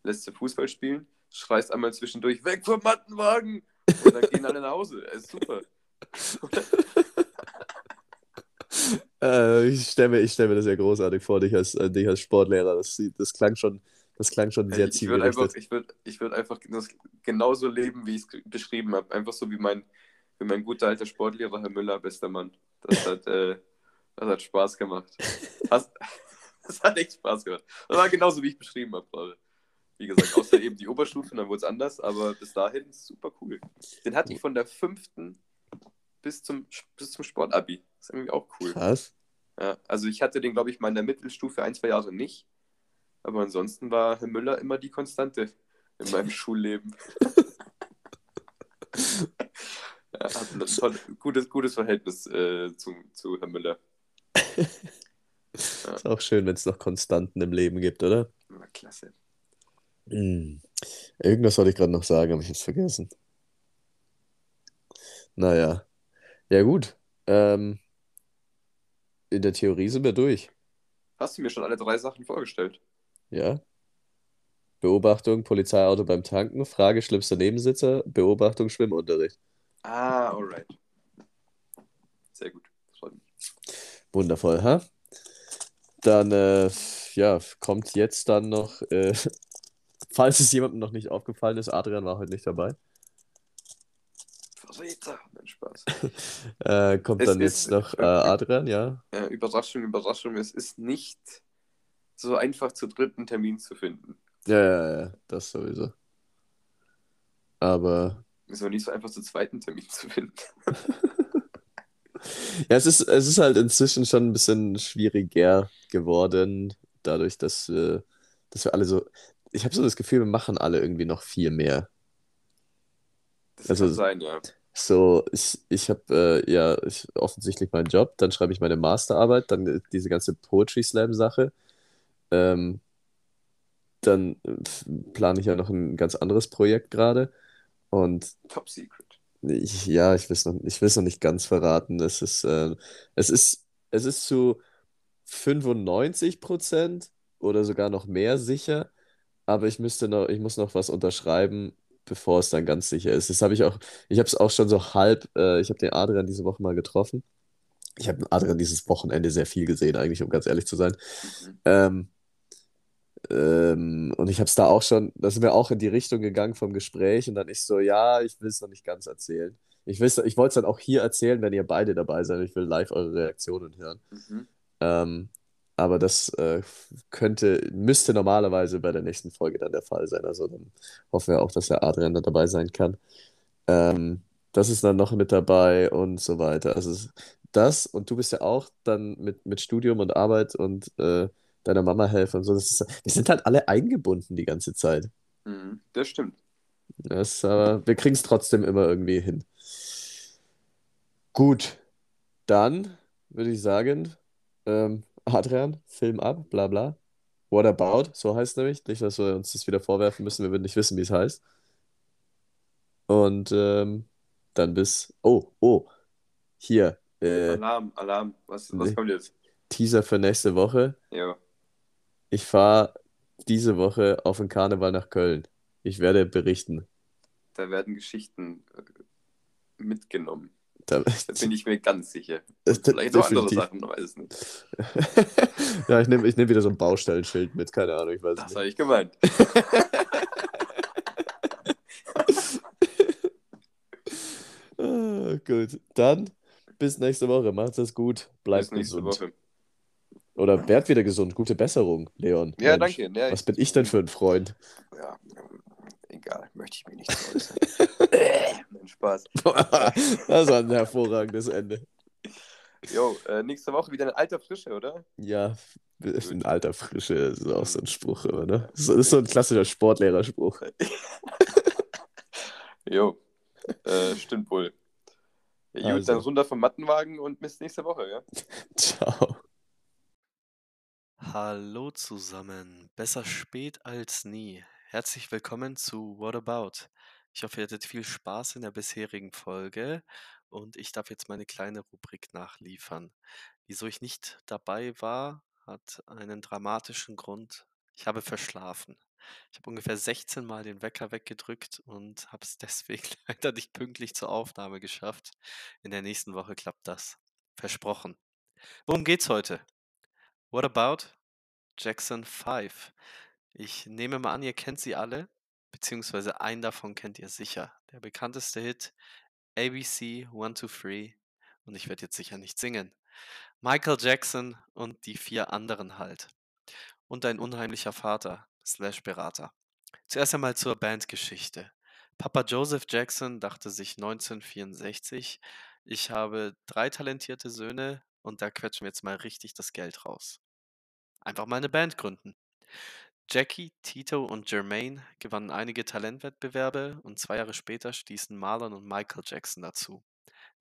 lässt 0.03 0.23
sie 0.25 0.33
Fußball 0.33 0.67
spielen, 0.67 1.07
schreist 1.29 1.73
einmal 1.73 1.93
zwischendurch, 1.93 2.43
weg 2.43 2.65
vom 2.65 2.81
Mattenwagen! 2.83 3.65
Und 4.03 4.13
dann 4.13 4.29
gehen 4.29 4.45
alle 4.45 4.61
nach 4.61 4.71
Hause. 4.71 5.01
Das 5.01 5.23
ist 5.23 5.31
super. 5.31 5.61
Äh, 9.21 9.67
ich 9.67 9.87
stelle 9.87 10.09
mir, 10.09 10.19
ich 10.21 10.31
stell 10.31 10.47
mir 10.47 10.55
das 10.55 10.65
ja 10.65 10.75
großartig 10.75 11.21
vor, 11.23 11.39
dich 11.39 11.55
als, 11.55 11.75
äh, 11.75 11.89
dich 11.89 12.07
als 12.07 12.19
Sportlehrer. 12.21 12.75
Das, 12.75 13.01
das 13.17 13.33
klang 13.33 13.55
schon, 13.55 13.81
das 14.15 14.29
klang 14.31 14.51
schon 14.51 14.71
sehr 14.71 14.87
ich 14.87 15.07
würde 15.07 15.23
einfach, 15.25 15.53
ich 15.55 15.69
würd, 15.69 15.95
ich 16.03 16.19
würd 16.19 16.33
einfach 16.33 16.59
genauso 17.23 17.67
leben, 17.67 18.05
wie 18.05 18.15
ich 18.15 18.23
es 18.23 18.41
beschrieben 18.45 18.95
habe. 18.95 19.13
Einfach 19.13 19.33
so 19.33 19.49
wie 19.51 19.57
mein, 19.57 19.83
wie 20.39 20.45
mein 20.45 20.63
guter 20.63 20.87
alter 20.87 21.05
Sportlehrer, 21.05 21.61
Herr 21.61 21.69
Müller, 21.69 21.99
bester 21.99 22.29
Mann. 22.29 22.55
Das 22.81 23.05
hat, 23.05 23.27
äh, 23.27 23.57
das 24.15 24.29
hat 24.29 24.41
Spaß 24.41 24.77
gemacht. 24.77 25.11
Hast, 25.69 25.91
das 26.63 26.81
hat 26.81 26.97
echt 26.97 27.13
Spaß 27.13 27.43
gemacht. 27.43 27.63
Das 27.87 27.97
war 27.97 28.09
genauso, 28.09 28.41
wie 28.41 28.49
ich 28.49 28.57
beschrieben 28.57 28.95
habe 28.95 29.07
gerade. 29.11 29.37
Wie 29.97 30.07
gesagt, 30.07 30.33
außer 30.37 30.61
eben 30.61 30.77
die 30.77 30.87
Oberstufe, 30.87 31.35
dann 31.35 31.49
wurde 31.49 31.57
es 31.57 31.63
anders, 31.65 31.99
aber 31.99 32.33
bis 32.33 32.53
dahin 32.53 32.89
super 32.93 33.33
cool. 33.41 33.59
Den 34.05 34.15
hatte 34.15 34.31
ich 34.31 34.39
von 34.39 34.55
der 34.55 34.65
fünften 34.65 35.41
bis 36.21 36.43
zum, 36.43 36.67
bis 36.95 37.11
zum 37.11 37.23
Sportabi. 37.23 37.83
Das 37.97 38.05
ist 38.05 38.13
irgendwie 38.13 38.31
auch 38.31 38.47
cool. 38.59 38.73
Krass. 38.73 39.13
Ja, 39.59 39.77
also 39.87 40.07
ich 40.07 40.21
hatte 40.21 40.39
den, 40.39 40.53
glaube 40.53 40.71
ich, 40.71 40.79
mal 40.79 40.87
in 40.89 40.95
der 40.95 41.03
Mittelstufe 41.03 41.63
ein, 41.63 41.75
zwei 41.75 41.89
Jahre 41.89 42.13
nicht. 42.13 42.47
Aber 43.23 43.41
ansonsten 43.41 43.91
war 43.91 44.19
Herr 44.19 44.27
Müller 44.27 44.57
immer 44.59 44.77
die 44.77 44.89
Konstante 44.89 45.51
in 45.97 46.11
meinem 46.11 46.29
Schulleben. 46.29 46.95
er 50.11 50.33
hat 50.33 50.53
ein 50.53 50.59
toll, 50.59 50.99
gutes, 51.19 51.49
gutes 51.49 51.73
Verhältnis 51.73 52.25
äh, 52.27 52.75
zu, 52.77 52.95
zu 53.11 53.37
Herr 53.39 53.47
Müller. 53.47 53.79
Ist 55.53 56.05
auch 56.05 56.21
schön, 56.21 56.45
wenn 56.45 56.53
es 56.53 56.65
noch 56.65 56.77
Konstanten 56.77 57.41
im 57.41 57.51
Leben 57.51 57.81
gibt, 57.81 58.03
oder? 58.03 58.31
War 58.49 58.67
klasse. 58.67 59.13
Hm. 60.07 60.61
Irgendwas 61.17 61.57
wollte 61.57 61.71
ich 61.71 61.75
gerade 61.75 61.91
noch 61.91 62.03
sagen, 62.03 62.31
habe 62.31 62.41
ich 62.41 62.49
jetzt 62.49 62.63
vergessen. 62.63 63.09
Naja. 65.35 65.88
Ja, 66.49 66.63
gut. 66.63 66.97
Ähm, 67.27 67.79
in 69.29 69.41
der 69.41 69.53
Theorie 69.53 69.89
sind 69.89 70.03
wir 70.03 70.13
durch. 70.13 70.49
Hast 71.17 71.37
du 71.37 71.43
mir 71.43 71.49
schon 71.49 71.63
alle 71.63 71.77
drei 71.77 71.97
Sachen 71.97 72.25
vorgestellt? 72.25 72.81
Ja. 73.29 73.61
Beobachtung, 74.79 75.43
Polizeiauto 75.43 76.05
beim 76.05 76.23
Tanken, 76.23 76.65
Frage, 76.65 77.01
schlimmster 77.01 77.35
Nebensitzer, 77.35 78.01
Beobachtung, 78.05 78.69
Schwimmunterricht. 78.69 79.39
Ah, 79.83 80.29
alright. 80.29 80.65
Sehr 82.33 82.49
gut. 82.49 82.65
Freut 82.97 83.13
mich. 83.13 83.23
Wundervoll, 84.11 84.63
ha? 84.63 84.81
Dann, 86.01 86.31
äh, 86.31 86.69
ja, 87.13 87.39
kommt 87.59 87.93
jetzt 87.95 88.29
dann 88.29 88.49
noch, 88.49 88.81
äh, 88.89 89.13
falls 90.11 90.39
es 90.39 90.51
jemandem 90.51 90.79
noch 90.79 90.91
nicht 90.91 91.11
aufgefallen 91.11 91.57
ist, 91.57 91.69
Adrian 91.69 92.05
war 92.05 92.17
heute 92.17 92.31
nicht 92.31 92.47
dabei, 92.47 92.75
Verräter. 94.71 95.19
Spaß. 95.49 95.85
äh, 96.59 96.97
kommt 96.99 97.21
Es 97.21 97.27
dann 97.29 97.41
ist- 97.41 97.63
jetzt 97.65 97.71
noch 97.71 97.93
äh, 97.97 98.01
Adrian, 98.03 98.67
ja. 98.67 99.03
Ja, 99.13 99.27
Überraschung, 99.27 99.83
Überraschung. 99.83 100.37
Es 100.37 100.51
ist 100.51 100.77
nicht 100.79 101.19
so 102.15 102.35
einfach, 102.35 102.71
zu 102.71 102.87
dritten 102.87 103.27
Termin 103.27 103.59
zu 103.59 103.75
finden. 103.75 104.17
Ja, 104.47 104.59
ja, 104.63 105.01
ja, 105.01 105.13
das 105.27 105.51
sowieso. 105.51 105.91
Aber 107.59 108.23
Es 108.47 108.53
ist 108.53 108.61
aber 108.61 108.69
nicht 108.69 108.85
so 108.85 108.91
einfach, 108.91 109.09
zu 109.09 109.21
zweiten 109.21 109.59
Termin 109.59 109.87
zu 109.89 110.09
finden. 110.09 110.33
ja, 112.69 112.77
es 112.77 112.85
ist, 112.85 113.01
es 113.01 113.27
ist 113.27 113.37
halt 113.37 113.57
inzwischen 113.57 114.05
schon 114.05 114.29
ein 114.29 114.33
bisschen 114.33 114.77
schwieriger 114.79 115.69
geworden, 115.91 116.73
dadurch, 117.03 117.37
dass, 117.37 117.69
äh, 117.69 118.01
dass 118.49 118.65
wir 118.65 118.73
alle 118.73 118.85
so, 118.85 119.05
ich 119.51 119.65
habe 119.65 119.75
so 119.75 119.83
das 119.83 119.95
Gefühl, 119.95 120.19
wir 120.19 120.25
machen 120.25 120.57
alle 120.57 120.79
irgendwie 120.79 121.05
noch 121.05 121.21
viel 121.21 121.51
mehr. 121.51 121.89
Das 123.55 123.69
Also- 123.71 123.85
kann 123.85 123.93
sein, 123.93 124.21
ja. 124.21 124.39
So, 124.73 125.25
ich, 125.31 125.59
ich 125.69 125.89
habe 125.89 126.43
äh, 126.47 126.51
ja 126.51 126.77
ich, 126.85 127.07
offensichtlich 127.15 127.71
meinen 127.71 127.87
Job, 127.87 128.13
dann 128.17 128.31
schreibe 128.31 128.53
ich 128.53 128.61
meine 128.61 128.77
Masterarbeit, 128.77 129.51
dann 129.51 129.67
äh, 129.67 129.79
diese 129.91 130.09
ganze 130.09 130.33
Poetry 130.35 130.83
Slam-Sache. 130.83 131.51
Ähm, 132.31 132.81
dann 134.01 134.35
äh, 134.43 134.53
plane 135.13 135.39
ich 135.39 135.45
ja 135.45 135.55
noch 135.55 135.69
ein 135.69 135.97
ganz 135.97 136.15
anderes 136.15 136.47
Projekt 136.49 136.91
gerade. 136.91 137.31
Und 137.89 138.35
Top 138.47 138.69
Secret. 138.69 139.19
ich, 139.41 139.85
ja, 139.87 140.15
ich 140.15 140.29
will 140.29 140.35
es 140.35 140.45
noch, 140.45 140.55
ich 140.63 140.81
noch 140.81 141.03
nicht 141.03 141.21
ganz 141.21 141.45
verraten. 141.45 141.99
Es 142.01 142.21
ist, 142.21 142.43
äh, 142.43 142.75
es 143.15 143.29
ist, 143.29 143.65
es 143.91 144.05
ist 144.05 144.25
zu 144.25 144.61
95 145.25 146.41
Prozent 146.41 147.11
oder 147.39 147.63
sogar 147.65 147.89
noch 147.89 148.05
mehr 148.07 148.37
sicher, 148.37 148.91
aber 149.45 149.67
ich 149.67 149.79
müsste 149.79 150.07
noch, 150.09 150.29
ich 150.29 150.39
muss 150.39 150.57
noch 150.57 150.75
was 150.75 150.89
unterschreiben, 150.89 151.73
bevor 152.09 152.39
es 152.39 152.49
dann 152.49 152.65
ganz 152.65 152.89
sicher 152.89 153.11
ist. 153.11 153.29
Das 153.29 153.41
habe 153.41 153.53
ich 153.53 153.63
auch, 153.63 153.79
ich 154.09 154.19
habe 154.19 154.27
es 154.27 154.35
auch 154.35 154.51
schon 154.51 154.67
so 154.67 154.93
halb, 154.93 155.29
äh, 155.37 155.61
ich 155.61 155.69
habe 155.69 155.79
den 155.79 155.93
Adrian 155.93 156.27
diese 156.27 156.43
Woche 156.43 156.61
mal 156.61 156.75
getroffen. 156.75 157.23
Ich 157.97 158.07
habe 158.07 158.25
Adrian 158.29 158.57
dieses 158.57 158.87
Wochenende 158.87 159.31
sehr 159.31 159.45
viel 159.45 159.65
gesehen, 159.65 159.95
eigentlich, 159.95 160.21
um 160.21 160.29
ganz 160.29 160.45
ehrlich 160.45 160.67
zu 160.67 160.75
sein. 160.75 160.91
Mhm. 160.93 161.59
Ähm, 161.65 162.09
ähm, 163.29 164.13
und 164.17 164.29
ich 164.29 164.39
habe 164.39 164.47
es 164.47 164.55
da 164.55 164.65
auch 164.65 164.81
schon, 164.81 165.11
da 165.15 165.29
sind 165.29 165.43
wir 165.43 165.53
auch 165.53 165.71
in 165.71 165.79
die 165.79 165.87
Richtung 165.87 166.21
gegangen 166.21 166.55
vom 166.55 166.73
Gespräch 166.73 167.27
und 167.27 167.35
dann 167.35 167.49
ich 167.49 167.63
so, 167.63 167.79
ja, 167.79 168.21
ich 168.21 168.39
will 168.41 168.49
es 168.49 168.61
noch 168.61 168.69
nicht 168.69 168.85
ganz 168.85 169.07
erzählen. 169.07 169.57
Ich 169.85 169.99
ich 169.99 170.37
wollte 170.37 170.47
es 170.47 170.53
dann 170.53 170.65
auch 170.65 170.79
hier 170.79 171.01
erzählen, 171.01 171.41
wenn 171.41 171.53
ihr 171.53 171.65
beide 171.65 171.95
dabei 171.95 172.23
seid. 172.23 172.41
Ich 172.41 172.55
will 172.55 172.63
live 172.63 172.91
eure 172.91 173.13
Reaktionen 173.13 173.75
hören. 173.77 173.99
Mhm. 174.11 174.47
Ähm, 174.81 175.29
aber 175.79 175.99
das 175.99 176.29
äh, 176.35 176.61
könnte, 177.09 177.69
müsste 177.73 178.13
normalerweise 178.13 178.79
bei 178.79 178.91
der 178.91 179.01
nächsten 179.01 179.31
Folge 179.31 179.59
dann 179.59 179.71
der 179.71 179.81
Fall 179.81 180.07
sein. 180.07 180.25
Also 180.25 180.47
dann 180.47 180.71
hoffen 181.11 181.33
wir 181.33 181.41
auch, 181.41 181.51
dass 181.51 181.67
der 181.67 181.83
Adrian 181.83 182.13
da 182.13 182.21
dabei 182.21 182.47
sein 182.47 182.71
kann. 182.71 182.97
Ähm, 183.67 184.21
das 184.51 184.69
ist 184.69 184.83
dann 184.83 184.95
noch 184.95 185.11
mit 185.13 185.31
dabei 185.31 185.89
und 185.91 186.19
so 186.19 186.39
weiter. 186.39 186.75
Also 186.75 187.09
das 187.51 187.85
und 187.85 188.09
du 188.09 188.15
bist 188.15 188.31
ja 188.31 188.41
auch 188.41 188.69
dann 188.83 189.15
mit, 189.19 189.45
mit 189.45 189.61
Studium 189.61 189.99
und 189.99 190.15
Arbeit 190.15 190.55
und 190.55 190.91
äh, 190.99 191.29
deiner 191.63 191.83
Mama 191.83 192.07
helfen 192.07 192.37
und 192.37 192.43
so. 192.43 192.53
Das 192.53 192.71
ist, 192.71 192.85
wir 193.03 193.11
sind 193.11 193.29
halt 193.29 193.45
alle 193.45 193.67
eingebunden 193.67 194.35
die 194.35 194.45
ganze 194.45 194.73
Zeit. 194.73 195.09
Mhm. 195.45 195.81
Das 195.93 196.07
stimmt. 196.07 196.35
Das, 196.97 197.45
aber 197.45 197.85
wir 197.85 197.95
kriegen 197.95 198.15
es 198.15 198.23
trotzdem 198.23 198.63
immer 198.63 198.87
irgendwie 198.87 199.19
hin. 199.19 199.43
Gut, 201.33 201.77
dann 202.45 202.97
würde 203.29 203.51
ich 203.51 203.61
sagen, 203.61 204.13
ähm, 204.65 205.03
Adrian, 205.33 205.81
Film 205.85 206.19
ab, 206.19 206.49
bla 206.49 206.67
bla. 206.67 206.97
What 207.49 207.65
about? 207.65 208.11
So 208.13 208.35
heißt 208.35 208.51
es 208.51 208.57
nämlich. 208.57 208.85
Nicht, 208.85 209.01
dass 209.01 209.17
wir 209.17 209.35
uns 209.35 209.53
das 209.53 209.65
wieder 209.65 209.79
vorwerfen 209.79 210.23
müssen, 210.23 210.43
wir 210.43 210.51
würden 210.51 210.63
nicht 210.63 210.75
wissen, 210.75 210.97
wie 210.97 211.01
es 211.01 211.11
heißt. 211.11 211.43
Und 213.07 213.51
ähm, 213.51 214.05
dann 214.53 214.73
bis. 214.73 215.13
Oh, 215.23 215.51
oh. 215.59 215.87
Hier. 216.57 216.99
Äh, 217.21 217.49
Alarm, 217.49 217.91
Alarm. 217.95 218.35
Was, 218.45 218.77
was 218.77 218.93
kommt 218.95 219.09
jetzt? 219.09 219.33
Teaser 219.69 220.03
für 220.03 220.19
nächste 220.19 220.55
Woche. 220.55 220.95
Ja. 221.11 221.35
Ich 222.29 222.45
fahre 222.45 222.93
diese 223.47 223.77
Woche 223.77 224.23
auf 224.25 224.37
den 224.37 224.49
Karneval 224.49 224.91
nach 224.91 225.09
Köln. 225.09 225.47
Ich 225.83 225.99
werde 225.99 226.25
berichten. 226.25 226.87
Da 227.53 227.69
werden 227.69 227.95
Geschichten 227.95 228.63
äh, 228.75 228.83
mitgenommen. 229.77 230.51
Da, 230.89 230.99
Da 231.27 231.33
bin 231.39 231.51
ich 231.51 231.65
mir 231.65 231.79
ganz 231.79 232.11
sicher. 232.11 232.41
Das- 232.65 232.79
Vielleicht 232.83 233.13
noch 233.13 233.29
andere. 233.29 233.49
Sachen, 233.53 233.81
weiß 233.81 233.99
es 233.99 234.17
nicht. 234.17 234.65
ja, 235.87 236.01
ich 236.01 236.07
nehme 236.07 236.27
ich 236.27 236.35
nehm 236.35 236.49
wieder 236.49 236.61
so 236.61 236.69
ein 236.69 236.77
Baustellenschild 236.77 237.53
mit, 237.55 237.71
keine 237.71 237.93
Ahnung, 237.95 238.15
ich 238.15 238.23
weiß 238.23 238.35
Das 238.37 238.47
nicht. 238.47 238.55
habe 238.55 238.67
ich 238.67 238.75
gemeint. 238.75 239.11
Ah, 244.77 245.37
gut, 245.45 245.79
dann 245.95 246.29
bis 246.77 246.97
nächste 246.99 247.27
Woche. 247.27 247.51
Macht's 247.51 247.77
es 247.77 247.93
gut, 247.93 248.29
bleibt 248.43 248.69
Bis 248.71 248.79
gesund. 248.79 249.05
Woche. 249.05 249.33
Oder 250.35 250.65
werd 250.69 250.87
wieder 250.87 251.03
gesund. 251.03 251.35
Gute 251.35 251.53
Besserung, 251.55 252.09
Leon. 252.15 252.55
Ja, 252.61 252.77
Mensch, 252.77 252.95
danke. 252.95 253.19
Ja, 253.19 253.31
was 253.31 253.43
bin 253.43 253.55
ich 253.57 253.73
denn 253.73 253.85
für 253.85 253.99
ein 253.99 254.07
Freund? 254.07 254.55
Ja, 254.95 255.17
egal, 256.19 256.49
möchte 256.53 256.77
ich 256.77 256.87
mir 256.87 256.95
nicht 256.95 257.09
äußern. 257.09 257.57
Nein, 258.69 258.87
Spaß. 258.87 259.23
das 259.33 260.47
war 260.47 260.59
ein 260.59 260.69
hervorragendes 260.69 261.47
Ende. 261.47 261.85
Jo, 262.93 263.17
äh, 263.27 263.43
nächste 263.43 263.73
Woche 263.73 263.91
wieder 263.91 264.05
in 264.05 264.11
alter 264.11 264.39
Frische, 264.39 264.71
oder? 264.71 265.03
Ja, 265.17 265.55
in 265.99 266.45
alter 266.45 266.73
Frische 266.73 267.15
ist 267.15 267.45
auch 267.47 267.65
so 267.65 267.79
ein 267.79 267.87
Spruch 267.87 268.25
immer, 268.25 268.45
ne? 268.45 268.69
Das 268.71 268.87
ist 268.87 269.09
so 269.09 269.17
ein 269.17 269.25
klassischer 269.25 269.65
Sportlehrerspruch. 269.65 270.61
Jo, 272.91 273.21
äh, 273.83 274.15
stimmt 274.15 274.49
wohl. 274.49 274.73
Ja, 275.73 275.81
gut, 275.81 275.91
Also. 275.91 276.13
dann 276.13 276.21
runter 276.21 276.43
vom 276.43 276.59
Mattenwagen 276.59 277.19
und 277.19 277.39
bis 277.39 277.59
nächste 277.59 277.85
Woche, 277.85 278.09
ja? 278.09 278.23
Ciao. 278.75 279.37
Hallo 281.19 281.91
zusammen, 281.91 282.89
besser 282.95 283.23
spät 283.25 283.85
als 283.85 284.25
nie. 284.25 284.63
Herzlich 284.91 285.31
willkommen 285.31 285.75
zu 285.75 286.17
What 286.17 286.35
About? 286.35 286.71
Ich 287.31 287.43
hoffe, 287.43 287.61
ihr 287.61 287.65
hattet 287.65 287.85
viel 287.85 288.03
Spaß 288.03 288.55
in 288.55 288.63
der 288.63 288.71
bisherigen 288.71 289.31
Folge 289.31 290.01
und 290.49 290.77
ich 290.77 290.91
darf 290.91 291.11
jetzt 291.11 291.29
meine 291.29 291.45
kleine 291.45 291.81
Rubrik 291.81 292.33
nachliefern. 292.33 293.13
Wieso 293.67 293.85
ich 293.85 294.01
nicht 294.01 294.41
dabei 294.47 294.99
war, 294.99 295.43
hat 295.67 296.01
einen 296.07 296.41
dramatischen 296.41 297.15
Grund. 297.17 297.67
Ich 297.95 298.07
habe 298.07 298.23
verschlafen. 298.23 298.97
Ich 299.51 299.59
habe 299.59 299.69
ungefähr 299.69 299.95
16 299.95 300.43
Mal 300.43 300.63
den 300.63 300.81
Wecker 300.81 301.11
weggedrückt 301.11 301.81
und 301.85 302.25
habe 302.31 302.43
es 302.43 302.57
deswegen 302.57 303.09
leider 303.27 303.51
nicht 303.51 303.73
pünktlich 303.73 304.15
zur 304.15 304.29
Aufnahme 304.29 304.79
geschafft. 304.79 305.33
In 305.83 305.91
der 305.91 306.01
nächsten 306.01 306.33
Woche 306.33 306.55
klappt 306.55 306.87
das. 306.87 307.19
Versprochen. 307.57 308.17
Worum 308.87 309.03
geht's 309.03 309.29
heute? 309.29 309.61
What 310.49 310.65
about 310.65 311.05
Jackson 311.77 312.25
5? 312.25 312.91
Ich 313.53 313.85
nehme 313.85 314.19
mal 314.19 314.33
an, 314.33 314.43
ihr 314.43 314.53
kennt 314.53 314.79
sie 314.79 314.95
alle, 314.95 315.29
beziehungsweise 315.71 316.41
einen 316.41 316.61
davon 316.61 316.95
kennt 316.95 317.19
ihr 317.19 317.29
sicher. 317.29 317.73
Der 317.91 317.99
bekannteste 317.99 318.59
Hit 318.59 318.93
ABC 319.57 320.25
123 320.25 321.15
und 321.65 321.75
ich 321.75 321.89
werde 321.89 322.03
jetzt 322.03 322.15
sicher 322.15 322.37
nicht 322.37 322.57
singen. 322.57 322.93
Michael 323.61 323.97
Jackson 323.99 324.57
und 324.73 325.05
die 325.05 325.17
vier 325.17 325.51
anderen 325.51 325.97
halt. 325.97 326.29
Und 327.07 327.25
ein 327.25 327.39
unheimlicher 327.39 327.91
Vater 327.91 328.47
slash 328.65 329.03
Berater. 329.03 329.53
Zuerst 330.07 330.33
einmal 330.33 330.55
zur 330.55 330.75
Bandgeschichte. 330.75 331.71
Papa 332.17 332.41
Joseph 332.41 332.85
Jackson 332.89 333.39
dachte 333.39 333.69
sich 333.69 333.97
1964, 333.97 335.39
ich 335.85 336.11
habe 336.11 336.55
drei 336.65 336.89
talentierte 336.89 337.49
Söhne 337.49 338.03
und 338.21 338.41
da 338.41 338.51
quetschen 338.51 338.85
wir 338.85 338.89
jetzt 338.89 339.03
mal 339.03 339.15
richtig 339.15 339.53
das 339.53 339.73
Geld 339.73 340.05
raus. 340.05 340.39
Einfach 341.21 341.45
mal 341.45 341.57
eine 341.57 341.69
Band 341.69 341.97
gründen. 341.97 342.35
Jackie, 343.31 343.71
Tito 343.83 344.25
und 344.25 344.49
Jermaine 344.49 345.05
gewannen 345.19 345.51
einige 345.51 345.85
Talentwettbewerbe 345.85 346.99
und 347.03 347.19
zwei 347.19 347.37
Jahre 347.37 347.53
später 347.53 347.93
stießen 347.93 348.35
Marlon 348.35 348.73
und 348.73 348.87
Michael 348.87 349.21
Jackson 349.23 349.61
dazu. 349.61 350.03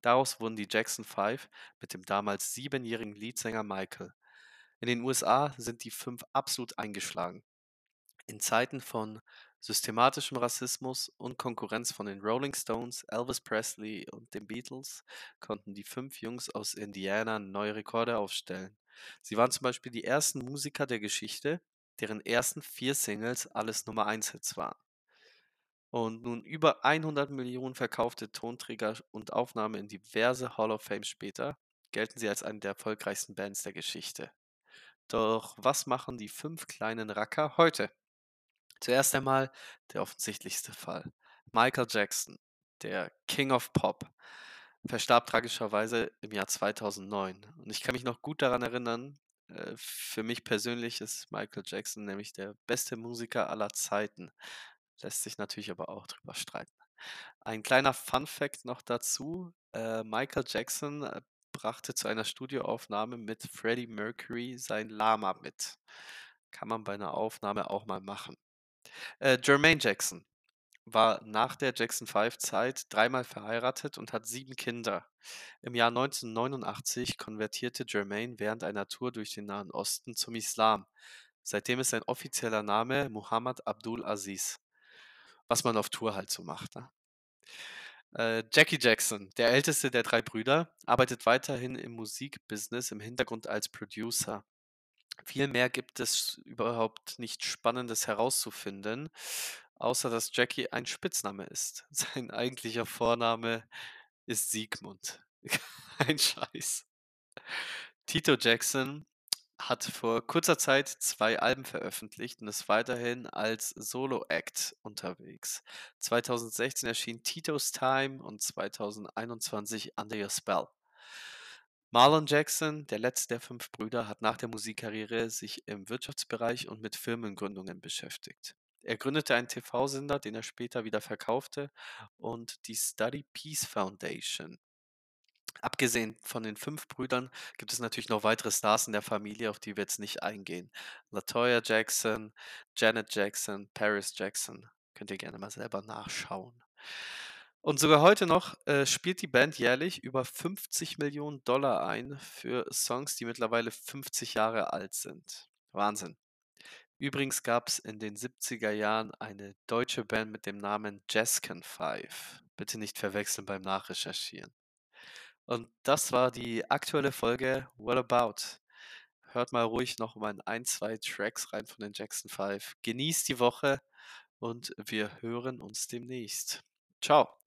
Daraus 0.03 0.39
wurden 0.39 0.57
die 0.57 0.69
Jackson 0.71 1.07
5 1.07 1.49
mit 1.81 1.95
dem 1.95 2.05
damals 2.05 2.53
siebenjährigen 2.53 3.15
Leadsänger 3.15 3.63
Michael. 3.63 4.13
In 4.81 4.89
den 4.89 5.01
USA 5.01 5.55
sind 5.57 5.83
die 5.83 5.91
fünf 5.91 6.23
absolut 6.35 6.79
eingeschlagen. 6.79 7.43
In 8.27 8.39
Zeiten 8.39 8.83
von 8.83 9.23
systematischem 9.61 10.37
Rassismus 10.37 11.11
und 11.17 11.39
Konkurrenz 11.39 11.91
von 11.93 12.05
den 12.05 12.21
Rolling 12.21 12.55
Stones, 12.55 13.03
Elvis 13.05 13.41
Presley 13.41 14.07
und 14.11 14.35
den 14.35 14.47
Beatles 14.47 15.05
konnten 15.41 15.73
die 15.73 15.85
fünf 15.85 16.21
Jungs 16.21 16.51
aus 16.51 16.75
Indiana 16.75 17.39
neue 17.39 17.77
Rekorde 17.77 18.19
aufstellen. 18.19 18.77
Sie 19.23 19.39
waren 19.39 19.51
zum 19.51 19.63
Beispiel 19.63 19.91
die 19.91 20.05
ersten 20.05 20.41
Musiker 20.45 20.87
der 20.87 21.01
Geschichte, 21.01 21.63
deren 22.01 22.25
ersten 22.25 22.63
vier 22.63 22.95
Singles 22.95 23.47
alles 23.49 23.87
Nummer 23.87 24.07
1 24.07 24.33
Hits 24.33 24.57
waren. 24.57 24.79
Und 25.91 26.23
nun 26.23 26.43
über 26.43 26.85
100 26.85 27.31
Millionen 27.31 27.75
verkaufte 27.75 28.31
Tonträger 28.31 28.95
und 29.11 29.33
Aufnahmen 29.33 29.75
in 29.77 29.89
diverse 29.89 30.57
Hall 30.57 30.71
of 30.71 30.83
Fame 30.83 31.05
später 31.05 31.57
gelten 31.93 32.19
sie 32.19 32.29
als 32.29 32.43
eine 32.43 32.61
der 32.61 32.73
erfolgreichsten 32.73 33.35
Bands 33.35 33.63
der 33.63 33.73
Geschichte. 33.73 34.31
Doch 35.09 35.55
was 35.57 35.87
machen 35.87 36.19
die 36.19 36.29
fünf 36.29 36.67
kleinen 36.67 37.09
Racker 37.09 37.57
heute? 37.57 37.91
Zuerst 38.81 39.15
einmal 39.15 39.51
der 39.93 40.03
offensichtlichste 40.03 40.73
Fall. 40.73 41.11
Michael 41.53 41.87
Jackson, 41.89 42.39
der 42.83 43.11
King 43.27 43.51
of 43.51 43.73
Pop, 43.73 44.05
verstarb 44.87 45.27
tragischerweise 45.27 46.13
im 46.21 46.33
Jahr 46.33 46.47
2009. 46.47 47.47
Und 47.57 47.71
ich 47.71 47.81
kann 47.81 47.95
mich 47.95 48.05
noch 48.05 48.21
gut 48.21 48.43
daran 48.43 48.63
erinnern, 48.63 49.19
äh, 49.49 49.75
für 49.77 50.23
mich 50.23 50.45
persönlich 50.45 51.01
ist 51.01 51.31
Michael 51.31 51.63
Jackson 51.67 52.05
nämlich 52.05 52.33
der 52.33 52.55
beste 52.67 52.97
Musiker 52.97 53.51
aller 53.51 53.71
Zeiten. 53.71 54.31
Lässt 55.03 55.23
sich 55.23 55.39
natürlich 55.39 55.71
aber 55.71 55.89
auch 55.89 56.07
drüber 56.07 56.35
streiten. 56.35 56.73
Ein 57.41 57.63
kleiner 57.63 57.95
Fun 57.95 58.27
Fact 58.27 58.65
noch 58.65 58.83
dazu. 58.83 59.53
Äh, 59.73 60.03
Michael 60.05 60.45
Jackson 60.47 61.05
äh, 61.05 61.21
brachte 61.53 61.95
zu 61.95 62.09
einer 62.09 62.25
Studioaufnahme 62.25 63.17
mit 63.17 63.43
Freddie 63.53 63.87
Mercury 63.87 64.59
sein 64.59 64.89
Lama 64.91 65.35
mit. 65.43 65.77
Kann 66.51 66.69
man 66.69 66.85
bei 66.85 66.95
einer 66.95 67.15
Aufnahme 67.15 67.71
auch 67.71 67.87
mal 67.87 68.01
machen. 68.01 68.37
Äh, 69.21 69.39
Jermaine 69.43 69.81
Jackson 69.81 70.25
war 70.95 71.21
nach 71.25 71.57
der 71.57 71.73
Jackson 71.75 72.07
5 72.07 72.39
Zeit 72.39 72.87
dreimal 72.91 73.25
verheiratet 73.25 73.99
und 73.99 74.13
hat 74.13 74.27
sieben 74.27 74.57
Kinder. 74.57 75.07
Im 75.63 75.75
Jahr 75.75 75.89
1989 75.89 77.19
konvertierte 77.19 77.85
Jermaine 77.87 78.39
während 78.39 78.65
einer 78.65 78.89
Tour 78.89 79.13
durch 79.13 79.35
den 79.35 79.47
Nahen 79.47 79.71
Osten 79.71 80.15
zum 80.15 80.35
Islam. 80.35 80.87
Seitdem 81.43 81.81
ist 81.81 81.91
sein 81.91 82.03
offizieller 82.03 82.63
Name 82.63 83.09
Muhammad 83.09 83.67
Abdul 83.67 84.05
Aziz. 84.05 84.61
Was 85.49 85.65
man 85.65 85.77
auf 85.77 85.89
Tour 85.89 86.15
halt 86.15 86.31
so 86.31 86.43
macht. 86.43 86.75
Ne? 86.77 86.91
Äh, 88.15 88.45
Jackie 88.53 88.79
Jackson, 88.81 89.31
der 89.37 89.51
älteste 89.51 89.91
der 89.91 90.03
drei 90.03 90.23
Brüder, 90.23 90.71
arbeitet 90.87 91.27
weiterhin 91.27 91.77
im 91.77 91.93
Musikbusiness 91.93 92.91
im 92.91 93.01
Hintergrund 93.01 93.47
als 93.47 93.69
Producer. 93.69 94.45
Viel 95.25 95.49
mehr 95.49 95.69
gibt 95.69 96.01
es 96.01 96.41
überhaupt 96.45 97.19
nicht 97.19 97.45
Spannendes 97.45 98.07
herauszufinden, 98.07 99.11
außer 99.79 100.11
dass 100.11 100.31
Jackie 100.35 100.71
ein 100.73 100.87
Spitzname 100.87 101.45
ist. 101.47 101.87
Sein 101.91 102.31
eigentlicher 102.31 102.87
Vorname 102.87 103.69
ist 104.27 104.51
Siegmund. 104.51 105.23
Kein 105.99 106.19
Scheiß. 106.19 106.87
Tito 108.07 108.35
Jackson 108.35 109.07
hat 109.59 109.85
vor 109.85 110.25
kurzer 110.27 110.57
Zeit 110.57 110.89
zwei 110.89 111.39
Alben 111.41 111.65
veröffentlicht 111.65 112.41
und 112.41 112.49
ist 112.49 112.69
weiterhin 112.69 113.27
als 113.27 113.71
Solo-Act 113.71 114.77
unterwegs. 114.83 115.63
2016 115.99 116.89
erschien 116.89 117.23
Tito's 117.23 117.73
Time 117.73 118.23
und 118.23 118.41
2021 118.41 119.95
Under 119.99 120.17
Your 120.17 120.31
Spell. 120.31 120.69
Marlon 121.91 122.27
Jackson, 122.27 122.87
der 122.87 122.99
letzte 122.99 123.35
der 123.35 123.41
fünf 123.41 123.73
Brüder, 123.73 124.07
hat 124.07 124.21
nach 124.21 124.37
der 124.37 124.49
Musikkarriere 124.49 125.31
sich 125.31 125.67
im 125.67 125.89
Wirtschaftsbereich 125.89 126.69
und 126.69 126.83
mit 126.83 126.97
Firmengründungen 126.97 127.81
beschäftigt. 127.81 128.55
Er 128.83 128.97
gründete 128.97 129.35
einen 129.35 129.49
TV-Sender, 129.49 130.19
den 130.19 130.35
er 130.35 130.43
später 130.43 130.85
wieder 130.85 131.01
verkaufte, 131.01 131.71
und 132.17 132.67
die 132.69 132.77
Study 132.77 133.25
Peace 133.33 133.65
Foundation. 133.65 134.59
Abgesehen 135.61 136.17
von 136.23 136.45
den 136.45 136.57
fünf 136.57 136.87
Brüdern 136.89 137.31
gibt 137.57 137.73
es 137.73 137.81
natürlich 137.81 138.09
noch 138.09 138.23
weitere 138.23 138.51
Stars 138.51 138.87
in 138.87 138.93
der 138.93 139.03
Familie, 139.03 139.51
auf 139.51 139.59
die 139.59 139.77
wir 139.77 139.83
jetzt 139.83 139.99
nicht 139.99 140.23
eingehen. 140.23 140.71
Latoya 141.11 141.61
Jackson, 141.65 142.33
Janet 142.77 143.13
Jackson, 143.15 143.69
Paris 143.75 144.13
Jackson. 144.17 144.69
Könnt 144.95 145.11
ihr 145.11 145.19
gerne 145.19 145.39
mal 145.39 145.51
selber 145.51 145.83
nachschauen. 145.83 146.55
Und 147.61 147.81
sogar 147.81 148.01
heute 148.01 148.27
noch 148.27 148.57
äh, 148.67 148.87
spielt 148.87 149.21
die 149.21 149.27
Band 149.27 149.59
jährlich 149.59 150.03
über 150.05 150.25
50 150.25 150.99
Millionen 150.99 151.43
Dollar 151.45 151.87
ein 151.87 152.19
für 152.19 152.67
Songs, 152.73 153.17
die 153.17 153.25
mittlerweile 153.25 153.71
50 153.73 154.35
Jahre 154.35 154.73
alt 154.73 154.95
sind. 154.95 155.51
Wahnsinn. 155.73 156.17
Übrigens 156.99 157.45
gab 157.45 157.69
es 157.69 157.79
in 157.79 158.01
den 158.01 158.17
70er 158.17 158.73
Jahren 158.73 159.13
eine 159.21 159.55
deutsche 159.69 160.05
Band 160.05 160.33
mit 160.33 160.47
dem 160.47 160.59
Namen 160.59 161.01
Jaskin 161.09 161.63
5. 161.63 162.43
Bitte 162.57 162.77
nicht 162.77 162.99
verwechseln 162.99 163.47
beim 163.47 163.63
Nachrecherchieren. 163.63 164.53
Und 165.47 165.69
das 165.85 166.11
war 166.11 166.33
die 166.33 166.69
aktuelle 166.69 167.13
Folge 167.13 167.69
What 167.77 167.99
About? 167.99 168.59
Hört 169.31 169.53
mal 169.53 169.63
ruhig 169.63 169.99
noch 169.99 170.17
mal 170.17 170.33
in 170.33 170.41
ein, 170.41 170.65
zwei 170.65 170.97
Tracks 170.97 171.53
rein 171.53 171.67
von 171.67 171.85
den 171.85 171.93
Jackson 171.93 172.29
5. 172.29 172.75
Genießt 172.83 173.29
die 173.29 173.39
Woche 173.39 173.81
und 174.41 174.75
wir 174.77 175.23
hören 175.23 175.61
uns 175.61 175.87
demnächst. 175.87 176.65
Ciao. 177.01 177.38